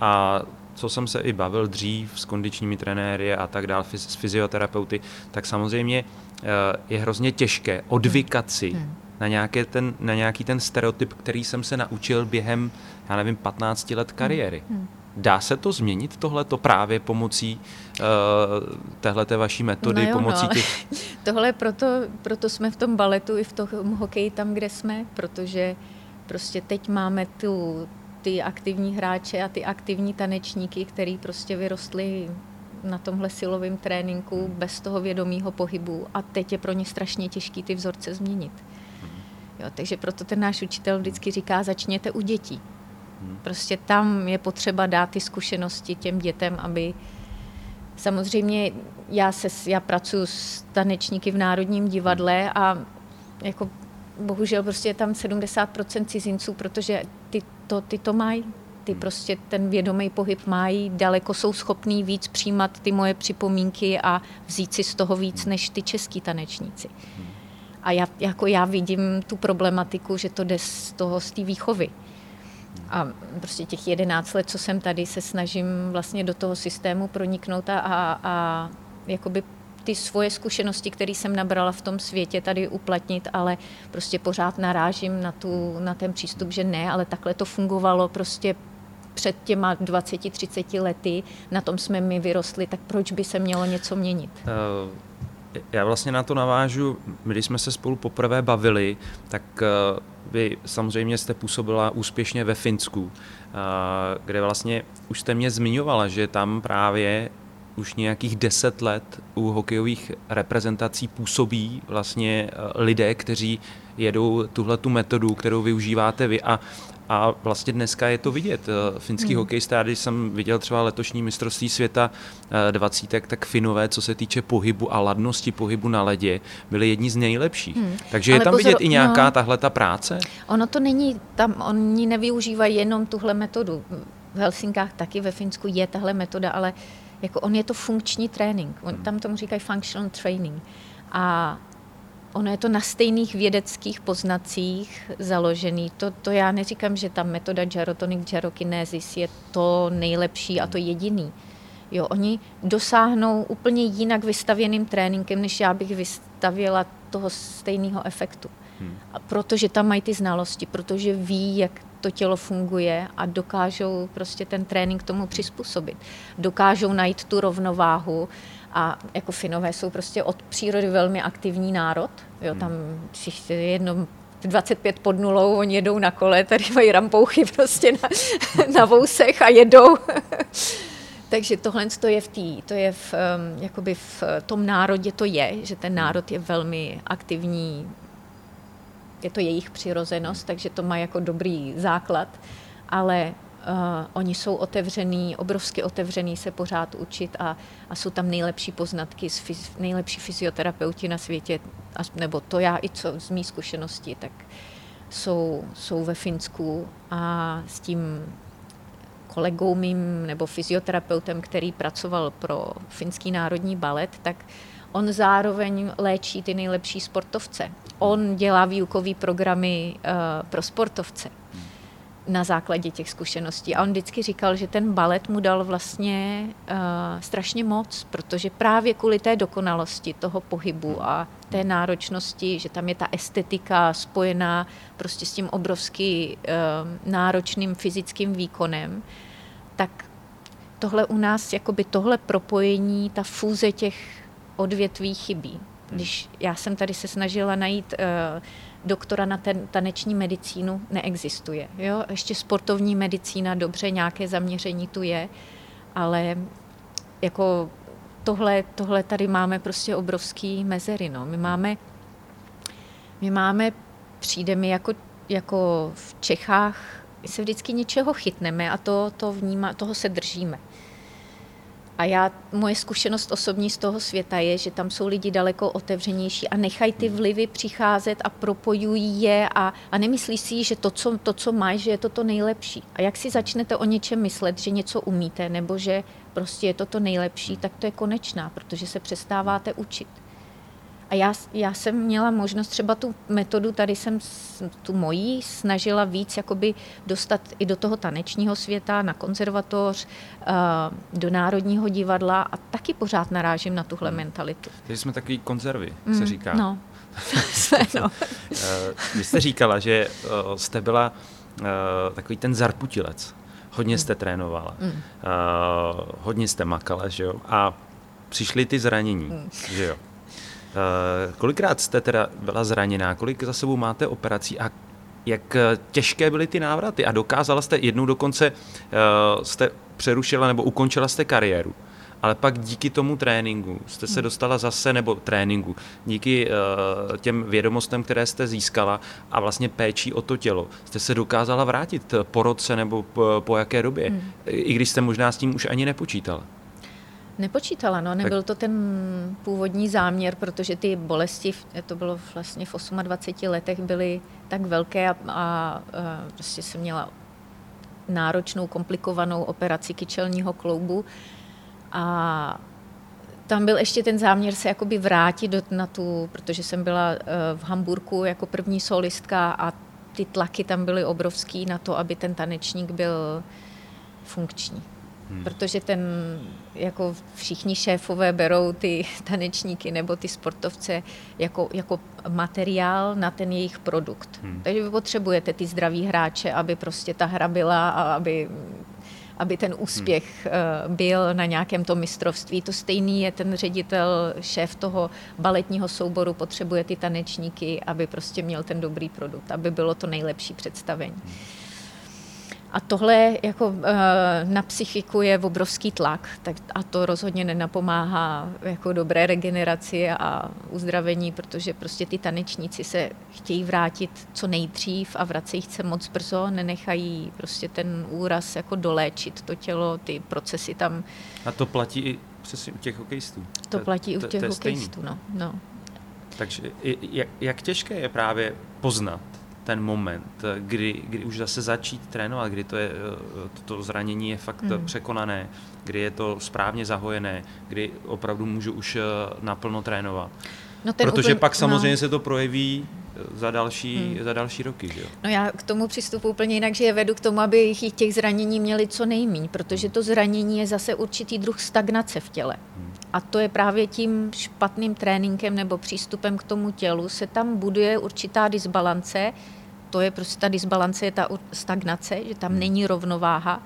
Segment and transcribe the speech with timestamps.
[0.01, 0.43] A
[0.75, 5.47] co jsem se i bavil dřív s kondičními trenéry a tak dále, s fyzioterapeuty, tak
[5.47, 6.05] samozřejmě
[6.43, 6.47] eh,
[6.89, 8.95] je hrozně těžké odvykat si hmm.
[9.21, 12.71] na, nějaké ten, na nějaký ten stereotyp, který jsem se naučil během,
[13.09, 14.63] já nevím, 15 let kariéry.
[14.71, 14.89] Hmm.
[15.21, 17.61] Dá se to změnit tohleto právě pomocí
[18.01, 18.07] uh,
[19.01, 20.87] téhleté vaší metody, no jo, pomocí no, těch...
[21.25, 21.87] Tohle proto,
[22.23, 25.77] proto jsme v tom baletu i v tom hokeji tam, kde jsme, protože
[26.27, 27.89] prostě teď máme tu,
[28.23, 32.31] ty aktivní hráče a ty aktivní tanečníky, který prostě vyrostli
[32.85, 37.63] na tomhle silovém tréninku bez toho vědomého pohybu a teď je pro ně strašně těžký
[37.63, 38.53] ty vzorce změnit.
[39.59, 42.61] Jo, takže proto ten náš učitel vždycky říká, začněte u dětí.
[43.43, 46.95] Prostě tam je potřeba dát ty zkušenosti těm dětem, aby
[47.97, 48.71] samozřejmě
[49.09, 52.79] já, se, já pracuji s tanečníky v Národním divadle a
[53.43, 53.71] jako
[54.21, 58.45] bohužel prostě je tam 70% cizinců, protože ty to, ty to mají,
[58.85, 64.23] ty prostě ten vědomý pohyb mají, daleko jsou schopní víc přijímat ty moje připomínky a
[64.47, 66.89] vzít si z toho víc než ty český tanečníci.
[67.83, 71.91] A já, jako já vidím tu problematiku, že to jde z toho, z té výchovy.
[72.91, 73.09] A
[73.41, 77.79] prostě těch jedenáct let, co jsem tady, se snažím vlastně do toho systému proniknout a,
[77.79, 78.71] a, a
[79.07, 79.43] jakoby
[79.85, 83.59] ty svoje zkušenosti, které jsem nabrala v tom světě, tady uplatnit, ale
[83.91, 88.55] prostě pořád narážím na, tu, na ten přístup, že ne, ale takhle to fungovalo prostě
[89.15, 93.97] před těma 20-30 lety, na tom jsme my vyrostli, tak proč by se mělo něco
[93.97, 94.31] měnit?
[94.45, 95.08] Uh
[95.73, 98.97] já vlastně na to navážu, když jsme se spolu poprvé bavili,
[99.29, 99.99] tak uh,
[100.33, 103.11] vy samozřejmě jste působila úspěšně ve Finsku, uh,
[104.25, 107.31] kde vlastně už jste mě zmiňovala, že tam právě
[107.77, 113.61] už nějakých deset let u hokejových reprezentací působí vlastně lidé, kteří
[113.97, 116.43] jedou tuhle tu metodu, kterou využíváte vy.
[116.43, 116.61] A
[117.09, 118.61] a vlastně dneska je to vidět.
[118.69, 119.39] Eh, finský hmm.
[119.39, 122.11] hokejista, když jsem viděl třeba letošní mistrovství světa
[122.71, 126.41] 20, eh, tak Finové, co se týče pohybu a ladnosti pohybu na ledě,
[126.71, 127.77] byli jedni z nejlepších.
[127.77, 127.97] Hmm.
[128.11, 130.19] Takže Ale je tam pozor, vidět i nějaká no, tahle ta práce?
[130.47, 133.85] Ono to není, tam oni nevyužívají jenom tuhle metodu.
[134.35, 136.73] V Helsinkách taky ve Finsku je tahle metoda, ale
[137.23, 138.77] jako on je to funkční trénink.
[138.83, 139.05] On, hmm.
[139.05, 140.63] tam tomu říkají functional training.
[141.13, 141.59] A
[142.39, 145.91] Ono je to na stejných vědeckých poznacích založený.
[145.97, 151.33] To, to já neříkám, že ta metoda gyrotonic gyrokinesis je to nejlepší a to jediný.
[151.91, 158.49] Jo, oni dosáhnou úplně jinak vystavěným tréninkem, než já bych vystavila toho stejného efektu.
[158.81, 158.99] Hmm.
[159.13, 164.45] A protože tam mají ty znalosti, protože ví, jak to tělo funguje a dokážou prostě
[164.45, 165.97] ten trénink tomu přizpůsobit.
[166.39, 168.29] Dokážou najít tu rovnováhu
[168.73, 172.11] a jako Finové jsou prostě od přírody velmi aktivní národ.
[172.41, 172.73] Jo, tam
[173.49, 174.07] jedno
[174.43, 178.09] 25 pod nulou, oni jedou na kole, tady mají rampouchy prostě na,
[178.79, 179.97] na vousech a jedou.
[181.29, 183.15] Takže tohle to je v tý, to je v,
[183.61, 187.91] jakoby v tom národě to je, že ten národ je velmi aktivní,
[189.23, 192.29] je to jejich přirozenost, takže to má jako dobrý základ,
[192.89, 193.35] ale
[194.13, 197.57] oni jsou otevřený, obrovsky otevřený se pořád učit a,
[197.91, 201.61] a jsou tam nejlepší poznatky, z fyz, nejlepší fyzioterapeuti na světě,
[202.15, 204.33] nebo to já i co z mý zkušenosti, tak
[205.11, 207.99] jsou, jsou ve Finsku a s tím
[209.27, 214.45] kolegou mým nebo fyzioterapeutem, který pracoval pro finský národní balet, tak
[214.93, 217.71] on zároveň léčí ty nejlepší sportovce.
[217.99, 221.31] On dělá výukové programy uh, pro sportovce
[222.29, 223.75] na základě těch zkušeností.
[223.75, 226.77] A on vždycky říkal, že ten balet mu dal vlastně uh,
[227.21, 232.95] strašně moc, protože právě kvůli té dokonalosti toho pohybu a té náročnosti, že tam je
[232.95, 234.67] ta estetika spojená
[234.97, 239.03] prostě s tím obrovský uh, náročným fyzickým výkonem,
[239.77, 240.05] tak
[240.79, 243.97] tohle u nás, jakoby tohle propojení, ta fúze těch
[244.57, 245.61] odvětví chybí.
[245.91, 248.43] Když já jsem tady se snažila najít uh,
[248.89, 251.69] doktora na ten taneční medicínu neexistuje.
[251.79, 252.05] Jo?
[252.11, 255.29] Ještě sportovní medicína, dobře, nějaké zaměření tu je,
[255.95, 256.37] ale
[257.23, 257.71] jako
[258.25, 261.09] tohle, tohle tady máme prostě obrovský mezery.
[261.09, 261.27] No.
[261.27, 261.77] My máme,
[263.21, 263.73] my máme,
[264.19, 264.93] přijde mi jako,
[265.29, 266.77] jako v Čechách,
[267.27, 270.59] se vždycky něčeho chytneme a to, to vníma, toho se držíme.
[271.99, 276.49] A já, moje zkušenost osobní z toho světa je, že tam jsou lidi daleko otevřenější
[276.49, 281.19] a nechají ty vlivy přicházet a propojují je a, a nemyslí si, že to co,
[281.19, 282.83] to, co mají, že je to to nejlepší.
[282.95, 286.87] A jak si začnete o něčem myslet, že něco umíte nebo že prostě je to
[286.87, 290.09] to nejlepší, tak to je konečná, protože se přestáváte učit.
[291.11, 294.19] A já, já jsem měla možnost třeba tu metodu, tady jsem
[294.83, 296.75] tu mojí snažila víc jakoby
[297.07, 300.07] dostat i do toho tanečního světa, na konzervatoř,
[300.41, 300.45] eh,
[301.13, 304.17] do Národního divadla a taky pořád narážím na tuhle hmm.
[304.17, 304.71] mentalitu.
[304.87, 306.55] Takže jsme takový konzervy, mm, se říká.
[306.55, 306.79] No.
[308.01, 308.11] no.
[308.53, 311.13] Eh, vy jste říkala, že eh, jste byla
[312.15, 313.35] takový ten zarputilec.
[313.71, 313.99] Hodně hmm.
[313.99, 315.03] jste trénovala, mm.
[316.21, 317.35] hodně jste makala, že jo?
[317.47, 317.75] A
[318.29, 319.49] přišly ty zranění, mm.
[319.71, 319.97] že jo?
[320.79, 324.71] Uh, kolikrát jste teda byla zraněná, kolik za sebou máte operací a
[325.27, 330.63] Jak eh, těžké byly ty návraty a dokázala jste jednou dokonce, uh, jste přerušila nebo
[330.63, 331.75] ukončila jste kariéru
[332.23, 334.23] ale pak díky tomu tréninku jste se hmm.
[334.23, 335.77] dostala zase, nebo tréninku,
[336.07, 339.01] díky uh, těm vědomostem, které jste získala
[339.31, 343.57] a vlastně péčí o to tělo, jste se dokázala vrátit po roce nebo po, po
[343.57, 344.21] jaké době, hmm.
[344.47, 346.58] i když jste možná s tím už ani nepočítala.
[347.39, 348.73] Nepočítala, no, nebyl to ten
[349.43, 351.55] původní záměr, protože ty bolesti,
[351.87, 352.73] to bylo vlastně v
[353.03, 355.83] 28 letech, byly tak velké a, a, a
[356.35, 357.11] prostě jsem měla
[358.09, 361.05] náročnou, komplikovanou operaci kyčelního kloubu,
[361.93, 362.61] a
[363.47, 367.25] tam byl ještě ten záměr se jakoby vrátit do, na tu, protože jsem byla eh,
[367.57, 369.73] v Hamburku jako první solistka a
[370.13, 373.43] ty tlaky tam byly obrovský na to, aby ten tanečník byl
[374.25, 374.83] funkční.
[375.31, 375.45] Hmm.
[375.45, 376.01] Protože ten,
[376.79, 381.03] jako všichni šéfové berou ty tanečníky nebo ty sportovce
[381.39, 384.41] jako, jako materiál na ten jejich produkt.
[384.43, 384.61] Hmm.
[384.65, 388.49] Takže vy potřebujete ty zdraví hráče, aby prostě ta hra byla a aby
[389.39, 390.97] aby ten úspěch hmm.
[390.97, 392.63] byl na nějakém tom mistrovství.
[392.63, 398.63] To stejný je ten ředitel, šéf toho baletního souboru, potřebuje ty tanečníky, aby prostě měl
[398.63, 401.15] ten dobrý produkt, aby bylo to nejlepší představení.
[401.25, 401.35] Hmm.
[402.73, 408.93] A tohle jako eh, na psychiku je obrovský tlak tak a to rozhodně nenapomáhá jako
[408.93, 415.63] dobré regeneraci a uzdravení, protože prostě ty tanečníci se chtějí vrátit co nejdřív a vracejí
[415.63, 421.05] se moc brzo, nenechají prostě ten úraz jako doléčit to tělo, ty procesy tam.
[421.45, 423.47] A to platí i přesně u těch hokejistů.
[423.69, 425.55] To platí u těch hokejistů, no, no.
[426.39, 426.63] Takže
[427.13, 429.21] jak, jak těžké je právě poznat
[429.69, 432.91] ten moment, kdy, kdy už zase začít trénovat, kdy to, je,
[433.55, 434.87] to, to zranění je fakt mm.
[434.87, 435.49] překonané,
[435.85, 439.03] kdy je to správně zahojené, kdy opravdu můžu už eh,
[439.41, 440.31] naplno trénovat.
[440.85, 441.97] No Protože úplně, pak samozřejmě no.
[441.97, 444.25] se to projeví eh, za další, hmm.
[444.25, 444.89] za další roky.
[444.89, 445.07] Že jo?
[445.25, 448.15] No já k tomu přistupu úplně jinak, že je vedu k tomu, aby jich těch
[448.15, 452.57] zranění měli co nejméně, protože to zranění je zase určitý druh stagnace v těle.
[452.77, 452.93] Hmm.
[453.13, 457.99] A to je právě tím špatným tréninkem nebo přístupem k tomu tělu se tam buduje
[457.99, 459.33] určitá disbalance,
[459.91, 462.61] to je prostě ta disbalance, je ta stagnace, že tam hmm.
[462.61, 463.63] není rovnováha.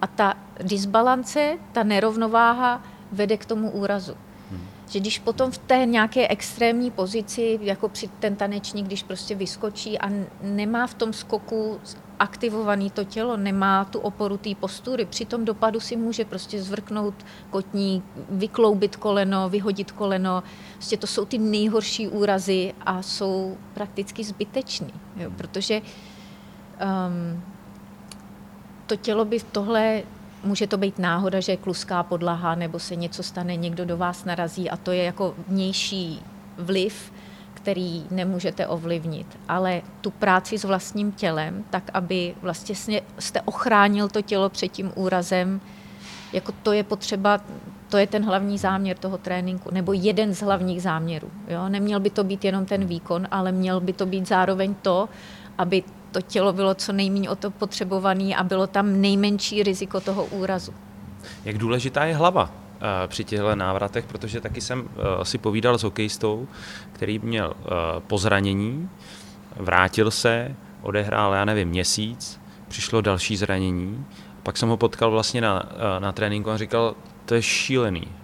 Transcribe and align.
A 0.00 0.06
ta 0.06 0.34
disbalance, 0.62 1.58
ta 1.72 1.82
nerovnováha 1.82 2.82
vede 3.12 3.36
k 3.36 3.46
tomu 3.46 3.70
úrazu. 3.70 4.16
Hmm. 4.50 4.60
Že 4.90 5.00
když 5.00 5.18
potom 5.18 5.50
v 5.50 5.58
té 5.58 5.86
nějaké 5.86 6.28
extrémní 6.28 6.90
pozici, 6.90 7.58
jako 7.62 7.88
při 7.88 8.08
ten 8.08 8.36
tanečník, 8.36 8.86
když 8.86 9.02
prostě 9.02 9.34
vyskočí 9.34 9.98
a 9.98 10.10
nemá 10.42 10.86
v 10.86 10.94
tom 10.94 11.12
skoku 11.12 11.80
aktivovaný 12.18 12.90
to 12.90 13.04
tělo, 13.04 13.36
nemá 13.36 13.84
tu 13.84 13.98
oporu 13.98 14.36
té 14.36 14.54
postury. 14.54 15.04
Při 15.04 15.24
tom 15.24 15.44
dopadu 15.44 15.80
si 15.80 15.96
může 15.96 16.24
prostě 16.24 16.62
zvrknout 16.62 17.14
kotník, 17.50 18.04
vykloubit 18.30 18.96
koleno, 18.96 19.48
vyhodit 19.48 19.92
koleno. 19.92 20.42
Prostě 20.74 20.96
to 20.96 21.06
jsou 21.06 21.24
ty 21.24 21.38
nejhorší 21.38 22.08
úrazy 22.08 22.74
a 22.86 23.02
jsou 23.02 23.56
prakticky 23.74 24.24
zbyteční, 24.24 24.92
jo, 25.16 25.30
protože 25.36 25.80
um, 25.80 27.42
to 28.86 28.96
tělo 28.96 29.24
by 29.24 29.40
tohle 29.52 30.02
může 30.44 30.66
to 30.66 30.76
být 30.76 30.98
náhoda, 30.98 31.40
že 31.40 31.52
je 31.52 31.56
kluská 31.56 32.02
podlaha, 32.02 32.54
nebo 32.54 32.78
se 32.78 32.96
něco 32.96 33.22
stane, 33.22 33.56
někdo 33.56 33.84
do 33.84 33.96
vás 33.96 34.24
narazí 34.24 34.70
a 34.70 34.76
to 34.76 34.92
je 34.92 35.02
jako 35.04 35.34
vnější 35.48 36.22
vliv, 36.58 37.12
který 37.64 38.04
nemůžete 38.10 38.66
ovlivnit, 38.66 39.26
ale 39.48 39.82
tu 40.00 40.10
práci 40.10 40.58
s 40.58 40.64
vlastním 40.64 41.12
tělem, 41.12 41.64
tak 41.70 41.90
aby 41.94 42.34
vlastně 42.42 43.00
jste 43.18 43.40
ochránil 43.40 44.08
to 44.08 44.22
tělo 44.22 44.48
před 44.48 44.68
tím 44.68 44.92
úrazem, 44.94 45.60
jako 46.32 46.52
to 46.62 46.72
je 46.72 46.84
potřeba, 46.84 47.40
to 47.88 47.96
je 47.96 48.06
ten 48.06 48.24
hlavní 48.24 48.58
záměr 48.58 48.96
toho 48.96 49.18
tréninku, 49.18 49.70
nebo 49.72 49.92
jeden 49.92 50.34
z 50.34 50.42
hlavních 50.42 50.82
záměrů. 50.82 51.30
Jo? 51.48 51.68
Neměl 51.68 52.00
by 52.00 52.10
to 52.10 52.24
být 52.24 52.44
jenom 52.44 52.66
ten 52.66 52.84
výkon, 52.84 53.28
ale 53.30 53.52
měl 53.52 53.80
by 53.80 53.92
to 53.92 54.06
být 54.06 54.28
zároveň 54.28 54.74
to, 54.82 55.08
aby 55.58 55.82
to 56.12 56.20
tělo 56.20 56.52
bylo 56.52 56.74
co 56.74 56.92
nejméně 56.92 57.30
o 57.30 57.36
to 57.36 57.50
potřebované 57.50 58.36
a 58.36 58.44
bylo 58.44 58.66
tam 58.66 59.00
nejmenší 59.00 59.62
riziko 59.62 60.00
toho 60.00 60.24
úrazu. 60.24 60.74
Jak 61.44 61.58
důležitá 61.58 62.04
je 62.04 62.14
hlava 62.16 62.63
při 63.06 63.24
těchto 63.24 63.56
návratech, 63.56 64.04
protože 64.04 64.40
taky 64.40 64.60
jsem 64.60 64.88
eh, 64.88 65.24
si 65.24 65.38
povídal 65.38 65.78
s 65.78 65.82
hokejistou, 65.82 66.48
který 66.92 67.18
měl 67.18 67.54
eh, 67.56 67.68
pozranění, 68.06 68.90
vrátil 69.56 70.10
se, 70.10 70.54
odehrál, 70.82 71.34
já 71.34 71.44
nevím, 71.44 71.68
měsíc, 71.68 72.40
přišlo 72.68 73.00
další 73.00 73.36
zranění, 73.36 74.06
pak 74.42 74.56
jsem 74.56 74.68
ho 74.68 74.76
potkal 74.76 75.10
vlastně 75.10 75.40
na, 75.40 75.62
na 75.98 76.12
tréninku 76.12 76.50
a 76.50 76.56
říkal, 76.56 76.94
to 77.24 77.34
je 77.34 77.42
šílený, 77.42 78.08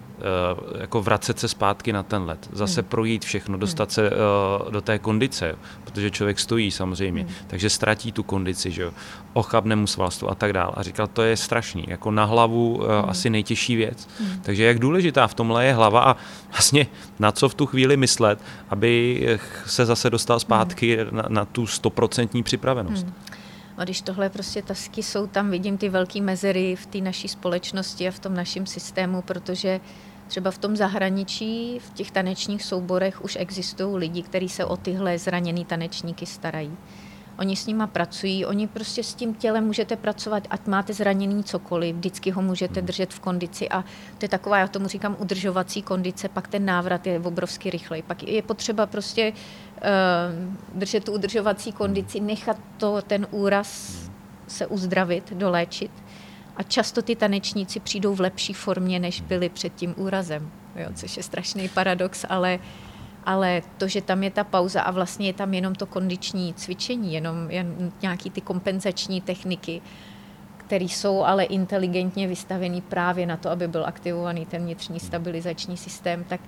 jako 0.79 1.01
vracet 1.01 1.39
se 1.39 1.47
zpátky 1.47 1.93
na 1.93 2.03
ten 2.03 2.23
let, 2.23 2.49
zase 2.53 2.81
hmm. 2.81 2.89
projít 2.89 3.25
všechno, 3.25 3.57
dostat 3.57 3.89
hmm. 3.89 3.93
se 3.93 4.09
uh, 4.09 4.71
do 4.71 4.81
té 4.81 4.99
kondice, 4.99 5.55
protože 5.83 6.11
člověk 6.11 6.39
stojí 6.39 6.71
samozřejmě, 6.71 7.21
hmm. 7.21 7.31
takže 7.47 7.69
ztratí 7.69 8.11
tu 8.11 8.23
kondici, 8.23 8.71
že 8.71 8.81
jo, 8.81 8.91
ochabne 9.33 9.75
mu 9.75 9.87
svalstvo 9.87 10.29
a 10.29 10.35
tak 10.35 10.53
dále. 10.53 10.71
A 10.75 10.83
říkal, 10.83 11.07
to 11.07 11.21
je 11.21 11.37
strašný, 11.37 11.85
jako 11.87 12.11
na 12.11 12.25
hlavu 12.25 12.75
uh, 12.75 12.83
hmm. 12.83 13.09
asi 13.09 13.29
nejtěžší 13.29 13.75
věc. 13.75 14.09
Hmm. 14.19 14.41
Takže 14.41 14.63
jak 14.63 14.79
důležitá 14.79 15.27
v 15.27 15.33
tomhle 15.33 15.65
je 15.65 15.73
hlava 15.73 16.03
a 16.03 16.15
vlastně 16.51 16.87
na 17.19 17.31
co 17.31 17.49
v 17.49 17.53
tu 17.53 17.65
chvíli 17.65 17.97
myslet, 17.97 18.39
aby 18.69 19.39
se 19.65 19.85
zase 19.85 20.09
dostal 20.09 20.39
zpátky 20.39 20.97
hmm. 20.97 21.17
na, 21.17 21.23
na 21.29 21.45
tu 21.45 21.67
stoprocentní 21.67 22.43
připravenost. 22.43 23.05
Hmm. 23.05 23.15
A 23.77 23.83
když 23.83 24.01
tohle 24.01 24.29
prostě 24.29 24.61
tasky 24.61 25.03
jsou, 25.03 25.27
tam 25.27 25.51
vidím 25.51 25.77
ty 25.77 25.89
velké 25.89 26.21
mezery 26.21 26.75
v 26.75 26.85
té 26.85 26.97
naší 26.97 27.27
společnosti 27.27 28.07
a 28.07 28.11
v 28.11 28.19
tom 28.19 28.33
našem 28.33 28.65
systému, 28.65 29.21
protože 29.21 29.79
Třeba 30.31 30.51
v 30.51 30.57
tom 30.57 30.75
zahraničí, 30.75 31.79
v 31.79 31.93
těch 31.93 32.11
tanečních 32.11 32.63
souborech 32.63 33.23
už 33.23 33.37
existují 33.39 33.97
lidi, 33.97 34.21
kteří 34.21 34.49
se 34.49 34.65
o 34.65 34.77
tyhle 34.77 35.17
zraněné 35.17 35.65
tanečníky 35.65 36.25
starají. 36.25 36.77
Oni 37.39 37.55
s 37.55 37.67
nima 37.67 37.87
pracují, 37.87 38.45
oni 38.45 38.67
prostě 38.67 39.03
s 39.03 39.13
tím 39.13 39.33
tělem 39.33 39.65
můžete 39.65 39.95
pracovat, 39.95 40.47
ať 40.49 40.67
máte 40.67 40.93
zraněný 40.93 41.43
cokoliv, 41.43 41.95
vždycky 41.95 42.31
ho 42.31 42.41
můžete 42.41 42.79
hmm. 42.79 42.87
držet 42.87 43.13
v 43.13 43.19
kondici 43.19 43.69
a 43.69 43.81
to 44.17 44.25
je 44.25 44.29
taková, 44.29 44.57
já 44.57 44.67
tomu 44.67 44.87
říkám, 44.87 45.15
udržovací 45.19 45.81
kondice, 45.81 46.29
pak 46.29 46.47
ten 46.47 46.65
návrat 46.65 47.07
je 47.07 47.19
obrovsky 47.19 47.69
rychlej. 47.69 48.01
Pak 48.01 48.23
je 48.23 48.41
potřeba 48.41 48.85
prostě 48.85 49.33
uh, 49.33 50.79
držet 50.79 51.03
tu 51.03 51.13
udržovací 51.13 51.71
kondici, 51.71 52.19
nechat 52.19 52.57
to, 52.77 53.01
ten 53.01 53.27
úraz 53.31 53.99
se 54.47 54.67
uzdravit, 54.67 55.33
doléčit 55.33 55.91
a 56.57 56.63
často 56.63 57.01
ty 57.01 57.15
tanečníci 57.15 57.79
přijdou 57.79 58.15
v 58.15 58.21
lepší 58.21 58.53
formě, 58.53 58.99
než 58.99 59.21
byli 59.21 59.49
před 59.49 59.75
tím 59.75 59.93
úrazem, 59.97 60.51
jo, 60.75 60.89
což 60.95 61.17
je 61.17 61.23
strašný 61.23 61.69
paradox, 61.69 62.25
ale, 62.29 62.59
ale 63.25 63.61
to, 63.77 63.87
že 63.87 64.01
tam 64.01 64.23
je 64.23 64.31
ta 64.31 64.43
pauza 64.43 64.81
a 64.81 64.91
vlastně 64.91 65.27
je 65.27 65.33
tam 65.33 65.53
jenom 65.53 65.75
to 65.75 65.85
kondiční 65.85 66.53
cvičení, 66.53 67.13
jenom 67.13 67.51
jen 67.51 67.91
nějaký 68.01 68.29
ty 68.29 68.41
kompenzační 68.41 69.21
techniky, 69.21 69.81
které 70.57 70.85
jsou 70.85 71.23
ale 71.23 71.43
inteligentně 71.43 72.27
vystavený 72.27 72.81
právě 72.81 73.25
na 73.25 73.37
to, 73.37 73.49
aby 73.49 73.67
byl 73.67 73.85
aktivovaný 73.85 74.45
ten 74.45 74.63
vnitřní 74.63 74.99
stabilizační 74.99 75.77
systém, 75.77 76.23
tak 76.23 76.41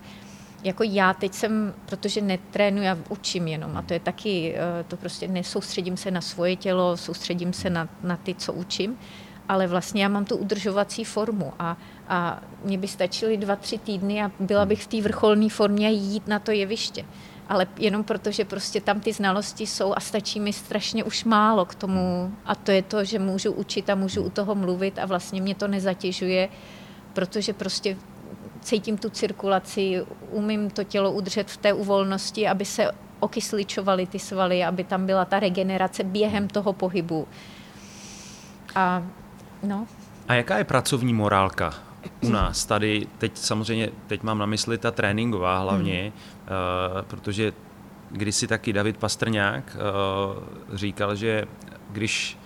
jako 0.64 0.84
já 0.84 1.14
teď 1.14 1.34
jsem, 1.34 1.74
protože 1.86 2.22
netrénuji, 2.22 2.86
já 2.86 2.98
učím 3.10 3.48
jenom 3.48 3.78
a 3.78 3.82
to 3.82 3.94
je 3.94 4.00
taky, 4.00 4.56
eh, 4.56 4.84
to 4.84 4.98
prostě 4.98 5.28
nesoustředím 5.28 5.98
se 5.98 6.12
na 6.12 6.22
svoje 6.22 6.56
tělo, 6.56 6.98
soustředím 6.98 7.54
se 7.54 7.70
na, 7.70 7.90
na 8.04 8.18
ty, 8.18 8.36
co 8.36 8.54
učím, 8.54 8.98
ale 9.50 9.68
vlastně 9.68 10.04
já 10.04 10.10
mám 10.10 10.26
tu 10.26 10.38
udržovací 10.38 11.04
formu 11.04 11.54
a, 11.60 11.78
a 12.08 12.42
mě 12.64 12.78
by 12.78 12.88
stačily 12.88 13.38
dva, 13.38 13.56
tři 13.56 13.78
týdny 13.78 14.24
a 14.24 14.32
byla 14.40 14.66
bych 14.66 14.84
v 14.84 14.88
té 14.88 15.02
vrcholné 15.02 15.50
formě 15.50 15.92
jít 15.92 16.28
na 16.28 16.40
to 16.40 16.52
jeviště. 16.52 17.06
Ale 17.50 17.68
jenom 17.78 18.04
proto, 18.04 18.32
že 18.32 18.46
prostě 18.46 18.82
tam 18.82 19.00
ty 19.00 19.14
znalosti 19.14 19.68
jsou 19.68 19.94
a 19.96 20.00
stačí 20.00 20.40
mi 20.40 20.54
strašně 20.54 21.04
už 21.04 21.24
málo 21.24 21.66
k 21.66 21.76
tomu. 21.76 22.34
A 22.46 22.56
to 22.56 22.72
je 22.72 22.82
to, 22.82 23.04
že 23.04 23.20
můžu 23.20 23.52
učit 23.52 23.90
a 23.90 23.96
můžu 23.96 24.24
u 24.24 24.30
toho 24.30 24.56
mluvit 24.56 25.00
a 25.00 25.06
vlastně 25.06 25.42
mě 25.42 25.56
to 25.56 25.68
nezatěžuje, 25.68 26.50
protože 27.14 27.54
prostě 27.54 27.98
cítím 28.62 28.98
tu 28.98 29.10
cirkulaci, 29.10 30.06
umím 30.32 30.70
to 30.70 30.84
tělo 30.84 31.12
udržet 31.12 31.52
v 31.52 31.58
té 31.58 31.74
uvolnosti, 31.74 32.48
aby 32.48 32.66
se 32.66 32.92
okysličovaly 33.20 34.08
ty 34.08 34.20
svaly, 34.20 34.64
aby 34.64 34.84
tam 34.84 35.06
byla 35.06 35.26
ta 35.26 35.40
regenerace 35.40 36.04
během 36.04 36.48
toho 36.48 36.74
pohybu. 36.74 37.28
A, 38.76 39.04
no. 39.64 39.88
A 40.28 40.34
jaká 40.34 40.58
je 40.58 40.64
pracovní 40.64 41.14
morálka 41.14 41.74
u 42.22 42.30
nás 42.30 42.66
tady? 42.66 43.08
Teď 43.18 43.38
samozřejmě, 43.38 43.90
teď 44.08 44.24
mám 44.24 44.38
na 44.38 44.46
mysli 44.46 44.78
ta 44.78 44.92
tréninková 44.92 45.60
hlavně, 45.60 46.02
hmm. 46.02 46.12
uh, 46.98 47.02
protože 47.02 47.54
když 48.12 48.36
si 48.36 48.48
taky 48.48 48.74
David 48.74 48.98
Pastrňák 48.98 49.78
uh, 49.78 50.78
říkal, 50.78 51.16
že 51.16 51.46
když 51.92 52.38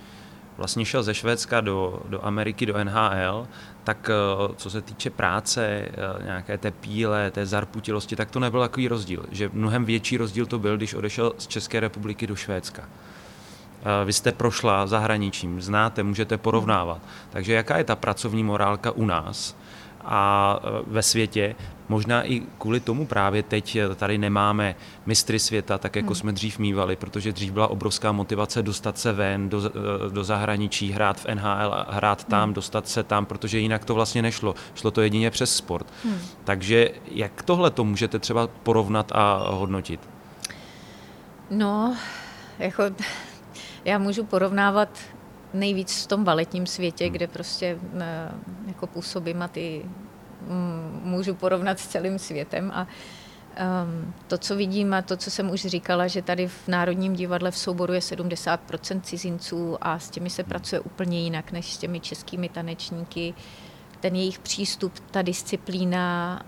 vlastně 0.58 0.84
šel 0.84 1.02
ze 1.02 1.14
Švédska 1.14 1.60
do, 1.60 2.02
do 2.08 2.24
Ameriky, 2.24 2.66
do 2.66 2.84
NHL, 2.84 3.48
tak 3.84 4.10
eh, 4.10 4.54
co 4.56 4.70
se 4.70 4.82
týče 4.82 5.10
práce, 5.10 5.88
nějaké 6.24 6.58
té 6.58 6.70
píle, 6.70 7.30
té 7.30 7.46
zarputilosti, 7.46 8.16
tak 8.16 8.30
to 8.30 8.40
nebyl 8.40 8.60
takový 8.60 8.88
rozdíl. 8.88 9.24
Že 9.30 9.50
mnohem 9.52 9.84
větší 9.84 10.16
rozdíl 10.16 10.46
to 10.46 10.58
byl, 10.58 10.76
když 10.76 10.94
odešel 10.94 11.32
z 11.38 11.46
České 11.46 11.80
republiky 11.80 12.26
do 12.26 12.36
Švédska. 12.36 12.88
Eh, 13.82 14.04
vy 14.04 14.12
jste 14.12 14.32
prošla 14.32 14.86
zahraničím, 14.86 15.60
znáte, 15.60 16.02
můžete 16.02 16.38
porovnávat. 16.38 17.00
Takže 17.30 17.52
jaká 17.52 17.78
je 17.78 17.84
ta 17.84 17.96
pracovní 17.96 18.44
morálka 18.44 18.90
u 18.90 19.04
nás? 19.04 19.56
a 20.08 20.60
e, 20.62 20.82
ve 20.86 21.02
světě. 21.02 21.54
Možná 21.88 22.24
i 22.24 22.42
kvůli 22.58 22.80
tomu 22.80 23.06
právě 23.06 23.42
teď 23.42 23.76
e, 23.76 23.94
tady 23.94 24.18
nemáme 24.18 24.74
mistry 25.06 25.38
světa, 25.38 25.78
tak 25.78 25.96
jako 25.96 26.06
hmm. 26.06 26.14
jsme 26.14 26.32
dřív 26.32 26.58
mývali, 26.58 26.96
protože 26.96 27.32
dřív 27.32 27.52
byla 27.52 27.66
obrovská 27.66 28.12
motivace 28.12 28.62
dostat 28.62 28.98
se 28.98 29.12
ven 29.12 29.48
do, 29.48 29.70
do 30.12 30.24
zahraničí, 30.24 30.92
hrát 30.92 31.20
v 31.20 31.26
NHL, 31.34 31.86
hrát 31.88 32.24
tam, 32.24 32.44
hmm. 32.44 32.54
dostat 32.54 32.88
se 32.88 33.02
tam, 33.02 33.26
protože 33.26 33.58
jinak 33.58 33.84
to 33.84 33.94
vlastně 33.94 34.22
nešlo. 34.22 34.54
Šlo 34.74 34.90
to 34.90 35.00
jedině 35.00 35.30
přes 35.30 35.56
sport. 35.56 35.86
Hmm. 36.04 36.18
Takže 36.44 36.90
jak 37.10 37.42
tohle 37.42 37.70
to 37.70 37.84
můžete 37.84 38.18
třeba 38.18 38.46
porovnat 38.46 39.12
a 39.14 39.50
hodnotit? 39.50 40.00
No, 41.50 41.96
jako 42.58 42.82
já 43.88 43.98
můžu 43.98 44.24
porovnávat 44.24 44.88
nejvíc 45.54 46.04
v 46.04 46.06
tom 46.06 46.24
baletním 46.24 46.66
světě, 46.66 47.04
hmm. 47.04 47.12
kde 47.12 47.26
prostě 47.26 47.78
eh, 48.00 48.30
jako 48.66 48.86
působím 48.86 49.42
a 49.42 49.48
ty 49.48 49.84
mm, 50.48 51.00
můžu 51.04 51.34
porovnat 51.34 51.80
s 51.80 51.88
celým 51.88 52.18
světem 52.18 52.70
a 52.74 52.86
um, 52.86 54.14
to, 54.26 54.38
co 54.38 54.56
vidím 54.56 54.94
a 54.94 55.02
to, 55.02 55.16
co 55.16 55.30
jsem 55.30 55.50
už 55.50 55.60
říkala, 55.66 56.06
že 56.06 56.22
tady 56.22 56.48
v 56.48 56.68
Národním 56.68 57.12
divadle 57.12 57.50
v 57.50 57.58
souboru 57.58 57.92
je 57.92 58.00
70% 58.00 59.00
cizinců 59.00 59.78
a 59.80 59.98
s 59.98 60.10
těmi 60.10 60.30
se 60.30 60.42
hmm. 60.42 60.48
pracuje 60.48 60.80
úplně 60.80 61.20
jinak 61.20 61.52
než 61.52 61.74
s 61.74 61.78
těmi 61.78 62.00
českými 62.00 62.48
tanečníky. 62.48 63.34
Ten 64.00 64.16
jejich 64.16 64.38
přístup, 64.38 64.92
ta 65.10 65.22
disciplína 65.22 66.42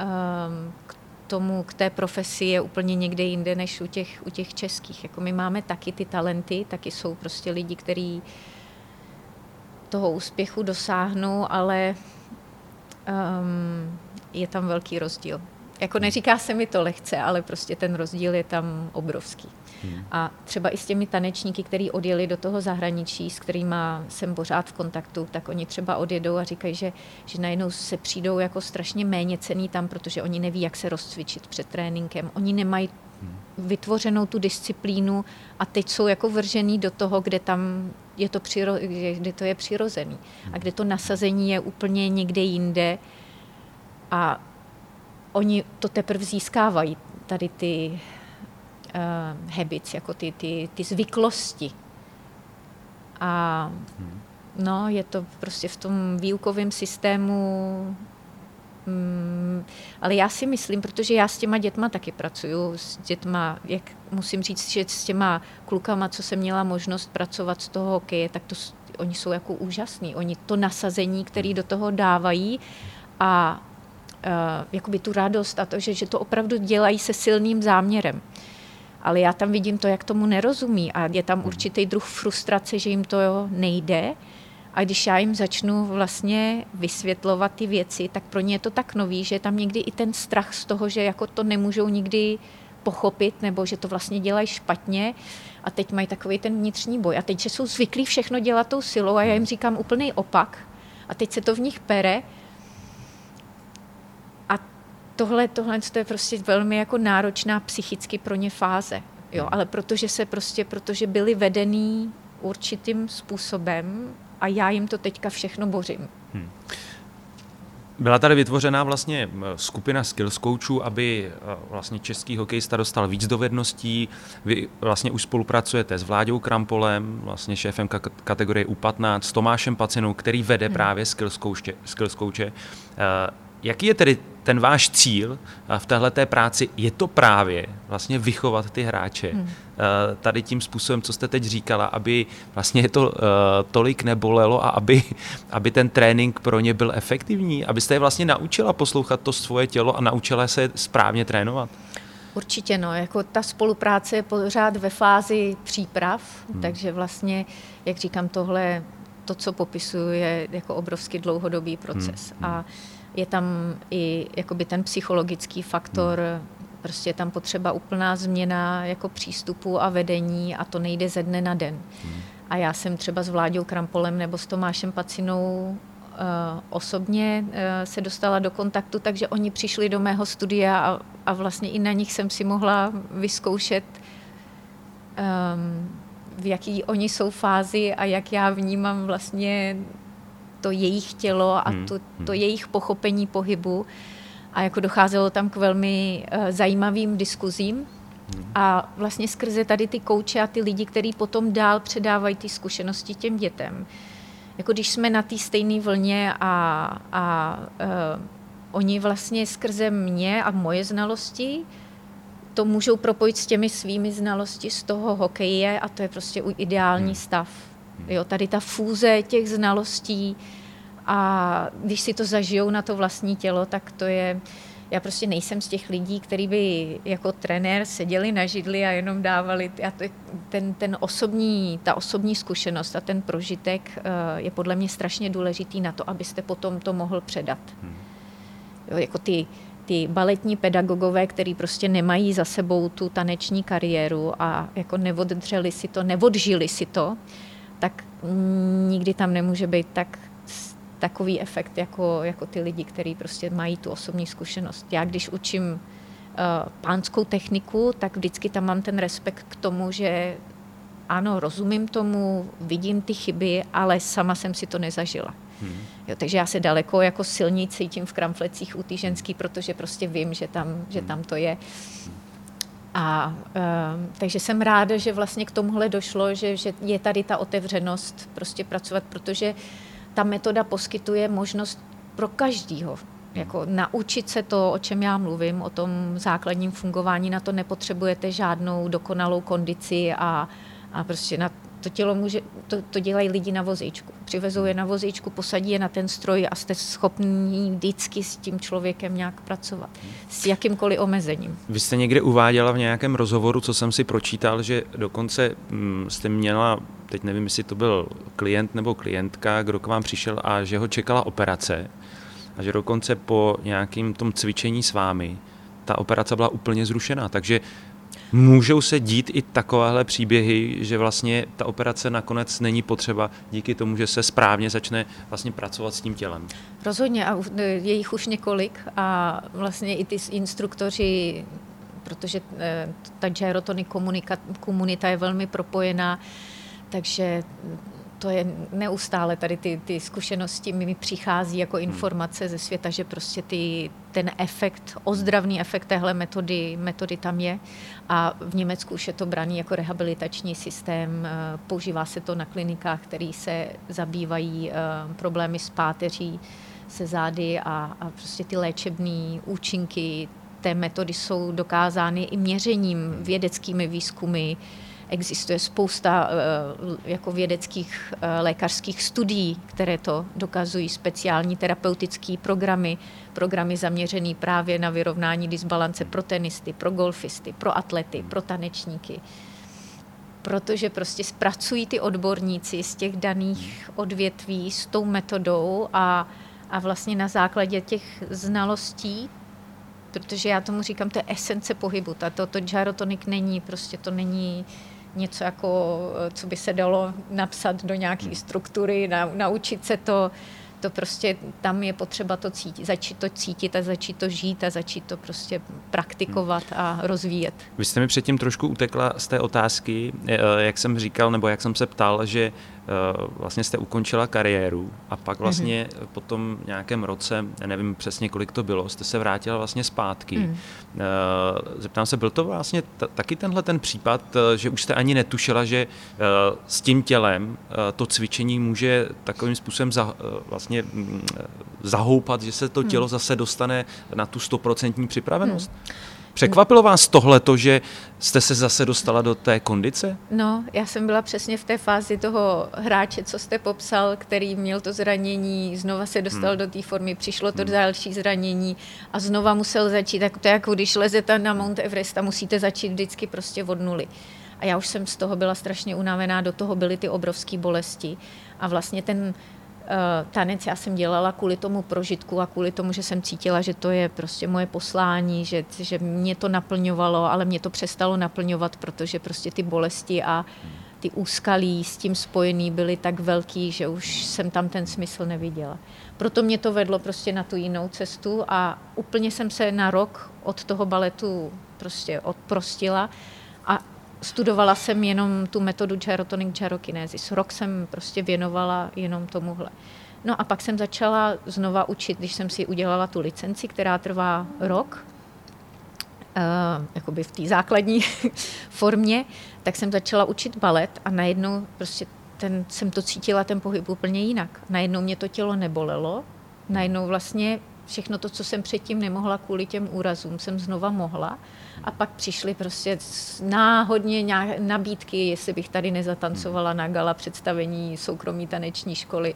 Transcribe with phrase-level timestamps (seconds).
[0.00, 0.99] um, k
[1.30, 5.04] tomu, k té profesi je úplně někde jinde než u těch, u těch českých.
[5.04, 8.22] Jako my máme taky ty talenty, taky jsou prostě lidi, kteří
[9.88, 11.94] toho úspěchu dosáhnou, ale
[13.08, 13.98] um,
[14.32, 15.40] je tam velký rozdíl.
[15.80, 19.48] Jako neříká se mi to lehce, ale prostě ten rozdíl je tam obrovský.
[20.10, 23.74] A třeba i s těmi tanečníky, kteří odjeli do toho zahraničí, s kterými
[24.08, 26.92] jsem pořád v kontaktu, tak oni třeba odjedou a říkají, že,
[27.26, 31.46] že najednou se přijdou jako strašně méně cený tam, protože oni neví, jak se rozcvičit
[31.46, 32.30] před tréninkem.
[32.34, 32.88] Oni nemají
[33.58, 35.24] vytvořenou tu disciplínu
[35.58, 38.74] a teď jsou jako vržený do toho, kde tam je to, přiro,
[39.14, 40.18] kde to je přirozený
[40.52, 42.98] a kde to nasazení je úplně někde jinde
[44.10, 44.40] a
[45.32, 48.00] oni to teprve získávají, tady ty
[48.94, 51.70] uh, habits, jako ty, ty, ty zvyklosti.
[53.20, 53.64] A
[53.98, 54.20] hmm.
[54.56, 57.96] no, je to prostě v tom výukovém systému
[58.86, 59.64] Mm,
[60.02, 64.42] ale já si myslím, protože já s těma dětma taky pracuju, s dětma, jak musím
[64.42, 68.54] říct, že s těma klukama, co jsem měla možnost pracovat z toho hokeje, tak to,
[68.98, 70.14] oni jsou jako úžasní.
[70.14, 72.60] Oni to nasazení, který do toho dávají
[73.20, 73.62] a
[74.26, 74.32] uh,
[74.72, 78.22] jakoby tu radost a to, že, že to opravdu dělají se silným záměrem
[79.02, 82.90] ale já tam vidím to, jak tomu nerozumí a je tam určitý druh frustrace, že
[82.90, 84.14] jim to nejde.
[84.74, 88.94] A když já jim začnu vlastně vysvětlovat ty věci, tak pro ně je to tak
[88.94, 92.38] nový, že je tam někdy i ten strach z toho, že jako to nemůžou nikdy
[92.82, 95.14] pochopit, nebo že to vlastně dělají špatně
[95.64, 97.18] a teď mají takový ten vnitřní boj.
[97.18, 100.58] A teď, že jsou zvyklí všechno dělat tou silou a já jim říkám úplný opak
[101.08, 102.22] a teď se to v nich pere
[105.20, 109.02] tohle, tohle to je prostě velmi jako náročná psychicky pro ně fáze.
[109.32, 115.30] Jo, ale protože se prostě, protože byli vedený určitým způsobem a já jim to teďka
[115.30, 116.08] všechno bořím.
[116.34, 116.50] Hmm.
[117.98, 121.32] Byla tady vytvořená vlastně skupina skills coachů, aby
[121.70, 124.08] vlastně český hokejista dostal víc dovedností.
[124.44, 127.88] Vy vlastně už spolupracujete s Vláďou Krampolem, vlastně šéfem
[128.24, 130.74] kategorie U15, s Tomášem Pacinou, který vede hmm.
[130.74, 131.72] právě skills coache.
[131.84, 132.52] Skills coache.
[133.62, 134.18] Jaký je tedy
[134.50, 135.38] ten váš cíl
[135.78, 136.68] v téhle práci?
[136.76, 139.48] Je to právě vlastně vychovat ty hráče hmm.
[140.20, 143.14] tady tím způsobem, co jste teď říkala, aby vlastně to uh,
[143.70, 145.02] tolik nebolelo a aby,
[145.50, 147.64] aby ten trénink pro ně byl efektivní?
[147.64, 151.70] Abyste je vlastně naučila poslouchat to svoje tělo a naučila se správně trénovat?
[152.34, 156.22] Určitě no, jako ta spolupráce je pořád ve fázi příprav,
[156.52, 156.62] hmm.
[156.62, 157.46] takže vlastně,
[157.86, 158.82] jak říkám, tohle,
[159.24, 162.34] to, co popisuju, je jako obrovský dlouhodobý proces.
[162.40, 162.50] Hmm.
[162.50, 162.64] A
[163.16, 163.44] je tam
[163.90, 166.20] i jakoby ten psychologický faktor,
[166.82, 171.40] prostě je tam potřeba úplná změna jako přístupu a vedení a to nejde ze dne
[171.40, 171.78] na den.
[172.50, 175.76] A já jsem třeba s Vláďou Krampolem nebo s Tomášem Pacinou
[176.10, 177.44] uh, osobně
[177.84, 181.92] se dostala do kontaktu, takže oni přišli do mého studia a, a vlastně i na
[181.92, 185.90] nich jsem si mohla vyzkoušet, um,
[186.38, 189.76] v jaký oni jsou fázi a jak já vnímám vlastně
[190.60, 191.86] to jejich tělo a hmm.
[191.86, 192.34] to, to hmm.
[192.34, 193.86] jejich pochopení pohybu.
[194.52, 197.76] A jako docházelo tam k velmi uh, zajímavým diskuzím.
[197.76, 198.52] Hmm.
[198.54, 203.14] A vlastně skrze tady ty kouče a ty lidi, kteří potom dál předávají ty zkušenosti
[203.14, 203.86] těm dětem.
[204.58, 208.22] Jako když jsme na té stejné vlně a, a uh,
[208.72, 211.60] oni vlastně skrze mě a moje znalosti
[212.54, 217.04] to můžou propojit s těmi svými znalosti z toho hokeje a to je prostě ideální
[217.04, 217.14] hmm.
[217.14, 217.48] stav.
[218.08, 220.36] Jo, tady ta fúze těch znalostí
[221.06, 224.40] a když si to zažijou na to vlastní tělo, tak to je,
[224.90, 229.22] já prostě nejsem z těch lidí, kteří by jako trenér seděli na židli a jenom
[229.22, 229.92] dávali, a
[230.48, 234.02] ten, ten osobní, ta osobní zkušenost a ten prožitek uh,
[234.36, 237.58] je podle mě strašně důležitý na to, abyste potom to mohl předat.
[238.90, 239.46] Jo, jako ty,
[239.84, 245.88] ty baletní pedagogové, který prostě nemají za sebou tu taneční kariéru a jako neoddřeli si
[245.88, 247.16] to, neodžili si to,
[247.80, 248.04] tak
[248.88, 250.18] nikdy tam nemůže být tak
[250.98, 254.86] takový efekt jako, jako ty lidi, kteří prostě mají tu osobní zkušenost.
[254.90, 255.78] Já když učím uh,
[256.80, 260.36] pánskou techniku, tak vždycky tam mám ten respekt k tomu, že
[261.08, 265.34] ano, rozumím tomu, vidím ty chyby, ale sama jsem si to nezažila.
[265.60, 265.76] Hmm.
[266.08, 270.06] Jo, takže já se daleko jako silní cítím v kramflecích u té ženský, protože prostě
[270.06, 271.08] vím, že tam, že hmm.
[271.08, 271.56] tam to je.
[272.94, 277.36] A um, takže jsem ráda, že vlastně k tomuhle došlo, že, že je tady ta
[277.36, 279.54] otevřenost prostě pracovat, protože
[280.14, 281.84] ta metoda poskytuje možnost
[282.16, 282.98] pro každýho.
[283.34, 288.32] Jako naučit se to, o čem já mluvím, o tom základním fungování, na to nepotřebujete
[288.32, 290.48] žádnou dokonalou kondici a,
[290.92, 291.50] a prostě na
[291.80, 294.12] to tělo může, to, to dělají lidi na vozíčku.
[294.24, 298.60] Přivezou je na vozíčku, posadí je na ten stroj a jste schopní vždycky s tím
[298.60, 299.90] člověkem nějak pracovat.
[300.28, 301.58] S jakýmkoliv omezením.
[301.68, 306.28] Vy jste někde uváděla v nějakém rozhovoru, co jsem si pročítal, že dokonce hm, jste
[306.28, 310.78] měla, teď nevím, jestli to byl klient nebo klientka, kdo k vám přišel a že
[310.78, 311.90] ho čekala operace
[312.56, 315.38] a že dokonce po nějakým tom cvičení s vámi
[315.84, 317.28] ta operace byla úplně zrušená.
[317.28, 317.60] Takže
[318.32, 323.96] Můžou se dít i takovéhle příběhy, že vlastně ta operace nakonec není potřeba díky tomu,
[323.96, 326.46] že se správně začne vlastně pracovat s tím tělem.
[326.84, 331.44] Rozhodně a je jich už několik a vlastně i ty instruktoři
[332.04, 333.86] protože eh, ta gyrotony
[334.60, 336.20] komunita je velmi propojená,
[336.88, 337.42] takže
[338.20, 341.84] to je neustále tady ty, ty zkušenosti mi přichází jako hmm.
[341.84, 347.58] informace ze světa, že prostě ty, ten efekt, ozdravný efekt téhle metody, metody tam je
[348.08, 352.44] a v Německu už je to braný jako rehabilitační systém, eh, používá se to na
[352.44, 354.74] klinikách, které se zabývají eh,
[355.16, 356.40] problémy s páteří,
[356.88, 360.28] se zády a, a prostě ty léčebné účinky
[360.60, 364.56] té metody jsou dokázány i měřením, vědeckými výzkumy,
[365.12, 372.98] Existuje spousta eh, jako vědeckých eh, lékařských studií, které to dokazují, speciální terapeutické programy,
[373.32, 379.20] programy zaměřené právě na vyrovnání disbalance pro tenisty, pro golfisty, pro atlety, pro tanečníky.
[380.42, 386.28] Protože prostě zpracují ty odborníci z těch daných odvětví s tou metodou a,
[386.70, 389.30] a vlastně na základě těch znalostí
[390.10, 392.16] protože já tomu říkám, to je esence pohybu.
[392.34, 394.64] To, to gyrotonic není, prostě to není
[395.16, 398.34] něco jako, eh, co by se dalo napsat do nějaké hmm.
[398.34, 400.30] struktury, na, naučit se to,
[400.80, 404.70] to prostě tam je potřeba to cítit, začít to cítit a začít to žít a
[404.70, 407.54] začít to prostě praktikovat a rozvíjet.
[407.78, 411.60] Vy jste mi předtím trošku utekla z té otázky, eh, jak jsem říkal, nebo jak
[411.60, 412.79] jsem se ptal, že Eh,
[413.36, 415.44] vlastně jste ukončila kariéru a pak mhm.
[415.44, 416.06] vlastně mm-hmm.
[416.12, 420.38] po tom nějakém roce, nevím přesně kolik to bylo, jste se vrátila vlastně zpátky.
[420.38, 420.56] Mm.
[421.78, 425.14] Zeptám se, byl to vlastně t- taky tenhle ten případ, eh, že už jste ani
[425.14, 425.86] netušila, že
[426.66, 427.58] s tím tělem
[427.96, 430.14] to cvičení může takovým způsobem za,
[430.46, 431.26] vlastně mm,
[431.82, 433.08] zahoupat, že se to tělo mm.
[433.08, 433.84] zase dostane
[434.14, 435.70] na tu stoprocentní připravenost?
[435.70, 435.94] Mm.
[436.34, 437.80] Překvapilo vás tohle, to, že
[438.18, 440.16] jste se zase dostala do té kondice?
[440.30, 444.80] No, já jsem byla přesně v té fázi toho hráče, co jste popsal, který měl
[444.80, 446.58] to zranění, znova se dostal hmm.
[446.58, 447.72] do té formy, přišlo to hmm.
[447.72, 448.76] další zranění
[449.12, 450.18] a znova musel začít.
[450.18, 453.80] Tak to je jako když lezete na Mount Everest a musíte začít vždycky prostě od
[453.80, 454.08] nuly.
[454.60, 458.16] A já už jsem z toho byla strašně unavená, do toho byly ty obrovské bolesti.
[458.60, 459.34] A vlastně ten
[460.30, 463.90] tanec já jsem dělala kvůli tomu prožitku a kvůli tomu, že jsem cítila, že to
[463.90, 469.18] je prostě moje poslání, že, že mě to naplňovalo, ale mě to přestalo naplňovat, protože
[469.18, 470.44] prostě ty bolesti a
[471.00, 475.78] ty úskalí s tím spojený byly tak velký, že už jsem tam ten smysl neviděla.
[476.16, 480.30] Proto mě to vedlo prostě na tu jinou cestu a úplně jsem se na rok
[480.42, 483.10] od toho baletu prostě odprostila
[483.66, 483.78] a
[484.22, 487.32] studovala jsem jenom tu metodu gyrotonic gyrokinesis.
[487.32, 489.70] Rok jsem prostě věnovala jenom tomuhle.
[490.24, 494.46] No a pak jsem začala znova učit, když jsem si udělala tu licenci, která trvá
[494.60, 495.06] rok,
[496.36, 498.00] uh, jakoby v té základní
[498.70, 499.24] formě,
[499.62, 502.06] tak jsem začala učit balet a najednou prostě
[502.36, 504.60] ten, jsem to cítila, ten pohyb úplně jinak.
[504.70, 506.24] Najednou mě to tělo nebolelo,
[506.68, 511.38] najednou vlastně všechno to, co jsem předtím nemohla kvůli těm úrazům, jsem znova mohla.
[511.84, 512.98] A pak přišly prostě
[513.42, 519.34] náhodně nabídky, jestli bych tady nezatancovala na gala představení soukromí taneční školy.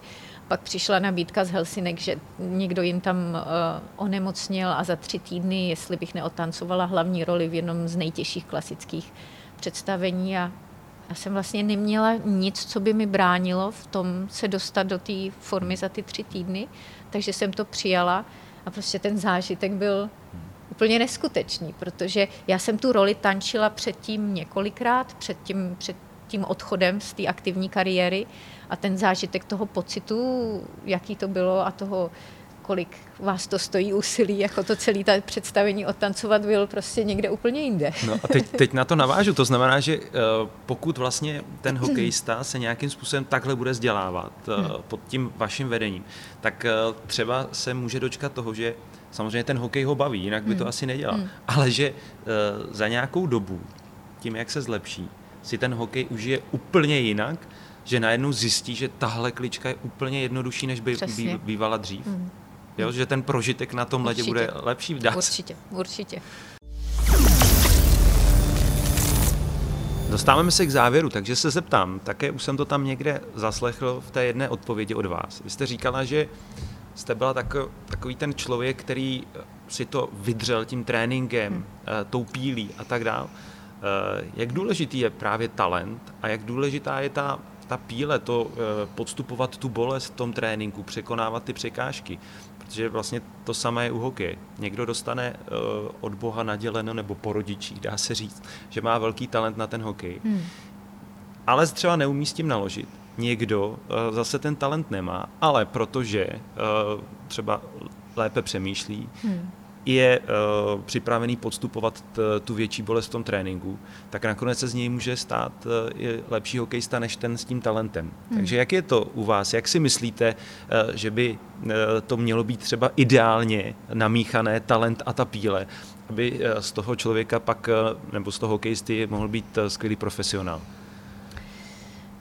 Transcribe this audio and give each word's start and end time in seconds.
Pak 0.49 0.61
přišla 0.61 0.99
nabídka 0.99 1.45
z 1.45 1.51
Helsinek, 1.51 1.99
že 1.99 2.17
někdo 2.39 2.83
jim 2.83 3.01
tam 3.01 3.17
uh, 3.17 4.05
onemocněl 4.05 4.73
a 4.73 4.85
za 4.85 4.97
tři 4.97 5.19
týdny, 5.19 5.69
jestli 5.69 5.97
bych 5.97 6.15
neotancovala 6.15 6.85
hlavní 6.85 7.25
roli 7.25 7.49
v 7.49 7.55
jednom 7.55 7.89
z 7.89 7.97
nejtěžších 7.97 8.45
klasických 8.45 9.13
představení 9.57 10.39
a 10.39 10.53
já 11.09 11.15
jsem 11.15 11.33
vlastně 11.33 11.63
neměla 11.63 12.15
nic, 12.25 12.65
co 12.65 12.81
by 12.81 12.93
mi 12.93 13.07
bránilo 13.07 13.71
v 13.71 13.87
tom 13.87 14.07
se 14.29 14.49
dostat 14.49 14.83
do 14.83 14.99
té 14.99 15.31
formy 15.39 15.77
za 15.77 15.89
ty 15.89 16.03
tři 16.03 16.25
týdny, 16.25 16.69
takže 17.11 17.33
jsem 17.33 17.53
to 17.53 17.65
přijala 17.65 18.25
a 18.67 18.71
prostě 18.71 18.99
ten 18.99 19.19
zážitek 19.19 19.73
byl 19.73 20.11
úplně 20.75 20.99
neskutečný, 20.99 21.75
protože 21.79 22.29
já 22.47 22.59
jsem 22.59 22.79
tu 22.79 22.93
roli 22.93 23.15
tančila 23.15 23.71
předtím 23.71 24.35
několikrát, 24.35 25.15
před 25.15 25.37
tím, 25.43 25.77
před 25.79 25.97
tím 26.27 26.45
odchodem 26.45 27.01
z 27.01 27.13
té 27.13 27.27
aktivní 27.27 27.69
kariéry 27.69 28.27
a 28.71 28.77
ten 28.77 28.99
zážitek 28.99 29.45
toho 29.45 29.67
pocitu, 29.67 30.19
jaký 30.85 31.17
to 31.17 31.29
bylo 31.29 31.67
a 31.67 31.71
toho 31.71 32.11
kolik 32.63 32.97
vás 33.21 33.47
to 33.47 33.59
stojí 33.59 33.93
úsilí, 33.93 34.39
jako 34.39 34.63
to 34.65 34.77
celé 34.77 35.05
ta 35.05 35.13
představení 35.21 35.87
odtancovat 35.87 36.43
byl 36.43 36.67
prostě 36.67 37.05
někde 37.05 37.31
úplně 37.31 37.61
jinde. 37.61 37.93
No 38.07 38.15
a 38.25 38.29
teď, 38.29 38.49
teď 38.49 38.73
na 38.73 38.85
to 38.85 38.97
navážu, 38.97 39.35
to 39.35 39.45
znamená, 39.45 39.81
že 39.81 39.99
uh, 39.99 40.05
pokud 40.67 40.99
vlastně 40.99 41.43
ten 41.61 41.79
hokejista 41.85 42.45
se 42.45 42.59
nějakým 42.59 42.91
způsobem 42.91 43.25
takhle 43.25 43.57
bude 43.57 43.71
vzdělávat 43.71 44.33
uh, 44.49 44.81
pod 44.89 45.01
tím 45.09 45.33
vaším 45.37 45.69
vedením, 45.69 46.05
tak 46.41 46.67
uh, 46.89 46.95
třeba 47.07 47.47
se 47.53 47.75
může 47.75 48.01
dočkat 48.01 48.33
toho, 48.33 48.55
že 48.55 48.75
samozřejmě 49.15 49.45
ten 49.45 49.59
hokej 49.59 49.85
ho 49.85 49.95
baví, 49.95 50.23
jinak 50.23 50.45
by 50.45 50.55
to 50.55 50.65
hmm. 50.65 50.69
asi 50.69 50.87
nedělal, 50.87 51.17
hmm. 51.17 51.29
ale 51.49 51.71
že 51.71 51.91
uh, 51.91 52.75
za 52.75 52.89
nějakou 52.89 53.27
dobu, 53.27 53.61
tím 54.21 54.37
jak 54.37 54.51
se 54.51 54.63
zlepší, 54.63 55.09
si 55.43 55.59
ten 55.59 55.75
hokej 55.75 56.07
užije 56.11 56.41
úplně 56.51 57.01
jinak, 57.01 57.49
že 57.85 58.01
najednou 58.01 58.33
zjistí, 58.33 58.75
že 58.75 58.89
tahle 58.89 59.33
klička 59.33 59.69
je 59.69 59.75
úplně 59.75 60.23
jednodušší, 60.23 60.67
než 60.67 60.81
by 60.81 60.97
bývala 61.45 61.77
dřív. 61.77 62.07
Hmm. 62.07 62.31
Jo, 62.79 62.93
že 62.93 63.07
ten 63.07 63.23
prožitek 63.23 63.75
na 63.75 63.85
tom 63.85 64.05
ledě 64.05 64.25
bude 64.25 64.51
lepší. 64.55 64.95
Dá 64.95 65.17
určitě, 65.17 65.57
určitě. 65.71 66.23
Dostáváme 70.11 70.51
se 70.51 70.67
k 70.67 70.71
závěru, 70.71 71.09
takže 71.09 71.37
se 71.37 71.51
zeptám, 71.51 72.01
také 72.01 72.31
už 72.31 72.43
jsem 72.43 72.57
to 72.57 72.65
tam 72.65 72.85
někde 72.85 73.21
zaslechl 73.35 74.03
v 74.07 74.11
té 74.11 74.25
jedné 74.25 74.49
odpovědi 74.49 74.95
od 74.95 75.07
vás. 75.07 75.43
Vy 75.45 75.51
jste 75.51 75.67
říkala, 75.67 76.05
že 76.05 76.29
jste 76.95 77.15
byla 77.15 77.35
tako, 77.35 77.71
takový 77.87 78.17
ten 78.17 78.35
člověk, 78.35 78.81
který 78.81 79.23
si 79.69 79.87
to 79.87 80.09
vydřel 80.13 80.65
tím 80.65 80.85
tréninkem, 80.85 81.53
hmm. 81.53 81.65
Eh, 81.87 82.05
tou 82.05 82.25
pílí 82.25 82.71
a 82.79 82.85
tak 82.85 83.05
dále. 83.05 83.29
Jak 84.35 84.53
důležitý 84.53 84.99
je 84.99 85.11
právě 85.11 85.49
talent 85.49 86.15
a 86.23 86.29
jak 86.29 86.45
důležitá 86.45 87.01
je 87.01 87.09
ta, 87.09 87.39
ta 87.67 87.77
píle, 87.77 88.19
to 88.19 88.51
eh, 88.53 88.57
podstupovat 88.95 89.57
tu 89.57 89.69
bolest 89.69 90.07
v 90.07 90.11
tom 90.11 90.33
tréninku, 90.33 90.83
překonávat 90.83 91.45
ty 91.45 91.53
překážky. 91.53 92.19
Protože 92.59 92.89
vlastně 92.89 93.21
to 93.45 93.55
samé 93.55 93.85
je 93.85 93.93
u 93.93 93.99
hokeje. 93.99 94.37
Někdo 94.59 94.87
dostane 94.87 95.37
od 96.01 96.15
Boha 96.15 96.43
naděleno 96.43 96.95
nebo 96.95 97.15
po 97.15 97.33
rodičích, 97.33 97.81
dá 97.81 97.97
se 97.97 98.15
říct, 98.15 98.43
že 98.69 98.81
má 98.81 98.99
velký 98.99 99.27
talent 99.27 99.57
na 99.57 99.67
ten 99.67 99.83
hokej. 99.83 100.21
Hmm. 100.25 100.43
Ale 101.47 101.67
třeba 101.67 101.97
neumí 101.97 102.27
s 102.27 102.33
tím 102.33 102.49
naložit. 102.49 102.89
Někdo 103.19 103.69
uh, 103.69 103.77
zase 104.11 104.39
ten 104.39 104.57
talent 104.57 104.91
nemá, 104.91 105.27
ale 105.41 105.65
protože 105.65 106.27
uh, 106.27 107.03
třeba 107.29 107.63
lépe 108.17 108.43
přemýšlí, 108.43 109.09
hmm 109.25 109.51
je 109.87 110.21
uh, 110.21 110.81
připravený 110.81 111.37
podstupovat 111.37 112.05
tu 112.45 112.55
větší 112.55 112.83
bolest 112.83 113.07
v 113.07 113.11
tom 113.11 113.25
tréninku, 113.25 113.79
tak 114.11 114.25
nakonec 114.25 114.59
se 114.59 114.69
z 114.69 114.75
něj 114.75 114.89
může 114.89 115.17
stát 115.17 115.53
lepší 116.29 116.59
hokejista 116.59 116.99
než 116.99 117.17
ten 117.17 117.39
s 117.39 117.45
tím 117.45 117.61
talentem. 117.61 118.11
Hmm. 118.31 118.39
Takže 118.39 118.57
jak 118.57 118.73
je 118.73 118.83
to 118.83 119.03
u 119.03 119.25
vás? 119.25 119.55
Jak 119.55 119.69
si 119.69 119.81
myslíte, 119.81 120.35
že 120.95 121.11
by 121.11 121.39
to 122.07 122.17
mělo 122.17 122.45
být 122.45 122.61
třeba 122.61 122.91
ideálně 122.97 123.75
namíchané 123.95 124.61
talent 124.61 125.03
a 125.07 125.13
ta 125.13 125.25
píle, 125.25 125.67
aby 126.09 126.41
z 126.61 126.73
toho 126.73 126.97
člověka 126.97 127.41
pak, 127.41 127.69
nebo 128.13 128.33
z 128.33 128.39
toho 128.39 128.53
hokejisty 128.53 129.07
mohl 129.07 129.29
být 129.29 129.59
skvělý 129.69 129.97
profesionál? 129.97 130.61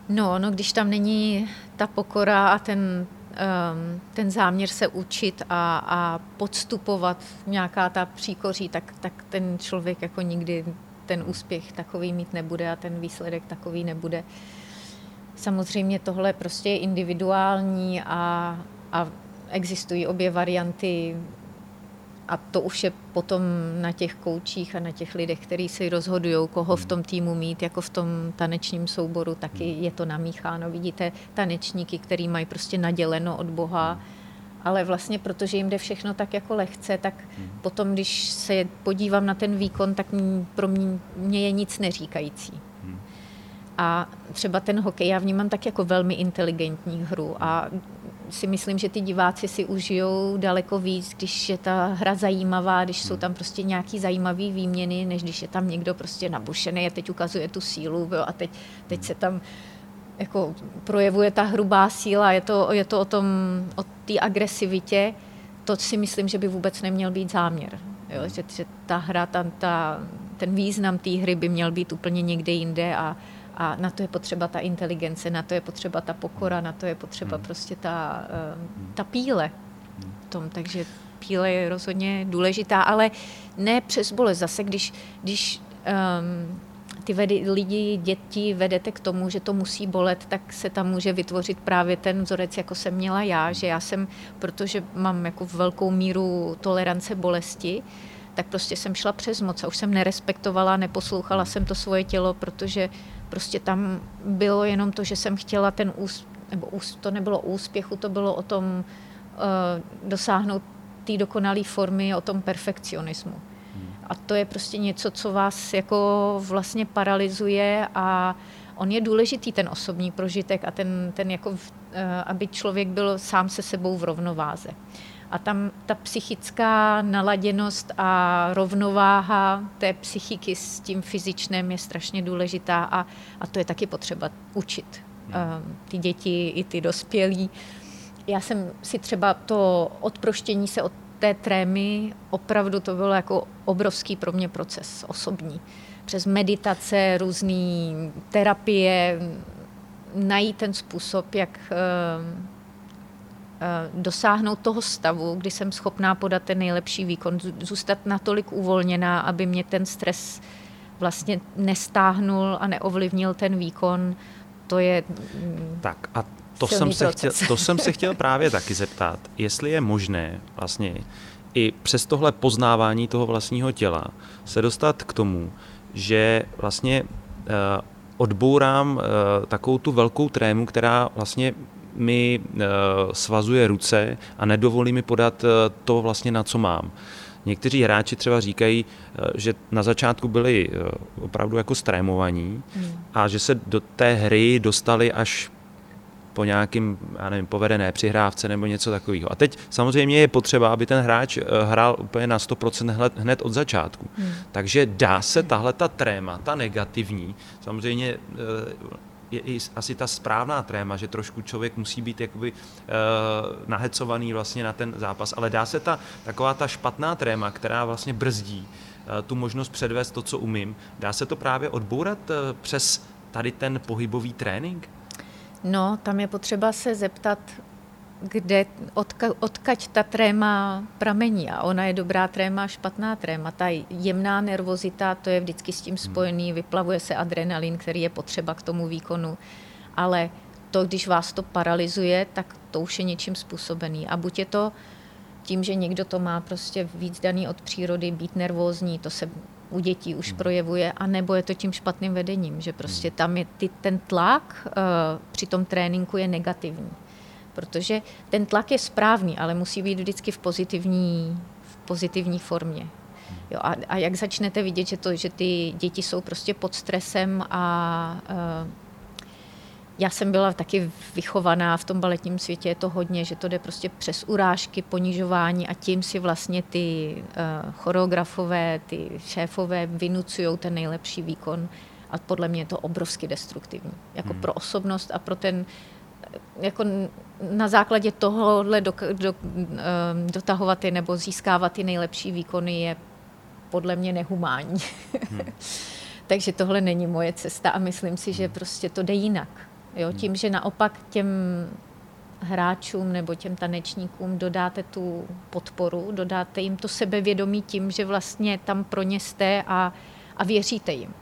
No, 0.09 0.39
no, 0.39 0.51
když 0.51 0.73
tam 0.73 0.89
není 0.89 1.49
ta 1.75 1.87
pokora 1.87 2.47
a 2.47 2.59
ten 2.59 3.07
um, 3.33 4.01
ten 4.13 4.31
záměr 4.31 4.69
se 4.69 4.87
učit 4.87 5.41
a, 5.49 5.77
a 5.77 6.19
podstupovat 6.37 7.23
nějaká 7.47 7.89
ta 7.89 8.05
příkoří, 8.05 8.69
tak, 8.69 8.93
tak 8.99 9.13
ten 9.29 9.57
člověk 9.59 10.01
jako 10.01 10.21
nikdy 10.21 10.65
ten 11.05 11.23
úspěch 11.27 11.71
takový 11.71 12.13
mít 12.13 12.33
nebude 12.33 12.71
a 12.71 12.75
ten 12.75 12.99
výsledek 12.99 13.45
takový 13.45 13.83
nebude. 13.83 14.23
Samozřejmě 15.35 15.99
tohle 15.99 16.33
prostě 16.33 16.69
je 16.69 16.77
individuální 16.77 18.01
a, 18.01 18.57
a 18.91 19.07
existují 19.49 20.07
obě 20.07 20.31
varianty 20.31 21.17
a 22.33 22.37
to 22.37 22.61
už 22.61 22.83
je 22.83 22.91
potom 23.13 23.41
na 23.81 23.91
těch 23.91 24.15
koučích 24.15 24.75
a 24.75 24.79
na 24.79 24.91
těch 24.91 25.15
lidech, 25.15 25.39
kteří 25.39 25.69
si 25.69 25.89
rozhodují, 25.89 26.47
koho 26.47 26.75
v 26.75 26.85
tom 26.85 27.03
týmu 27.03 27.35
mít, 27.35 27.61
jako 27.61 27.81
v 27.81 27.89
tom 27.89 28.07
tanečním 28.35 28.87
souboru, 28.87 29.35
taky 29.35 29.63
je 29.63 29.91
to 29.91 30.05
namícháno. 30.05 30.71
Vidíte 30.71 31.11
tanečníky, 31.33 31.97
který 31.97 32.27
mají 32.27 32.45
prostě 32.45 32.77
naděleno 32.77 33.37
od 33.37 33.45
Boha, 33.45 33.99
ale 34.63 34.83
vlastně 34.83 35.19
protože 35.19 35.57
jim 35.57 35.69
jde 35.69 35.77
všechno 35.77 36.13
tak 36.13 36.33
jako 36.33 36.55
lehce, 36.55 36.97
tak 36.97 37.13
potom, 37.61 37.93
když 37.93 38.29
se 38.29 38.65
podívám 38.83 39.25
na 39.25 39.33
ten 39.33 39.55
výkon, 39.55 39.93
tak 39.93 40.07
pro 40.55 40.67
mě, 40.67 40.99
mě 41.15 41.41
je 41.41 41.51
nic 41.51 41.79
neříkající. 41.79 42.59
A 43.77 44.09
třeba 44.31 44.59
ten 44.59 44.79
hokej 44.79 45.07
já 45.07 45.19
vnímám 45.19 45.49
tak 45.49 45.65
jako 45.65 45.85
velmi 45.85 46.13
inteligentní 46.13 47.03
hru 47.03 47.35
a 47.39 47.69
si 48.29 48.47
myslím, 48.47 48.77
že 48.77 48.89
ty 48.89 49.01
diváci 49.01 49.47
si 49.47 49.65
užijou 49.65 50.37
daleko 50.37 50.79
víc, 50.79 51.13
když 51.17 51.49
je 51.49 51.57
ta 51.57 51.85
hra 51.85 52.15
zajímavá, 52.15 52.83
když 52.83 53.01
jsou 53.01 53.17
tam 53.17 53.33
prostě 53.33 53.63
nějaký 53.63 53.99
zajímavý 53.99 54.51
výměny, 54.51 55.05
než 55.05 55.23
když 55.23 55.41
je 55.41 55.47
tam 55.47 55.67
někdo 55.67 55.93
prostě 55.93 56.29
nabušený 56.29 56.87
a 56.87 56.89
teď 56.89 57.09
ukazuje 57.09 57.47
tu 57.47 57.61
sílu 57.61 58.09
jo, 58.11 58.23
a 58.27 58.31
teď, 58.31 58.49
teď 58.87 59.03
se 59.03 59.15
tam 59.15 59.41
jako 60.19 60.55
projevuje 60.83 61.31
ta 61.31 61.43
hrubá 61.43 61.89
síla, 61.89 62.31
je 62.31 62.41
to, 62.41 62.71
je 62.71 62.85
to 62.85 62.99
o 62.99 63.05
tom, 63.05 63.25
o 63.75 63.83
té 64.05 64.19
agresivitě, 64.19 65.13
to 65.63 65.75
si 65.75 65.97
myslím, 65.97 66.27
že 66.27 66.37
by 66.37 66.47
vůbec 66.47 66.81
neměl 66.81 67.11
být 67.11 67.31
záměr. 67.31 67.79
Jo? 68.09 68.21
Že, 68.25 68.43
že 68.55 68.65
ta 68.85 68.97
hra, 68.97 69.25
ta, 69.25 69.43
ta, 69.57 69.99
ten 70.37 70.55
význam 70.55 70.97
té 70.97 71.09
hry 71.09 71.35
by 71.35 71.49
měl 71.49 71.71
být 71.71 71.91
úplně 71.91 72.21
někde 72.21 72.51
jinde 72.51 72.95
a, 72.95 73.17
a 73.55 73.75
na 73.75 73.89
to 73.89 74.01
je 74.01 74.07
potřeba 74.07 74.47
ta 74.47 74.59
inteligence, 74.59 75.29
na 75.29 75.43
to 75.43 75.53
je 75.53 75.61
potřeba 75.61 76.01
ta 76.01 76.13
pokora, 76.13 76.61
na 76.61 76.71
to 76.71 76.85
je 76.85 76.95
potřeba 76.95 77.37
hmm. 77.37 77.45
prostě 77.45 77.75
ta, 77.75 78.25
eh, 78.29 78.57
ta 78.93 79.03
píle 79.03 79.51
tom. 80.33 80.49
Takže 80.49 80.85
píle 81.19 81.51
je 81.51 81.69
rozhodně 81.69 82.25
důležitá, 82.29 82.81
ale 82.81 83.11
ne 83.57 83.81
přes 83.81 84.11
bolest. 84.11 84.37
Zase, 84.37 84.63
když, 84.63 84.93
když 85.23 85.61
um, 85.61 86.59
ty 87.03 87.13
vedy, 87.13 87.51
lidi, 87.51 87.97
děti 87.97 88.53
vedete 88.53 88.91
k 88.91 88.99
tomu, 88.99 89.29
že 89.29 89.39
to 89.39 89.53
musí 89.53 89.87
bolet, 89.87 90.25
tak 90.25 90.53
se 90.53 90.69
tam 90.69 90.89
může 90.89 91.13
vytvořit 91.13 91.59
právě 91.59 91.97
ten 91.97 92.23
vzorec, 92.23 92.57
jako 92.57 92.75
jsem 92.75 92.93
měla 92.93 93.21
já, 93.21 93.51
že 93.51 93.67
já 93.67 93.79
jsem, 93.79 94.07
protože 94.39 94.83
mám 94.95 95.25
jako 95.25 95.45
velkou 95.45 95.91
míru 95.91 96.57
tolerance 96.61 97.15
bolesti, 97.15 97.83
tak 98.33 98.45
prostě 98.47 98.75
jsem 98.75 98.95
šla 98.95 99.11
přes 99.13 99.41
moc 99.41 99.63
a 99.63 99.67
už 99.67 99.77
jsem 99.77 99.93
nerespektovala, 99.93 100.77
neposlouchala 100.77 101.45
jsem 101.45 101.65
to 101.65 101.75
svoje 101.75 102.03
tělo, 102.03 102.33
protože 102.33 102.89
Prostě 103.33 103.59
tam 103.59 104.01
bylo 104.25 104.63
jenom 104.63 104.91
to, 104.91 105.03
že 105.03 105.15
jsem 105.15 105.35
chtěla 105.35 105.71
ten 105.71 105.93
ús, 105.95 106.27
nebo 106.51 106.67
ús, 106.67 106.95
to 107.01 107.11
nebylo 107.11 107.39
úspěchu, 107.39 107.95
to 107.95 108.09
bylo 108.09 108.35
o 108.35 108.41
tom 108.41 108.63
uh, 108.83 110.09
dosáhnout 110.09 110.61
té 111.03 111.17
dokonalé 111.17 111.63
formy, 111.63 112.15
o 112.15 112.21
tom 112.21 112.41
perfekcionismu. 112.41 113.31
Hmm. 113.75 113.93
A 114.07 114.15
to 114.15 114.35
je 114.35 114.45
prostě 114.45 114.77
něco, 114.77 115.11
co 115.11 115.33
vás 115.33 115.73
jako 115.73 116.37
vlastně 116.45 116.85
paralyzuje 116.85 117.87
a, 117.95 118.35
on 118.75 118.91
je 118.91 119.01
důležitý, 119.01 119.51
ten 119.51 119.69
osobní 119.71 120.11
prožitek 120.11 120.61
a 120.65 120.71
ten, 120.71 121.11
ten 121.13 121.31
jako, 121.31 121.57
eh, 121.91 122.23
aby 122.23 122.47
člověk 122.47 122.87
byl 122.87 123.19
sám 123.19 123.49
se 123.49 123.61
sebou 123.61 123.97
v 123.97 124.03
rovnováze. 124.03 124.69
A 125.33 125.37
tam 125.37 125.71
ta 125.85 125.95
psychická 125.95 127.01
naladěnost 127.01 127.91
a 127.97 128.49
rovnováha 128.53 129.63
té 129.77 129.93
psychiky 129.93 130.55
s 130.55 130.79
tím 130.79 131.01
fyzičným 131.01 131.71
je 131.71 131.77
strašně 131.77 132.21
důležitá 132.21 132.83
a, 132.83 133.05
a 133.39 133.47
to 133.47 133.59
je 133.59 133.65
taky 133.65 133.87
potřeba 133.87 134.29
učit. 134.53 135.01
Hmm. 135.29 135.77
Ty 135.89 135.97
děti 135.97 136.47
i 136.49 136.63
ty 136.63 136.81
dospělí. 136.81 137.49
Já 138.27 138.39
jsem 138.39 138.71
si 138.81 138.99
třeba 138.99 139.33
to 139.33 139.91
odproštění 140.01 140.67
se 140.67 140.81
od 140.81 140.91
té 141.19 141.33
trémy, 141.33 142.13
opravdu 142.29 142.79
to 142.79 142.95
bylo 142.95 143.13
jako 143.13 143.47
obrovský 143.65 144.15
pro 144.15 144.31
mě 144.31 144.49
proces 144.49 145.05
osobní. 145.07 145.61
Přes 146.05 146.25
meditace, 146.25 147.17
různé 147.17 147.53
terapie, 148.29 149.19
najít 150.15 150.57
ten 150.57 150.73
způsob, 150.73 151.35
jak 151.35 151.59
Eh, 151.71 152.52
dosáhnout 153.93 154.59
toho 154.59 154.81
stavu, 154.81 155.35
kdy 155.35 155.51
jsem 155.51 155.71
schopná 155.71 156.15
podat 156.15 156.43
ten 156.43 156.59
nejlepší 156.59 157.05
výkon, 157.05 157.37
zůstat 157.61 157.97
natolik 158.05 158.51
uvolněná, 158.51 159.19
aby 159.19 159.45
mě 159.45 159.63
ten 159.63 159.85
stres 159.85 160.41
vlastně 160.99 161.39
nestáhnul 161.55 162.57
a 162.59 162.67
neovlivnil 162.67 163.33
ten 163.33 163.57
výkon, 163.57 164.15
to 164.67 164.79
je 164.79 165.03
mm, 165.09 165.77
Tak 165.81 166.09
a 166.15 166.23
to 166.57 166.67
jsem, 166.67 166.93
se 166.93 167.11
chtěl, 167.11 167.31
to 167.47 167.57
jsem 167.57 167.79
se 167.79 167.91
chtěl 167.97 168.13
právě 168.15 168.49
taky 168.49 168.73
zeptat, 168.73 169.19
jestli 169.37 169.71
je 169.71 169.81
možné 169.81 170.41
vlastně 170.55 170.95
i 171.53 171.73
přes 171.83 172.05
tohle 172.05 172.31
poznávání 172.31 173.07
toho 173.07 173.25
vlastního 173.25 173.71
těla 173.71 174.05
se 174.45 174.61
dostat 174.61 175.03
k 175.03 175.13
tomu, 175.13 175.51
že 175.93 176.43
vlastně 176.57 177.03
uh, 177.03 177.07
odbourám 178.17 178.95
uh, 178.97 179.03
takovou 179.45 179.77
tu 179.77 179.91
velkou 179.91 180.29
trému, 180.29 180.65
která 180.65 181.09
vlastně 181.15 181.53
mi 181.95 182.39
eh, 182.39 182.65
svazuje 183.13 183.67
ruce 183.67 184.17
a 184.37 184.45
nedovolí 184.45 184.93
mi 184.93 185.01
podat 185.01 185.43
eh, 185.43 185.47
to 185.83 186.01
vlastně 186.01 186.31
na 186.31 186.43
co 186.43 186.57
mám. 186.57 186.91
Někteří 187.45 187.83
hráči 187.83 188.15
třeba 188.15 188.39
říkají, 188.39 188.85
eh, 188.85 189.31
že 189.35 189.53
na 189.71 189.83
začátku 189.83 190.27
byli 190.27 190.69
opravdu 191.21 191.57
jako 191.57 191.75
strémovaní 191.75 192.63
hmm. 192.75 192.91
a 193.13 193.27
že 193.27 193.39
se 193.39 193.55
do 193.67 193.79
té 193.79 194.13
hry 194.13 194.59
dostali 194.59 195.11
až 195.11 195.51
po 196.33 196.43
nějakým, 196.43 196.97
já 197.19 197.29
nevím, 197.29 197.45
povedené 197.45 197.91
přihrávce 197.91 198.47
nebo 198.47 198.65
něco 198.65 198.91
takového. 198.91 199.31
A 199.31 199.35
teď 199.35 199.57
samozřejmě 199.69 200.19
je 200.19 200.27
potřeba, 200.27 200.73
aby 200.73 200.85
ten 200.85 201.03
hráč 201.03 201.39
hrál 201.69 201.95
úplně 201.99 202.27
na 202.27 202.37
100% 202.37 202.89
hned, 202.89 203.17
hned 203.17 203.41
od 203.41 203.53
začátku. 203.53 204.07
Hmm. 204.17 204.31
Takže 204.51 204.85
dá 204.85 205.21
se 205.21 205.43
tahle 205.43 205.73
ta 205.73 205.87
tréma, 205.87 206.37
ta 206.37 206.55
negativní, 206.55 207.35
samozřejmě 207.61 208.17
je 209.33 209.39
i 209.39 209.57
asi 209.75 209.95
ta 209.95 210.07
správná 210.07 210.63
tréma, 210.63 210.97
že 210.97 211.07
trošku 211.07 211.41
člověk 211.41 211.77
musí 211.77 212.01
být 212.01 212.21
jakoby 212.21 212.51
uh, 212.51 212.57
nahecovaný 213.67 214.33
vlastně 214.33 214.63
na 214.63 214.73
ten 214.73 214.93
zápas, 214.97 215.33
ale 215.37 215.49
dá 215.49 215.65
se 215.65 215.79
ta 215.79 215.99
taková 216.23 216.53
ta 216.53 216.67
špatná 216.67 217.15
tréma, 217.15 217.51
která 217.51 217.85
vlastně 217.85 218.13
brzdí 218.13 218.67
uh, 218.67 219.25
tu 219.27 219.35
možnost 219.35 219.69
předvést 219.69 220.11
to, 220.11 220.21
co 220.21 220.39
umím, 220.39 220.75
dá 220.99 221.13
se 221.13 221.25
to 221.25 221.35
právě 221.35 221.69
odbourat 221.69 222.29
uh, 222.29 222.35
přes 222.61 223.05
tady 223.31 223.51
ten 223.51 223.81
pohybový 223.85 224.33
trénink? 224.33 224.89
No, 225.63 225.99
tam 226.03 226.19
je 226.19 226.27
potřeba 226.27 226.71
se 226.71 226.95
zeptat 226.95 227.39
kde, 228.23 228.65
odka, 228.93 229.27
odkaď 229.39 229.87
ta 229.87 230.03
tréma 230.03 230.83
pramení. 230.97 231.49
A 231.49 231.63
ona 231.63 231.85
je 231.85 231.93
dobrá 231.93 232.27
tréma, 232.27 232.67
špatná 232.67 233.15
tréma. 233.15 233.51
Ta 233.51 233.67
jemná 233.89 234.41
nervozita, 234.41 235.15
to 235.15 235.29
je 235.29 235.39
vždycky 235.39 235.71
s 235.73 235.81
tím 235.81 235.91
hmm. 235.91 235.97
spojený, 235.97 236.53
vyplavuje 236.53 236.99
se 236.99 237.15
adrenalin, 237.15 237.77
který 237.77 238.01
je 238.01 238.09
potřeba 238.09 238.53
k 238.53 238.61
tomu 238.61 238.87
výkonu. 238.87 239.37
Ale 239.95 240.29
to, 240.71 240.85
když 240.85 241.07
vás 241.07 241.33
to 241.33 241.43
paralyzuje, 241.43 242.25
tak 242.33 242.55
to 242.71 242.79
už 242.79 242.99
je 242.99 243.05
něčím 243.05 243.35
způsobený. 243.35 244.07
A 244.07 244.17
buď 244.17 244.39
je 244.39 244.45
to 244.45 244.71
tím, 245.43 245.63
že 245.63 245.75
někdo 245.75 246.05
to 246.05 246.19
má 246.19 246.41
prostě 246.41 246.89
víc 246.95 247.19
daný 247.19 247.47
od 247.47 247.61
přírody, 247.61 248.11
být 248.11 248.35
nervózní, 248.35 248.99
to 248.99 249.09
se 249.09 249.29
u 249.69 249.79
dětí 249.79 250.15
už 250.15 250.29
hmm. 250.29 250.37
projevuje, 250.37 250.91
a 250.91 251.07
nebo 251.07 251.33
je 251.33 251.43
to 251.43 251.53
tím 251.53 251.71
špatným 251.71 252.13
vedením, 252.13 252.61
že 252.61 252.73
prostě 252.73 253.07
hmm. 253.07 253.15
tam 253.15 253.37
je 253.37 253.45
ty, 253.57 253.69
ten 253.81 253.99
tlak 253.99 254.67
uh, 254.67 254.73
při 255.31 255.45
tom 255.45 255.65
tréninku 255.65 256.17
je 256.17 256.27
negativní 256.27 256.91
protože 257.55 258.01
ten 258.29 258.45
tlak 258.45 258.71
je 258.71 258.79
správný, 258.79 259.37
ale 259.37 259.53
musí 259.53 259.81
být 259.81 259.99
vždycky 259.99 260.31
v 260.31 260.37
pozitivní, 260.37 261.37
v 261.61 261.77
pozitivní 261.77 262.39
formě. 262.39 262.87
Jo, 263.51 263.59
a, 263.61 263.75
a 263.89 263.97
jak 263.97 264.15
začnete 264.15 264.63
vidět, 264.63 264.87
že, 264.87 264.97
to, 264.97 265.15
že 265.15 265.29
ty 265.29 265.73
děti 265.77 266.01
jsou 266.01 266.21
prostě 266.21 266.53
pod 266.53 266.75
stresem 266.75 267.45
a 267.49 268.21
uh, 268.29 268.69
já 269.99 270.09
jsem 270.09 270.31
byla 270.31 270.53
taky 270.53 270.91
vychovaná 271.15 271.77
v 271.77 271.83
tom 271.83 271.99
baletním 271.99 272.39
světě, 272.39 272.69
je 272.69 272.75
to 272.75 272.89
hodně, 272.89 273.25
že 273.25 273.35
to 273.35 273.47
jde 273.47 273.59
prostě 273.59 273.89
přes 273.89 274.23
urážky, 274.27 274.81
ponižování 274.81 275.67
a 275.67 275.73
tím 275.73 276.03
si 276.03 276.19
vlastně 276.19 276.63
ty 276.63 277.15
uh, 277.17 277.71
choreografové, 277.71 278.81
ty 278.85 279.09
šéfové 279.25 279.85
vynucují 279.85 280.57
ten 280.57 280.73
nejlepší 280.73 281.21
výkon 281.21 281.69
a 282.09 282.17
podle 282.17 282.47
mě 282.47 282.61
je 282.61 282.65
to 282.65 282.77
obrovsky 282.77 283.27
destruktivní. 283.27 283.91
Jako 284.15 284.33
hmm. 284.33 284.41
pro 284.41 284.53
osobnost 284.53 285.11
a 285.13 285.19
pro 285.19 285.35
ten 285.35 285.65
jako 286.61 286.83
na 287.51 287.67
základě 287.67 288.11
tohohle 288.11 288.81
do, 288.81 288.93
do, 289.13 289.35
ehm, 289.51 290.27
dotahovat 290.33 290.79
ty 290.79 290.91
nebo 290.91 291.17
získávat 291.17 291.73
ty 291.73 291.83
nejlepší 291.83 292.31
výkony 292.31 292.81
je 292.81 292.95
podle 293.69 293.95
mě 293.95 294.13
nehumánní. 294.13 294.81
Hmm. 295.31 295.41
Takže 296.27 296.51
tohle 296.51 296.81
není 296.81 297.07
moje 297.07 297.33
cesta 297.33 297.69
a 297.69 297.79
myslím 297.79 298.17
si, 298.17 298.33
že 298.33 298.45
hmm. 298.45 298.53
prostě 298.53 298.89
to 298.89 299.03
jde 299.03 299.13
jinak. 299.13 299.49
Jo? 299.95 300.07
Hmm. 300.07 300.17
Tím, 300.17 300.35
že 300.35 300.49
naopak 300.49 300.99
těm 301.09 301.27
hráčům 302.39 303.11
nebo 303.11 303.35
těm 303.35 303.55
tanečníkům 303.55 304.37
dodáte 304.37 304.83
tu 304.83 305.27
podporu, 305.49 306.11
dodáte 306.11 306.61
jim 306.61 306.77
to 306.77 306.87
sebevědomí 306.87 307.61
tím, 307.61 307.91
že 307.91 308.05
vlastně 308.05 308.59
tam 308.65 308.83
pro 308.83 309.01
ně 309.01 309.19
jste 309.19 309.63
a, 309.67 309.93
a 310.37 310.43
věříte 310.43 310.93
jim 310.93 311.13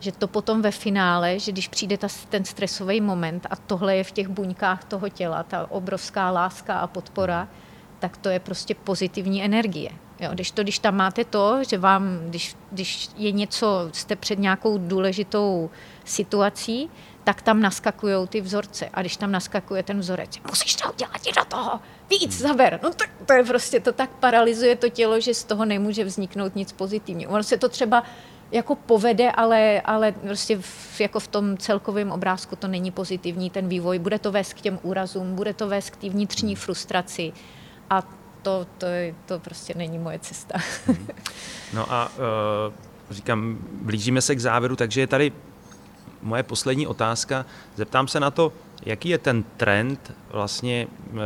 že 0.00 0.12
to 0.12 0.28
potom 0.28 0.62
ve 0.62 0.70
finále, 0.70 1.38
že 1.38 1.52
když 1.52 1.68
přijde 1.68 1.98
ta, 1.98 2.08
ten 2.28 2.44
stresový 2.44 3.00
moment 3.00 3.46
a 3.50 3.56
tohle 3.56 3.96
je 3.96 4.04
v 4.04 4.12
těch 4.12 4.28
buňkách 4.28 4.84
toho 4.84 5.08
těla, 5.08 5.42
ta 5.42 5.70
obrovská 5.70 6.30
láska 6.30 6.78
a 6.78 6.86
podpora, 6.86 7.48
tak 7.98 8.16
to 8.16 8.28
je 8.28 8.40
prostě 8.40 8.74
pozitivní 8.74 9.44
energie. 9.44 9.90
Jo, 10.20 10.30
když, 10.32 10.50
to, 10.50 10.62
když 10.62 10.78
tam 10.78 10.96
máte 10.96 11.24
to, 11.24 11.64
že 11.68 11.78
vám, 11.78 12.18
když, 12.28 12.56
když 12.72 13.08
je 13.16 13.32
něco, 13.32 13.88
jste 13.92 14.16
před 14.16 14.38
nějakou 14.38 14.78
důležitou 14.78 15.70
situací, 16.04 16.90
tak 17.24 17.42
tam 17.42 17.60
naskakují 17.62 18.28
ty 18.28 18.40
vzorce. 18.40 18.90
A 18.94 19.00
když 19.00 19.16
tam 19.16 19.32
naskakuje 19.32 19.82
ten 19.82 20.00
vzorec, 20.00 20.38
musíš 20.48 20.76
to 20.76 20.92
udělat 20.92 21.26
i 21.26 21.32
do 21.32 21.44
toho, 21.44 21.80
víc, 22.10 22.40
hmm. 22.40 22.48
zaber. 22.48 22.80
No 22.82 22.90
tak 22.94 23.10
to 23.26 23.32
je 23.32 23.44
prostě, 23.44 23.80
to 23.80 23.92
tak 23.92 24.10
paralyzuje 24.10 24.76
to 24.76 24.88
tělo, 24.88 25.20
že 25.20 25.34
z 25.34 25.44
toho 25.44 25.64
nemůže 25.64 26.04
vzniknout 26.04 26.56
nic 26.56 26.72
pozitivního. 26.72 27.32
Ono 27.32 27.42
se 27.42 27.56
to 27.56 27.68
třeba 27.68 28.02
jako 28.52 28.74
povede, 28.74 29.30
ale, 29.30 29.80
ale 29.80 30.12
prostě 30.12 30.58
v, 30.60 31.00
jako 31.00 31.20
v 31.20 31.28
tom 31.28 31.56
celkovém 31.56 32.10
obrázku 32.12 32.56
to 32.56 32.68
není 32.68 32.90
pozitivní 32.90 33.50
ten 33.50 33.68
vývoj. 33.68 33.98
Bude 33.98 34.18
to 34.18 34.32
vést 34.32 34.54
k 34.54 34.60
těm 34.60 34.78
úrazům, 34.82 35.34
bude 35.34 35.54
to 35.54 35.68
vést 35.68 35.90
k 35.90 35.96
té 35.96 36.08
vnitřní 36.08 36.56
frustraci 36.56 37.32
a 37.90 38.02
to, 38.42 38.66
to, 38.78 38.86
to 39.26 39.38
prostě 39.38 39.74
není 39.76 39.98
moje 39.98 40.18
cesta. 40.18 40.58
Mhm. 40.86 41.06
No 41.74 41.92
a 41.92 42.08
uh, 42.08 42.74
říkám, 43.10 43.58
blížíme 43.82 44.22
se 44.22 44.34
k 44.34 44.40
závěru, 44.40 44.76
takže 44.76 45.00
je 45.00 45.06
tady 45.06 45.32
moje 46.22 46.42
poslední 46.42 46.86
otázka. 46.86 47.46
Zeptám 47.76 48.08
se 48.08 48.20
na 48.20 48.30
to, 48.30 48.52
jaký 48.86 49.08
je 49.08 49.18
ten 49.18 49.42
trend 49.56 50.12
vlastně 50.30 50.86
uh, 51.12 51.20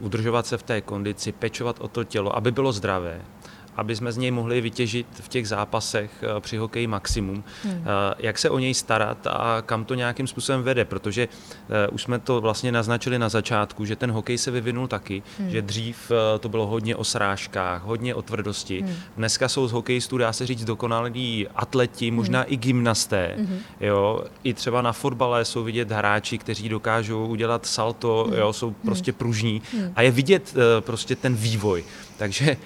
udržovat 0.00 0.46
se 0.46 0.58
v 0.58 0.62
té 0.62 0.80
kondici, 0.80 1.32
pečovat 1.32 1.80
o 1.80 1.88
to 1.88 2.04
tělo, 2.04 2.36
aby 2.36 2.52
bylo 2.52 2.72
zdravé, 2.72 3.20
aby 3.76 3.96
jsme 3.96 4.12
z 4.12 4.16
něj 4.16 4.30
mohli 4.30 4.60
vytěžit 4.60 5.06
v 5.20 5.28
těch 5.28 5.48
zápasech 5.48 6.10
eh, 6.22 6.40
při 6.40 6.56
hokeji 6.56 6.86
maximum. 6.86 7.44
Hmm. 7.64 7.74
Eh, 7.74 8.14
jak 8.18 8.38
se 8.38 8.50
o 8.50 8.58
něj 8.58 8.74
starat 8.74 9.26
a 9.26 9.62
kam 9.66 9.84
to 9.84 9.94
nějakým 9.94 10.26
způsobem 10.26 10.62
vede, 10.62 10.84
protože 10.84 11.28
eh, 11.84 11.88
už 11.88 12.02
jsme 12.02 12.18
to 12.18 12.40
vlastně 12.40 12.72
naznačili 12.72 13.18
na 13.18 13.28
začátku, 13.28 13.84
že 13.84 13.96
ten 13.96 14.10
hokej 14.10 14.38
se 14.38 14.50
vyvinul 14.50 14.88
taky, 14.88 15.22
hmm. 15.38 15.50
že 15.50 15.62
dřív 15.62 16.12
to 16.40 16.48
bylo 16.48 16.66
hodně 16.66 16.96
o 16.96 17.04
srážkách, 17.04 17.82
hodně 17.82 18.14
o 18.14 18.22
tvrdosti. 18.22 18.80
Hmm. 18.80 18.94
Dneska 19.16 19.48
jsou 19.48 19.68
z 19.68 19.72
hokejistů, 19.72 20.18
dá 20.18 20.32
se 20.32 20.46
říct, 20.46 20.64
dokonalí 20.64 21.48
atleti, 21.54 22.10
možná 22.10 22.40
hmm. 22.40 22.52
i 22.52 22.56
gymnasté. 22.56 23.34
Hmm. 23.36 23.58
Jo, 23.80 24.24
I 24.44 24.54
třeba 24.54 24.82
na 24.82 24.92
fotbale 24.92 25.44
jsou 25.44 25.64
vidět 25.64 25.90
hráči, 25.90 26.38
kteří 26.38 26.68
dokážou 26.68 27.26
udělat 27.26 27.66
salto, 27.66 28.24
hmm. 28.28 28.38
jo, 28.38 28.52
jsou 28.52 28.70
prostě 28.70 29.12
hmm. 29.12 29.18
pružní 29.18 29.62
hmm. 29.72 29.92
a 29.96 30.02
je 30.02 30.10
vidět 30.10 30.54
prostě 30.80 31.16
ten 31.16 31.34
vývoj. 31.34 31.84
Takže 32.16 32.56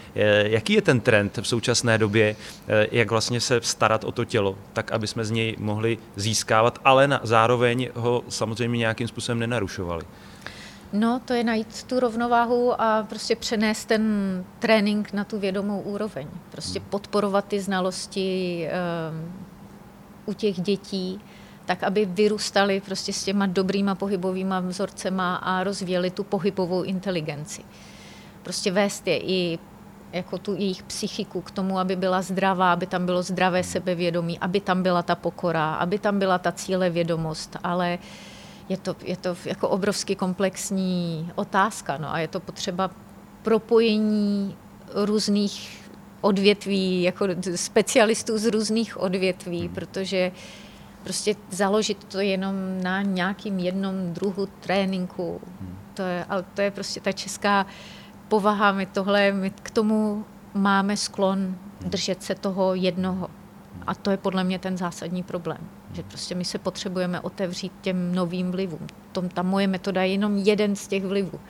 jaký 0.43 0.73
je 0.73 0.83
ten 0.83 1.00
trend 1.01 1.39
v 1.39 1.49
současné 1.49 1.99
době, 1.99 2.37
eh, 2.69 2.87
jak 2.93 3.11
vlastně 3.11 3.41
se 3.41 3.61
starat 3.63 4.05
o 4.05 4.13
to 4.13 4.25
tělo, 4.25 4.59
tak 4.73 4.93
aby 4.93 5.07
jsme 5.07 5.25
z 5.25 5.31
něj 5.31 5.57
mohli 5.59 5.99
získávat, 6.17 6.79
ale 6.85 7.09
na, 7.09 7.21
zároveň 7.23 7.89
ho 7.95 8.25
samozřejmě 8.29 8.79
nějakým 8.79 9.09
způsobem 9.09 9.39
nenarušovali. 9.39 10.05
No, 10.93 11.21
to 11.25 11.33
je 11.33 11.45
najít 11.45 11.83
tu 11.83 12.01
rovnováhu 12.01 12.81
a 12.81 13.07
prostě 13.09 13.37
přenést 13.37 13.85
ten 13.85 14.05
trénink 14.59 15.13
na 15.13 15.25
tu 15.25 15.39
vědomou 15.39 15.81
úroveň. 15.81 16.29
Prostě 16.51 16.79
hmm. 16.79 16.89
podporovat 16.91 17.45
ty 17.45 17.61
znalosti 17.61 18.69
uh, 18.69 20.31
u 20.31 20.33
těch 20.33 20.61
dětí, 20.61 21.21
tak 21.67 21.83
aby 21.83 22.07
vyrůstali 22.07 22.81
prostě 22.81 23.13
s 23.13 23.25
těma 23.25 23.47
dobrýma 23.47 23.95
pohybovými 23.95 24.55
vzorcema 24.61 25.37
a 25.37 25.65
rozvíjeli 25.65 26.11
tu 26.11 26.25
pohybovou 26.25 26.83
inteligenci. 26.83 27.63
Prostě 28.43 28.71
vést 28.71 29.07
je 29.07 29.19
i 29.19 29.59
jako 30.13 30.39
tu 30.39 30.55
jejich 30.55 30.83
psychiku 30.83 31.41
k 31.41 31.51
tomu, 31.51 31.79
aby 31.79 31.97
byla 31.97 32.23
zdravá, 32.23 32.73
aby 32.73 32.87
tam 32.87 33.07
bylo 33.07 33.23
zdravé 33.23 33.63
sebevědomí, 33.65 34.39
aby 34.39 34.61
tam 34.61 34.83
byla 34.83 35.03
ta 35.03 35.15
pokora, 35.15 35.75
aby 35.75 35.99
tam 35.99 36.19
byla 36.19 36.39
ta 36.39 36.53
cílevědomost, 36.53 37.57
ale 37.63 37.99
je 38.69 38.77
to, 38.77 38.97
je 39.05 39.17
to 39.17 39.37
jako 39.45 39.69
obrovsky 39.69 40.17
komplexní 40.17 41.31
otázka 41.35 41.99
no, 41.99 42.15
a 42.15 42.19
je 42.19 42.29
to 42.29 42.41
potřeba 42.41 42.91
propojení 43.43 44.57
různých 44.95 45.81
odvětví, 46.21 47.03
jako 47.03 47.27
specialistů 47.55 48.39
z 48.39 48.47
různých 48.47 49.01
odvětví, 49.01 49.61
hmm. 49.61 49.75
protože 49.75 50.33
prostě 51.03 51.35
založit 51.51 52.05
to 52.05 52.21
jenom 52.21 52.55
na 52.83 53.03
nějakým 53.03 53.59
jednom 53.59 54.13
druhu 54.13 54.49
tréninku, 54.61 55.41
hmm. 55.61 55.79
to 55.95 56.03
je, 56.03 56.25
ale 56.29 56.45
to 56.55 56.61
je 56.61 56.71
prostě 56.71 57.01
ta 57.01 57.13
česká 57.13 57.67
povaha, 58.31 58.73
my 58.73 58.87
tohle, 58.87 59.33
my 59.33 59.51
k 59.51 59.71
tomu 59.71 60.25
máme 60.55 60.97
sklon 60.97 61.39
hmm. 61.39 61.91
držet 61.91 62.23
se 62.23 62.35
toho 62.35 62.75
jednoho. 62.75 63.29
A 63.87 63.95
to 63.95 64.11
je 64.11 64.17
podle 64.17 64.45
mě 64.45 64.59
ten 64.59 64.77
zásadní 64.77 65.23
problém, 65.23 65.69
že 65.93 66.03
prostě 66.03 66.35
my 66.35 66.45
se 66.45 66.59
potřebujeme 66.59 67.21
otevřít 67.21 67.73
těm 67.81 68.15
novým 68.15 68.51
vlivům. 68.51 68.87
Tom, 69.13 69.29
ta 69.29 69.43
moje 69.43 69.67
metoda 69.67 70.03
je 70.03 70.13
jenom 70.13 70.37
jeden 70.37 70.77
z 70.77 70.89
těch 70.89 71.05
vlivů 71.05 71.41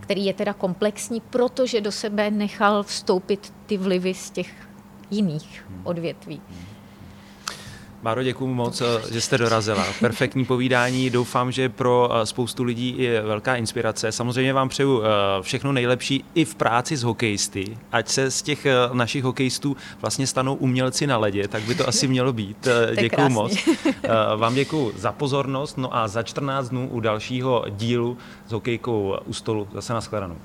který 0.00 0.24
je 0.24 0.34
teda 0.34 0.52
komplexní, 0.52 1.20
protože 1.20 1.80
do 1.80 1.92
sebe 1.92 2.30
nechal 2.30 2.82
vstoupit 2.82 3.54
ty 3.66 3.76
vlivy 3.76 4.14
z 4.14 4.30
těch 4.30 4.68
jiných 5.10 5.66
odvětví. 5.84 6.42
Báro, 8.02 8.22
děkuji 8.22 8.46
moc, 8.46 8.82
že 9.12 9.20
jste 9.20 9.38
dorazila. 9.38 9.84
Perfektní 10.00 10.44
povídání, 10.44 11.10
doufám, 11.10 11.52
že 11.52 11.68
pro 11.68 12.10
eh, 12.12 12.26
spoustu 12.26 12.62
lidí 12.64 12.94
je 12.98 13.22
velká 13.22 13.56
inspirace. 13.56 14.12
Samozřejmě 14.12 14.52
vám 14.52 14.68
přeju 14.68 15.02
eh, 15.02 15.06
všechno 15.42 15.72
nejlepší 15.72 16.24
i 16.34 16.44
v 16.44 16.54
práci 16.54 16.96
s 16.96 17.02
hokejisty. 17.02 17.78
Ať 17.92 18.08
se 18.08 18.30
z 18.30 18.42
těch 18.42 18.66
eh, 18.66 18.74
našich 18.92 19.24
hokejistů 19.24 19.76
vlastně 20.00 20.26
stanou 20.26 20.54
umělci 20.54 21.06
na 21.06 21.16
ledě, 21.16 21.48
tak 21.48 21.62
by 21.62 21.74
to 21.74 21.88
asi 21.88 22.08
mělo 22.08 22.32
být. 22.32 22.68
Děkuji 23.00 23.28
moc. 23.28 23.56
Vám 24.36 24.54
děkuji 24.54 24.92
za 24.96 25.12
pozornost, 25.12 25.78
no 25.78 25.96
a 25.96 26.08
za 26.08 26.22
14 26.22 26.68
dnů 26.68 26.88
u 26.92 27.00
dalšího 27.00 27.64
dílu 27.70 28.18
s 28.48 28.52
hokejkou 28.52 29.16
u 29.26 29.32
stolu 29.32 29.68
zase 29.74 29.92
na 29.92 30.00
shledanou. 30.00 30.36